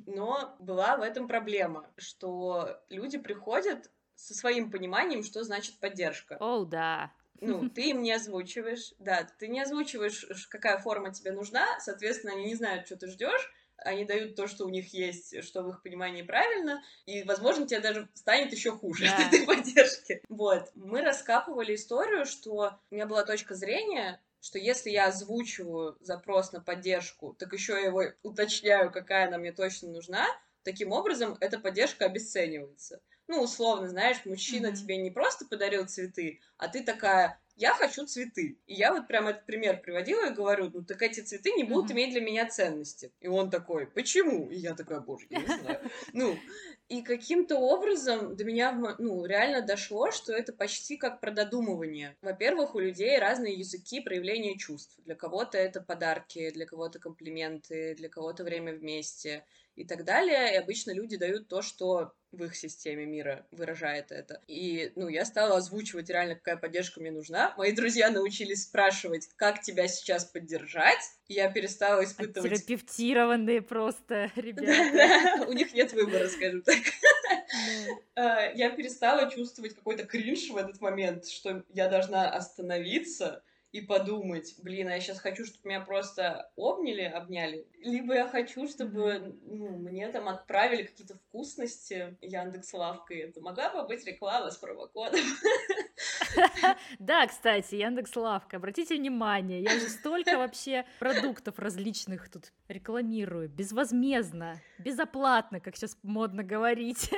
Но 0.05 0.55
была 0.59 0.97
в 0.97 1.01
этом 1.01 1.28
проблема, 1.28 1.89
что 1.97 2.82
люди 2.89 3.17
приходят 3.17 3.89
со 4.15 4.34
своим 4.34 4.72
пониманием, 4.72 5.24
что 5.24 5.43
значит 5.43 5.80
поддержка. 5.80 6.38
О, 6.39 6.61
oh, 6.61 6.65
да. 6.65 7.11
Ну, 7.39 7.69
ты 7.69 7.89
им 7.89 8.03
не 8.03 8.11
озвучиваешь, 8.11 8.93
да, 8.99 9.28
ты 9.39 9.47
не 9.47 9.61
озвучиваешь, 9.61 10.47
какая 10.49 10.78
форма 10.78 11.11
тебе 11.11 11.32
нужна, 11.32 11.80
соответственно, 11.80 12.34
они 12.34 12.45
не 12.45 12.55
знают, 12.55 12.86
что 12.86 12.97
ты 12.97 13.07
ждешь, 13.07 13.51
они 13.78 14.05
дают 14.05 14.36
то, 14.36 14.47
что 14.47 14.65
у 14.65 14.69
них 14.69 14.93
есть, 14.93 15.43
что 15.43 15.63
в 15.63 15.69
их 15.69 15.82
понимании 15.82 16.22
правильно, 16.22 16.84
и, 17.07 17.24
возможно, 17.24 17.67
тебе 17.67 17.80
даже 17.80 18.07
станет 18.13 18.51
еще 18.51 18.72
хуже 18.72 19.05
да. 19.05 19.15
от 19.17 19.34
этой 19.34 19.45
поддержки. 19.47 20.22
Вот. 20.30 20.69
Мы 20.76 21.01
раскапывали 21.01 21.74
историю, 21.74 22.26
что 22.26 22.80
у 22.91 22.95
меня 22.95 23.07
была 23.07 23.24
точка 23.24 23.55
зрения, 23.55 24.22
что 24.42 24.60
если 24.60 24.89
я 24.89 25.08
озвучиваю 25.08 25.98
запрос 26.02 26.52
на 26.52 26.62
поддержку, 26.62 27.34
так 27.39 27.54
еще 27.54 27.74
я 27.74 27.86
его 27.88 28.04
уточняю, 28.24 28.92
какая 28.92 29.28
она 29.28 29.38
мне 29.38 29.52
точно 29.54 29.89
нужна, 29.89 30.28
таким 30.64 30.92
образом 30.92 31.38
эта 31.39 31.60
поддержка 31.60 32.06
обесценивается. 32.06 33.02
Ну, 33.28 33.42
условно, 33.42 33.88
знаешь, 33.88 34.26
мужчина 34.26 34.68
mm-hmm. 34.68 34.76
тебе 34.76 34.98
не 34.98 35.12
просто 35.12 35.46
подарил 35.46 35.88
цветы, 35.88 36.42
а 36.58 36.68
ты 36.68 36.84
такая, 36.84 37.41
я 37.62 37.76
хочу 37.76 38.05
цветы. 38.07 38.57
И 38.66 38.74
я 38.74 38.91
вот 38.91 39.07
прям 39.07 39.28
этот 39.28 39.45
пример 39.45 39.82
приводила 39.82 40.26
и 40.26 40.34
говорю, 40.34 40.72
ну 40.74 40.84
так 40.84 41.01
эти 41.03 41.20
цветы 41.20 41.51
не 41.51 41.64
будут 41.64 41.91
mm-hmm. 41.91 41.93
иметь 41.93 42.12
для 42.12 42.22
меня 42.22 42.47
ценности. 42.47 43.12
И 43.22 43.28
он 43.28 43.51
такой, 43.51 43.86
почему? 43.86 44.49
И 44.49 44.55
я 44.57 44.74
такая, 44.74 44.99
боже, 44.99 45.28
я 45.30 45.39
не 45.39 45.45
знаю. 45.45 45.80
Ну, 46.14 46.36
и 46.89 47.03
каким-то 47.03 47.57
образом 47.57 48.36
до 48.36 48.43
меня 48.43 48.95
ну, 48.97 49.26
реально 49.26 49.62
дошло, 49.62 50.12
что 50.12 50.34
это 50.34 50.51
почти 50.51 50.97
как 50.97 51.22
про 51.22 51.32
додумывание. 51.32 52.18
Во-первых, 52.22 52.74
у 52.76 52.80
людей 52.80 53.18
разные 53.20 53.53
языки 53.53 54.01
проявления 54.01 54.57
чувств. 54.57 54.97
Для 55.05 55.16
кого-то 55.16 55.57
это 55.57 55.82
подарки, 55.82 56.49
для 56.49 56.66
кого-то 56.66 56.99
комплименты, 56.99 57.93
для 57.95 58.09
кого-то 58.09 58.43
время 58.43 58.74
вместе 58.74 59.45
и 59.76 59.86
так 59.86 60.03
далее. 60.03 60.53
И 60.53 60.57
обычно 60.57 60.91
люди 60.91 61.16
дают 61.16 61.47
то, 61.47 61.62
что 61.62 62.12
в 62.32 62.44
их 62.44 62.56
системе 62.56 63.06
мира 63.06 63.46
выражает 63.52 64.12
это. 64.12 64.42
И, 64.48 64.92
ну, 64.96 65.08
я 65.08 65.26
стала 65.26 65.58
озвучивать 65.58 66.10
реально, 66.10 66.36
какая 66.36 66.58
поддержка 66.58 67.02
мне 67.02 67.12
нужна. 67.12 67.54
Мои 67.58 67.74
друзья 67.74 68.10
научились 68.10 68.64
спрашивать, 68.64 69.30
как 69.36 69.62
тебя 69.62 69.88
сейчас 69.88 70.26
поддержать. 70.26 71.02
И 71.28 71.34
я 71.34 71.52
перестала 71.52 72.04
испытывать... 72.04 72.52
Терапевтированные 72.52 73.62
просто 73.62 74.32
ребята. 74.36 75.46
У 75.48 75.54
них 75.54 75.74
нет 75.74 75.92
выбора, 75.94 76.28
скажем 76.30 76.62
так. 76.62 76.78
А, 78.16 78.52
я 78.54 78.70
перестала 78.70 79.30
чувствовать 79.30 79.76
какой-то 79.76 80.06
кринж 80.06 80.50
в 80.50 80.58
этот 80.58 80.80
момент, 80.80 81.28
что 81.28 81.64
я 81.70 81.90
должна 81.90 82.30
остановиться 82.30 83.44
и 83.72 83.82
подумать, 83.82 84.55
блин, 84.61 84.89
а 84.89 84.95
я 84.95 84.99
сейчас 84.99 85.19
хочу, 85.19 85.45
чтобы 85.45 85.69
меня 85.69 85.82
просто 85.82 86.51
обняли, 86.57 87.03
обняли, 87.03 87.65
либо 87.82 88.13
я 88.13 88.28
хочу, 88.28 88.67
чтобы 88.67 89.38
ну, 89.45 89.78
мне 89.78 90.09
там 90.09 90.28
отправили 90.28 90.84
какие-то 90.84 91.15
вкусности 91.15 92.17
Яндекс 92.22 92.74
Лавкой. 92.74 93.19
Это 93.19 93.39
могла 93.39 93.69
бы 93.69 93.88
быть 93.88 94.05
реклама 94.05 94.51
с 94.51 94.57
промокодом. 94.57 95.22
Да, 96.99 97.28
кстати, 97.28 97.76
Яндекс 97.76 98.15
Лавка, 98.15 98.57
обратите 98.57 98.95
внимание, 98.95 99.61
я 99.61 99.80
же 99.80 99.89
столько 99.89 100.38
вообще 100.38 100.86
продуктов 100.99 101.59
различных 101.59 102.30
тут 102.30 102.51
рекламирую, 102.67 103.49
безвозмездно, 103.49 104.61
безоплатно, 104.80 105.59
как 105.59 105.76
сейчас 105.76 105.97
модно 106.03 106.43
говорить. 106.43 107.11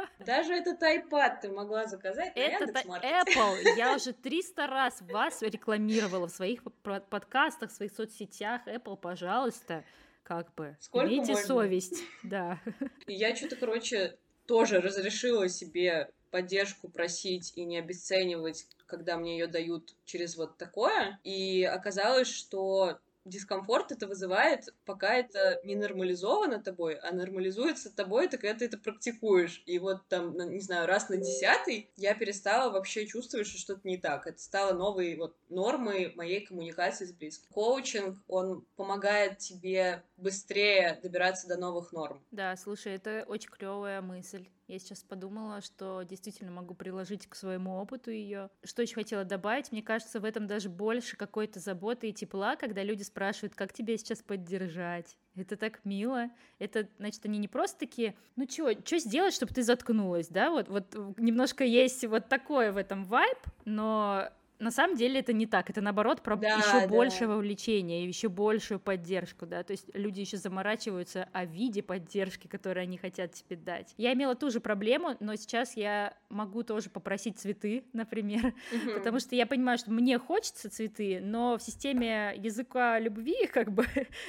Даже 0.26 0.54
этот 0.54 0.82
iPad 0.82 1.40
ты 1.42 1.48
могла 1.50 1.86
заказать 1.86 2.32
Это 2.34 2.64
Apple. 2.64 3.76
Я 3.76 3.94
уже 3.94 4.12
300 4.22 4.66
раз 4.66 5.00
вас 5.02 5.42
рекламировала 5.42 6.28
в 6.28 6.30
своих 6.30 6.62
подкастах, 6.82 7.70
в 7.70 7.74
своих 7.74 7.92
соцсетях. 7.92 8.62
Apple, 8.66 8.96
пожалуйста, 8.96 9.84
как 10.22 10.54
бы, 10.54 10.76
Сколько 10.80 11.08
имейте 11.08 11.32
можно? 11.32 11.46
совесть. 11.46 12.02
Да. 12.22 12.60
Я 13.06 13.34
что-то, 13.34 13.56
короче, 13.56 14.16
тоже 14.46 14.80
разрешила 14.80 15.48
себе 15.48 16.10
поддержку 16.30 16.88
просить 16.88 17.52
и 17.56 17.64
не 17.64 17.78
обесценивать, 17.78 18.66
когда 18.86 19.18
мне 19.18 19.38
ее 19.38 19.46
дают 19.46 19.94
через 20.04 20.36
вот 20.36 20.56
такое. 20.56 21.18
И 21.24 21.62
оказалось, 21.64 22.28
что 22.28 22.98
дискомфорт 23.24 23.92
это 23.92 24.06
вызывает, 24.06 24.74
пока 24.84 25.14
это 25.14 25.60
не 25.64 25.76
нормализовано 25.76 26.62
тобой, 26.62 26.94
а 26.96 27.12
нормализуется 27.12 27.94
тобой, 27.94 28.28
так 28.28 28.40
когда 28.40 28.58
ты 28.58 28.64
это 28.66 28.78
практикуешь. 28.78 29.62
И 29.66 29.78
вот 29.78 30.06
там, 30.08 30.36
не 30.36 30.60
знаю, 30.60 30.86
раз 30.86 31.08
на 31.08 31.16
десятый 31.16 31.90
я 31.96 32.14
перестала 32.14 32.72
вообще 32.72 33.06
чувствовать, 33.06 33.46
что 33.46 33.58
что-то 33.58 33.80
не 33.84 33.98
так. 33.98 34.26
Это 34.26 34.40
стало 34.40 34.72
новой 34.72 35.16
вот 35.16 35.36
нормой 35.48 36.12
моей 36.16 36.44
коммуникации 36.44 37.04
с 37.04 37.12
близким. 37.12 37.48
Коучинг, 37.52 38.18
он 38.28 38.64
помогает 38.76 39.38
тебе 39.38 40.02
быстрее 40.16 40.98
добираться 41.02 41.46
до 41.48 41.56
новых 41.56 41.92
норм. 41.92 42.22
Да, 42.30 42.56
слушай, 42.56 42.94
это 42.94 43.24
очень 43.28 43.50
клевая 43.50 44.00
мысль. 44.00 44.48
Я 44.68 44.78
сейчас 44.78 45.02
подумала, 45.02 45.60
что 45.60 46.02
действительно 46.02 46.50
могу 46.50 46.74
приложить 46.74 47.26
к 47.26 47.34
своему 47.34 47.76
опыту 47.76 48.10
ее. 48.10 48.48
Что 48.64 48.82
еще 48.82 48.94
хотела 48.94 49.24
добавить? 49.24 49.72
Мне 49.72 49.82
кажется, 49.82 50.20
в 50.20 50.24
этом 50.24 50.46
даже 50.46 50.68
больше 50.68 51.16
какой-то 51.16 51.60
заботы 51.60 52.08
и 52.08 52.12
тепла, 52.12 52.56
когда 52.56 52.82
люди 52.82 53.02
спрашивают, 53.02 53.54
как 53.54 53.72
тебя 53.72 53.96
сейчас 53.96 54.22
поддержать. 54.22 55.18
Это 55.34 55.56
так 55.56 55.84
мило. 55.84 56.30
Это, 56.58 56.88
значит, 56.98 57.24
они 57.26 57.38
не 57.38 57.48
просто 57.48 57.80
такие, 57.80 58.14
ну 58.36 58.46
чё, 58.46 58.72
что 58.84 58.98
сделать, 58.98 59.34
чтобы 59.34 59.52
ты 59.52 59.62
заткнулась, 59.62 60.28
да? 60.28 60.50
Вот, 60.50 60.68
вот 60.68 60.94
немножко 61.18 61.64
есть 61.64 62.04
вот 62.06 62.28
такое 62.28 62.72
в 62.72 62.76
этом 62.76 63.04
вайб, 63.04 63.38
но 63.64 64.30
на 64.62 64.70
самом 64.70 64.96
деле 64.96 65.18
это 65.18 65.32
не 65.32 65.46
так, 65.46 65.68
это 65.70 65.80
наоборот 65.80 66.22
про 66.22 66.36
да, 66.36 66.56
еще 66.56 66.82
да. 66.82 66.88
большее 66.88 67.26
вовлечение, 67.26 68.06
еще 68.06 68.28
большую 68.28 68.78
поддержку, 68.78 69.44
да, 69.44 69.64
то 69.64 69.72
есть 69.72 69.90
люди 69.92 70.20
еще 70.20 70.36
заморачиваются 70.36 71.28
о 71.32 71.44
виде 71.44 71.82
поддержки, 71.82 72.46
которую 72.46 72.82
они 72.84 72.96
хотят 72.96 73.32
тебе 73.32 73.56
дать. 73.56 73.92
Я 73.96 74.12
имела 74.12 74.36
ту 74.36 74.50
же 74.50 74.60
проблему, 74.60 75.16
но 75.18 75.34
сейчас 75.34 75.76
я 75.76 76.16
могу 76.28 76.62
тоже 76.62 76.90
попросить 76.90 77.38
цветы, 77.38 77.84
например, 77.92 78.54
угу. 78.72 78.92
потому 78.94 79.18
что 79.18 79.34
я 79.34 79.46
понимаю, 79.46 79.78
что 79.78 79.90
мне 79.90 80.18
хочется 80.18 80.70
цветы, 80.70 81.20
но 81.20 81.58
в 81.58 81.62
системе 81.62 82.32
языка 82.36 83.00
любви, 83.00 83.46
как 83.52 83.72
бы, 83.72 83.84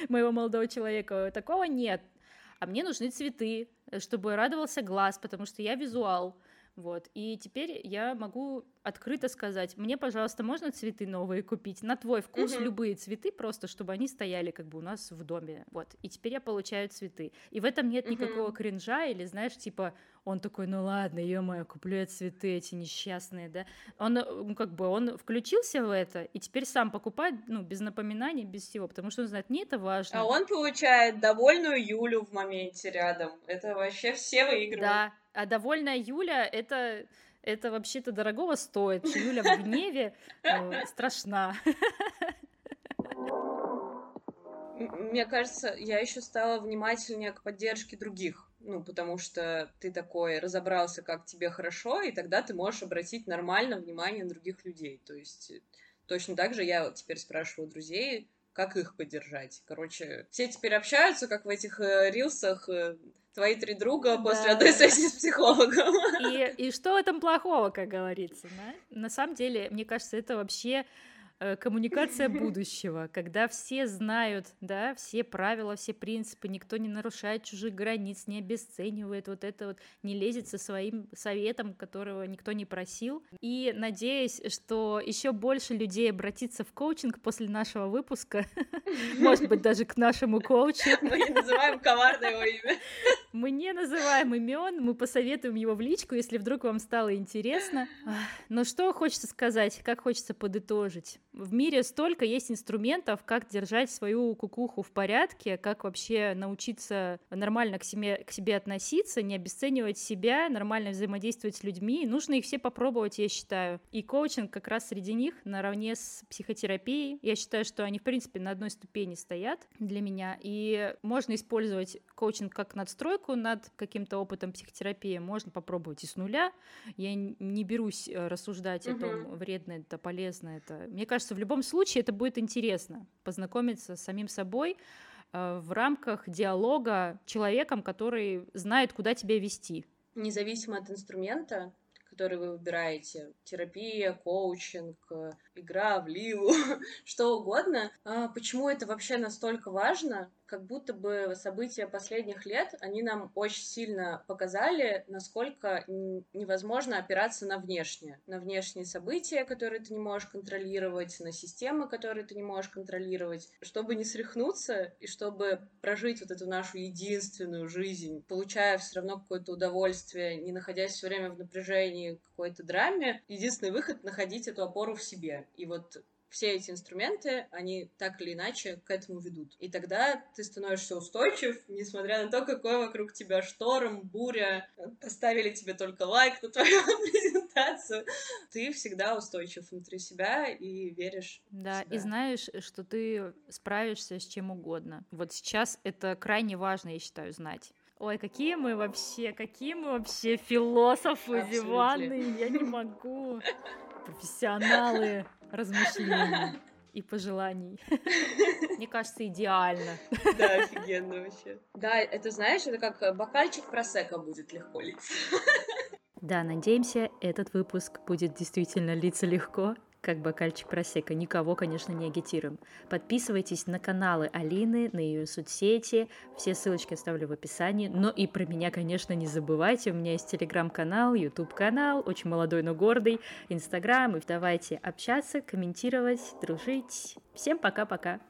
моего 0.08 0.32
молодого 0.32 0.66
человека, 0.66 1.30
такого 1.32 1.64
нет. 1.64 2.02
А 2.58 2.66
мне 2.66 2.82
нужны 2.82 3.10
цветы, 3.10 3.68
чтобы 3.98 4.34
радовался 4.34 4.82
глаз, 4.82 5.18
потому 5.18 5.46
что 5.46 5.62
я 5.62 5.76
визуал. 5.76 6.36
Вот. 6.76 7.08
И 7.14 7.36
теперь 7.38 7.80
я 7.84 8.14
могу 8.14 8.64
открыто 8.82 9.28
сказать, 9.28 9.76
мне, 9.76 9.96
пожалуйста, 9.96 10.42
можно 10.42 10.72
цветы 10.72 11.06
новые 11.06 11.42
купить? 11.42 11.82
На 11.82 11.96
твой 11.96 12.20
вкус 12.20 12.54
угу. 12.54 12.64
любые 12.64 12.94
цветы, 12.96 13.30
просто 13.30 13.66
чтобы 13.68 13.92
они 13.92 14.08
стояли 14.08 14.50
как 14.50 14.66
бы 14.66 14.78
у 14.78 14.80
нас 14.82 15.10
в 15.10 15.24
доме. 15.24 15.64
Вот. 15.70 15.88
И 16.02 16.08
теперь 16.08 16.32
я 16.32 16.40
получаю 16.40 16.88
цветы. 16.88 17.32
И 17.50 17.60
в 17.60 17.64
этом 17.64 17.88
нет 17.88 18.06
угу. 18.06 18.12
никакого 18.12 18.52
кринжа 18.52 19.06
или, 19.06 19.24
знаешь, 19.24 19.56
типа, 19.56 19.94
он 20.24 20.40
такой, 20.40 20.66
ну 20.66 20.84
ладно, 20.84 21.18
ё-моё, 21.18 21.64
куплю 21.64 21.96
я 21.96 22.06
цветы 22.06 22.56
эти 22.56 22.74
несчастные, 22.74 23.48
да. 23.48 23.66
Он, 23.98 24.14
ну, 24.14 24.54
как 24.54 24.74
бы, 24.74 24.86
он 24.86 25.16
включился 25.16 25.84
в 25.84 25.90
это, 25.90 26.22
и 26.22 26.38
теперь 26.38 26.64
сам 26.64 26.90
покупает, 26.90 27.34
ну, 27.46 27.62
без 27.62 27.80
напоминаний, 27.80 28.44
без 28.44 28.66
всего, 28.66 28.88
потому 28.88 29.10
что 29.10 29.22
он 29.22 29.28
знает, 29.28 29.50
мне 29.50 29.62
это 29.62 29.78
важно. 29.78 30.20
А 30.20 30.24
он 30.24 30.46
получает 30.46 31.20
довольную 31.20 31.84
Юлю 31.86 32.24
в 32.24 32.32
моменте 32.32 32.90
рядом. 32.90 33.32
Это 33.46 33.74
вообще 33.74 34.12
все 34.14 34.46
выигрывают. 34.46 34.80
Да, 34.80 35.12
а 35.34 35.46
довольная 35.46 35.96
Юля 35.96 36.46
это 36.46 37.06
это 37.42 37.70
вообще-то 37.70 38.10
дорогого 38.10 38.54
стоит. 38.54 39.04
Юля 39.04 39.42
в 39.42 39.62
гневе 39.62 40.14
э, 40.42 40.86
страшна. 40.86 41.54
Мне 44.76 45.26
кажется, 45.26 45.74
я 45.78 45.98
еще 45.98 46.20
стала 46.20 46.58
внимательнее 46.58 47.32
к 47.32 47.42
поддержке 47.42 47.96
других. 47.96 48.48
Ну, 48.60 48.82
потому 48.82 49.18
что 49.18 49.70
ты 49.78 49.92
такой 49.92 50.38
разобрался, 50.38 51.02
как 51.02 51.26
тебе 51.26 51.50
хорошо, 51.50 52.00
и 52.00 52.12
тогда 52.12 52.40
ты 52.40 52.54
можешь 52.54 52.82
обратить 52.82 53.26
нормально 53.26 53.76
внимание 53.76 54.24
на 54.24 54.30
других 54.30 54.64
людей. 54.64 55.02
То 55.04 55.12
есть 55.12 55.52
точно 56.06 56.34
так 56.34 56.54
же 56.54 56.64
я 56.64 56.90
теперь 56.90 57.18
спрашиваю 57.18 57.68
друзей, 57.68 58.26
как 58.54 58.76
их 58.76 58.96
поддержать. 58.96 59.62
Короче, 59.66 60.26
все 60.30 60.48
теперь 60.48 60.74
общаются, 60.74 61.28
как 61.28 61.44
в 61.44 61.48
этих 61.48 61.80
э, 61.80 62.10
рилсах, 62.10 62.68
э, 62.68 62.96
твои 63.34 63.56
три 63.56 63.74
друга 63.74 64.16
после 64.16 64.46
да. 64.46 64.52
одной 64.52 64.72
сессии 64.72 65.08
с 65.08 65.12
психологом. 65.12 65.94
И, 66.30 66.54
и 66.56 66.70
что 66.70 66.92
в 66.92 66.96
этом 66.96 67.20
плохого, 67.20 67.70
как 67.70 67.88
говорится, 67.88 68.46
да? 68.56 68.74
На 68.90 69.10
самом 69.10 69.34
деле, 69.34 69.68
мне 69.70 69.84
кажется, 69.84 70.16
это 70.16 70.36
вообще 70.36 70.86
коммуникация 71.60 72.28
будущего, 72.28 73.08
когда 73.12 73.48
все 73.48 73.86
знают, 73.86 74.46
да, 74.60 74.94
все 74.94 75.24
правила, 75.24 75.76
все 75.76 75.92
принципы, 75.92 76.48
никто 76.48 76.76
не 76.76 76.88
нарушает 76.88 77.44
чужих 77.44 77.74
границ, 77.74 78.26
не 78.26 78.38
обесценивает 78.38 79.28
вот 79.28 79.44
это 79.44 79.68
вот, 79.68 79.78
не 80.02 80.14
лезет 80.14 80.48
со 80.48 80.58
своим 80.58 81.08
советом, 81.14 81.74
которого 81.74 82.24
никто 82.24 82.52
не 82.52 82.64
просил. 82.64 83.22
И 83.40 83.72
надеюсь, 83.74 84.40
что 84.48 85.00
еще 85.04 85.32
больше 85.32 85.74
людей 85.74 86.10
обратится 86.10 86.64
в 86.64 86.72
коучинг 86.72 87.20
после 87.20 87.48
нашего 87.48 87.86
выпуска, 87.86 88.46
может 89.18 89.48
быть, 89.48 89.62
даже 89.62 89.84
к 89.84 89.96
нашему 89.96 90.40
коучу. 90.40 90.90
Мы 91.02 91.18
называем 91.30 91.78
коварное 91.78 92.30
его 92.30 92.42
имя. 92.42 92.78
Мы 93.34 93.50
не 93.50 93.72
называем 93.72 94.32
имен, 94.32 94.80
мы 94.80 94.94
посоветуем 94.94 95.56
его 95.56 95.74
в 95.74 95.80
личку, 95.80 96.14
если 96.14 96.38
вдруг 96.38 96.62
вам 96.62 96.78
стало 96.78 97.16
интересно. 97.16 97.88
Но 98.48 98.62
что 98.62 98.92
хочется 98.92 99.26
сказать, 99.26 99.80
как 99.82 100.02
хочется 100.02 100.34
подытожить? 100.34 101.18
В 101.32 101.52
мире 101.52 101.82
столько 101.82 102.24
есть 102.24 102.52
инструментов, 102.52 103.24
как 103.24 103.48
держать 103.48 103.90
свою 103.90 104.36
кукуху 104.36 104.82
в 104.82 104.92
порядке, 104.92 105.58
как 105.58 105.82
вообще 105.82 106.34
научиться 106.36 107.18
нормально 107.28 107.80
к 107.80 107.84
себе, 107.84 108.22
к 108.24 108.30
себе 108.30 108.54
относиться, 108.54 109.20
не 109.20 109.34
обесценивать 109.34 109.98
себя, 109.98 110.48
нормально 110.48 110.90
взаимодействовать 110.90 111.56
с 111.56 111.64
людьми. 111.64 112.06
Нужно 112.06 112.34
их 112.34 112.44
все 112.44 112.60
попробовать, 112.60 113.18
я 113.18 113.28
считаю. 113.28 113.80
И 113.90 114.04
коучинг 114.04 114.52
как 114.52 114.68
раз 114.68 114.86
среди 114.90 115.12
них 115.12 115.34
наравне 115.42 115.96
с 115.96 116.22
психотерапией. 116.30 117.18
Я 117.20 117.34
считаю, 117.34 117.64
что 117.64 117.82
они, 117.82 117.98
в 117.98 118.04
принципе, 118.04 118.38
на 118.38 118.52
одной 118.52 118.70
ступени 118.70 119.16
стоят 119.16 119.66
для 119.80 120.00
меня. 120.00 120.38
И 120.40 120.94
можно 121.02 121.34
использовать 121.34 121.98
коучинг 122.14 122.54
как 122.54 122.76
надстройку 122.76 123.23
над 123.28 123.70
каким-то 123.76 124.18
опытом 124.18 124.52
психотерапии. 124.52 125.18
Можно 125.18 125.50
попробовать 125.50 126.04
и 126.04 126.06
с 126.06 126.16
нуля. 126.16 126.52
Я 126.96 127.14
не 127.14 127.64
берусь 127.64 128.08
э, 128.08 128.28
рассуждать 128.28 128.86
угу. 128.86 128.96
о 128.96 129.00
том, 129.00 129.36
вредно 129.36 129.72
это, 129.72 129.98
полезно 129.98 130.50
это. 130.50 130.86
Мне 130.88 131.06
кажется, 131.06 131.24
кажется, 131.24 131.34
в 131.34 131.38
любом 131.38 131.62
случае 131.62 132.02
это 132.02 132.12
будет 132.12 132.38
интересно, 132.38 133.06
познакомиться 133.22 133.96
с 133.96 134.02
самим 134.02 134.28
собой 134.28 134.76
э, 135.32 135.58
в 135.60 135.72
рамках 135.72 136.28
диалога 136.28 137.18
человеком, 137.24 137.82
который 137.82 138.44
знает, 138.52 138.92
куда 138.92 139.14
тебя 139.14 139.38
вести. 139.38 139.84
Независимо 140.14 140.76
от 140.78 140.90
инструмента, 140.90 141.72
который 142.10 142.36
вы 142.36 142.50
выбираете, 142.52 143.32
терапия, 143.44 144.12
коучинг, 144.12 144.96
э, 145.10 145.30
игра 145.54 146.00
в 146.00 146.08
ливу, 146.08 146.50
что 147.04 147.38
угодно. 147.38 147.90
А 148.04 148.28
почему 148.28 148.68
это 148.68 148.86
вообще 148.86 149.16
настолько 149.16 149.70
важно? 149.70 150.30
Как 150.54 150.66
будто 150.66 150.94
бы 150.94 151.34
события 151.34 151.88
последних 151.88 152.46
лет, 152.46 152.76
они 152.78 153.02
нам 153.02 153.32
очень 153.34 153.64
сильно 153.64 154.22
показали, 154.28 155.04
насколько 155.08 155.84
невозможно 155.88 156.96
опираться 156.96 157.44
на 157.44 157.58
внешнее. 157.58 158.20
На 158.28 158.38
внешние 158.38 158.86
события, 158.86 159.44
которые 159.44 159.80
ты 159.80 159.92
не 159.92 159.98
можешь 159.98 160.28
контролировать, 160.28 161.18
на 161.18 161.32
системы, 161.32 161.88
которые 161.88 162.24
ты 162.24 162.36
не 162.36 162.44
можешь 162.44 162.70
контролировать. 162.70 163.50
Чтобы 163.62 163.96
не 163.96 164.04
срехнуться 164.04 164.94
и 165.00 165.08
чтобы 165.08 165.68
прожить 165.80 166.20
вот 166.20 166.30
эту 166.30 166.46
нашу 166.46 166.78
единственную 166.78 167.68
жизнь, 167.68 168.24
получая 168.28 168.78
все 168.78 169.00
равно 169.00 169.18
какое-то 169.18 169.54
удовольствие, 169.54 170.36
не 170.36 170.52
находясь 170.52 170.92
все 170.92 171.08
время 171.08 171.30
в 171.30 171.38
напряжении 171.38 172.20
какой-то 172.22 172.62
драме, 172.62 173.24
единственный 173.26 173.72
выход— 173.72 174.02
находить 174.04 174.46
эту 174.46 174.62
опору 174.62 174.94
в 174.94 175.02
себе. 175.02 175.48
И 175.56 175.66
вот 175.66 175.96
все 176.34 176.52
эти 176.52 176.72
инструменты, 176.72 177.46
они 177.52 177.88
так 177.96 178.20
или 178.20 178.34
иначе 178.34 178.82
к 178.84 178.90
этому 178.90 179.20
ведут. 179.20 179.54
И 179.60 179.70
тогда 179.70 180.22
ты 180.34 180.42
становишься 180.42 180.96
устойчив, 180.96 181.62
несмотря 181.68 182.24
на 182.24 182.30
то, 182.30 182.44
какой 182.44 182.78
вокруг 182.78 183.12
тебя 183.12 183.40
шторм, 183.40 184.02
буря, 184.02 184.68
поставили 185.00 185.50
тебе 185.50 185.74
только 185.74 186.02
лайк 186.02 186.42
на 186.42 186.48
твою 186.48 186.82
презентацию 187.02 188.04
ты 188.50 188.72
всегда 188.72 189.16
устойчив 189.16 189.70
внутри 189.70 189.98
себя 189.98 190.48
и 190.48 190.90
веришь 190.90 191.40
Да, 191.50 191.82
и 191.82 191.98
знаешь, 191.98 192.48
что 192.60 192.84
ты 192.84 193.32
справишься 193.48 194.18
с 194.18 194.26
чем 194.26 194.50
угодно. 194.50 195.04
Вот 195.10 195.32
сейчас 195.32 195.78
это 195.84 196.16
крайне 196.16 196.56
важно, 196.56 196.90
я 196.90 196.98
считаю, 196.98 197.32
знать. 197.32 197.72
Ой, 197.98 198.18
какие 198.18 198.56
мы 198.56 198.74
вообще, 198.74 199.32
какие 199.32 199.74
мы 199.74 199.92
вообще 199.92 200.36
философы 200.36 201.46
диванные, 201.48 202.32
я 202.38 202.48
не 202.48 202.64
могу. 202.64 203.40
Профессионалы 204.04 205.24
размышлений 205.54 206.58
и 206.92 207.02
пожеланий. 207.02 207.80
Мне 208.76 208.86
кажется, 208.86 209.26
идеально. 209.26 209.98
Да, 210.38 210.54
офигенно 210.56 211.20
вообще. 211.22 211.58
Да, 211.74 211.98
это 211.98 212.30
знаешь, 212.30 212.66
это 212.66 212.78
как 212.78 213.16
бокальчик 213.16 213.64
просека 213.64 214.18
будет 214.18 214.52
легко 214.52 214.80
литься. 214.80 215.12
Да, 216.20 216.42
надеемся, 216.42 217.10
этот 217.20 217.52
выпуск 217.52 218.00
будет 218.06 218.34
действительно 218.34 218.94
литься 218.94 219.26
легко, 219.26 219.74
как 220.04 220.18
бокальчик 220.18 220.68
просека. 220.68 221.14
Никого, 221.14 221.56
конечно, 221.56 221.92
не 221.92 222.06
агитируем. 222.06 222.58
Подписывайтесь 222.90 223.66
на 223.66 223.78
каналы 223.78 224.28
Алины, 224.32 224.90
на 224.92 225.00
ее 225.00 225.26
соцсети. 225.26 226.08
Все 226.36 226.54
ссылочки 226.54 226.94
оставлю 226.94 227.26
в 227.26 227.32
описании. 227.32 227.88
Но 227.88 228.10
и 228.10 228.26
про 228.26 228.44
меня, 228.44 228.70
конечно, 228.70 229.14
не 229.14 229.26
забывайте. 229.26 229.90
У 229.90 229.94
меня 229.94 230.12
есть 230.12 230.30
телеграм-канал, 230.30 231.14
YouTube-канал, 231.14 232.02
очень 232.04 232.28
молодой, 232.28 232.62
но 232.62 232.74
гордый, 232.74 233.20
Инстаграм. 233.48 234.16
И 234.16 234.20
давайте 234.26 234.76
общаться, 234.76 235.40
комментировать, 235.40 236.20
дружить. 236.42 237.16
Всем 237.34 237.58
пока-пока. 237.58 238.20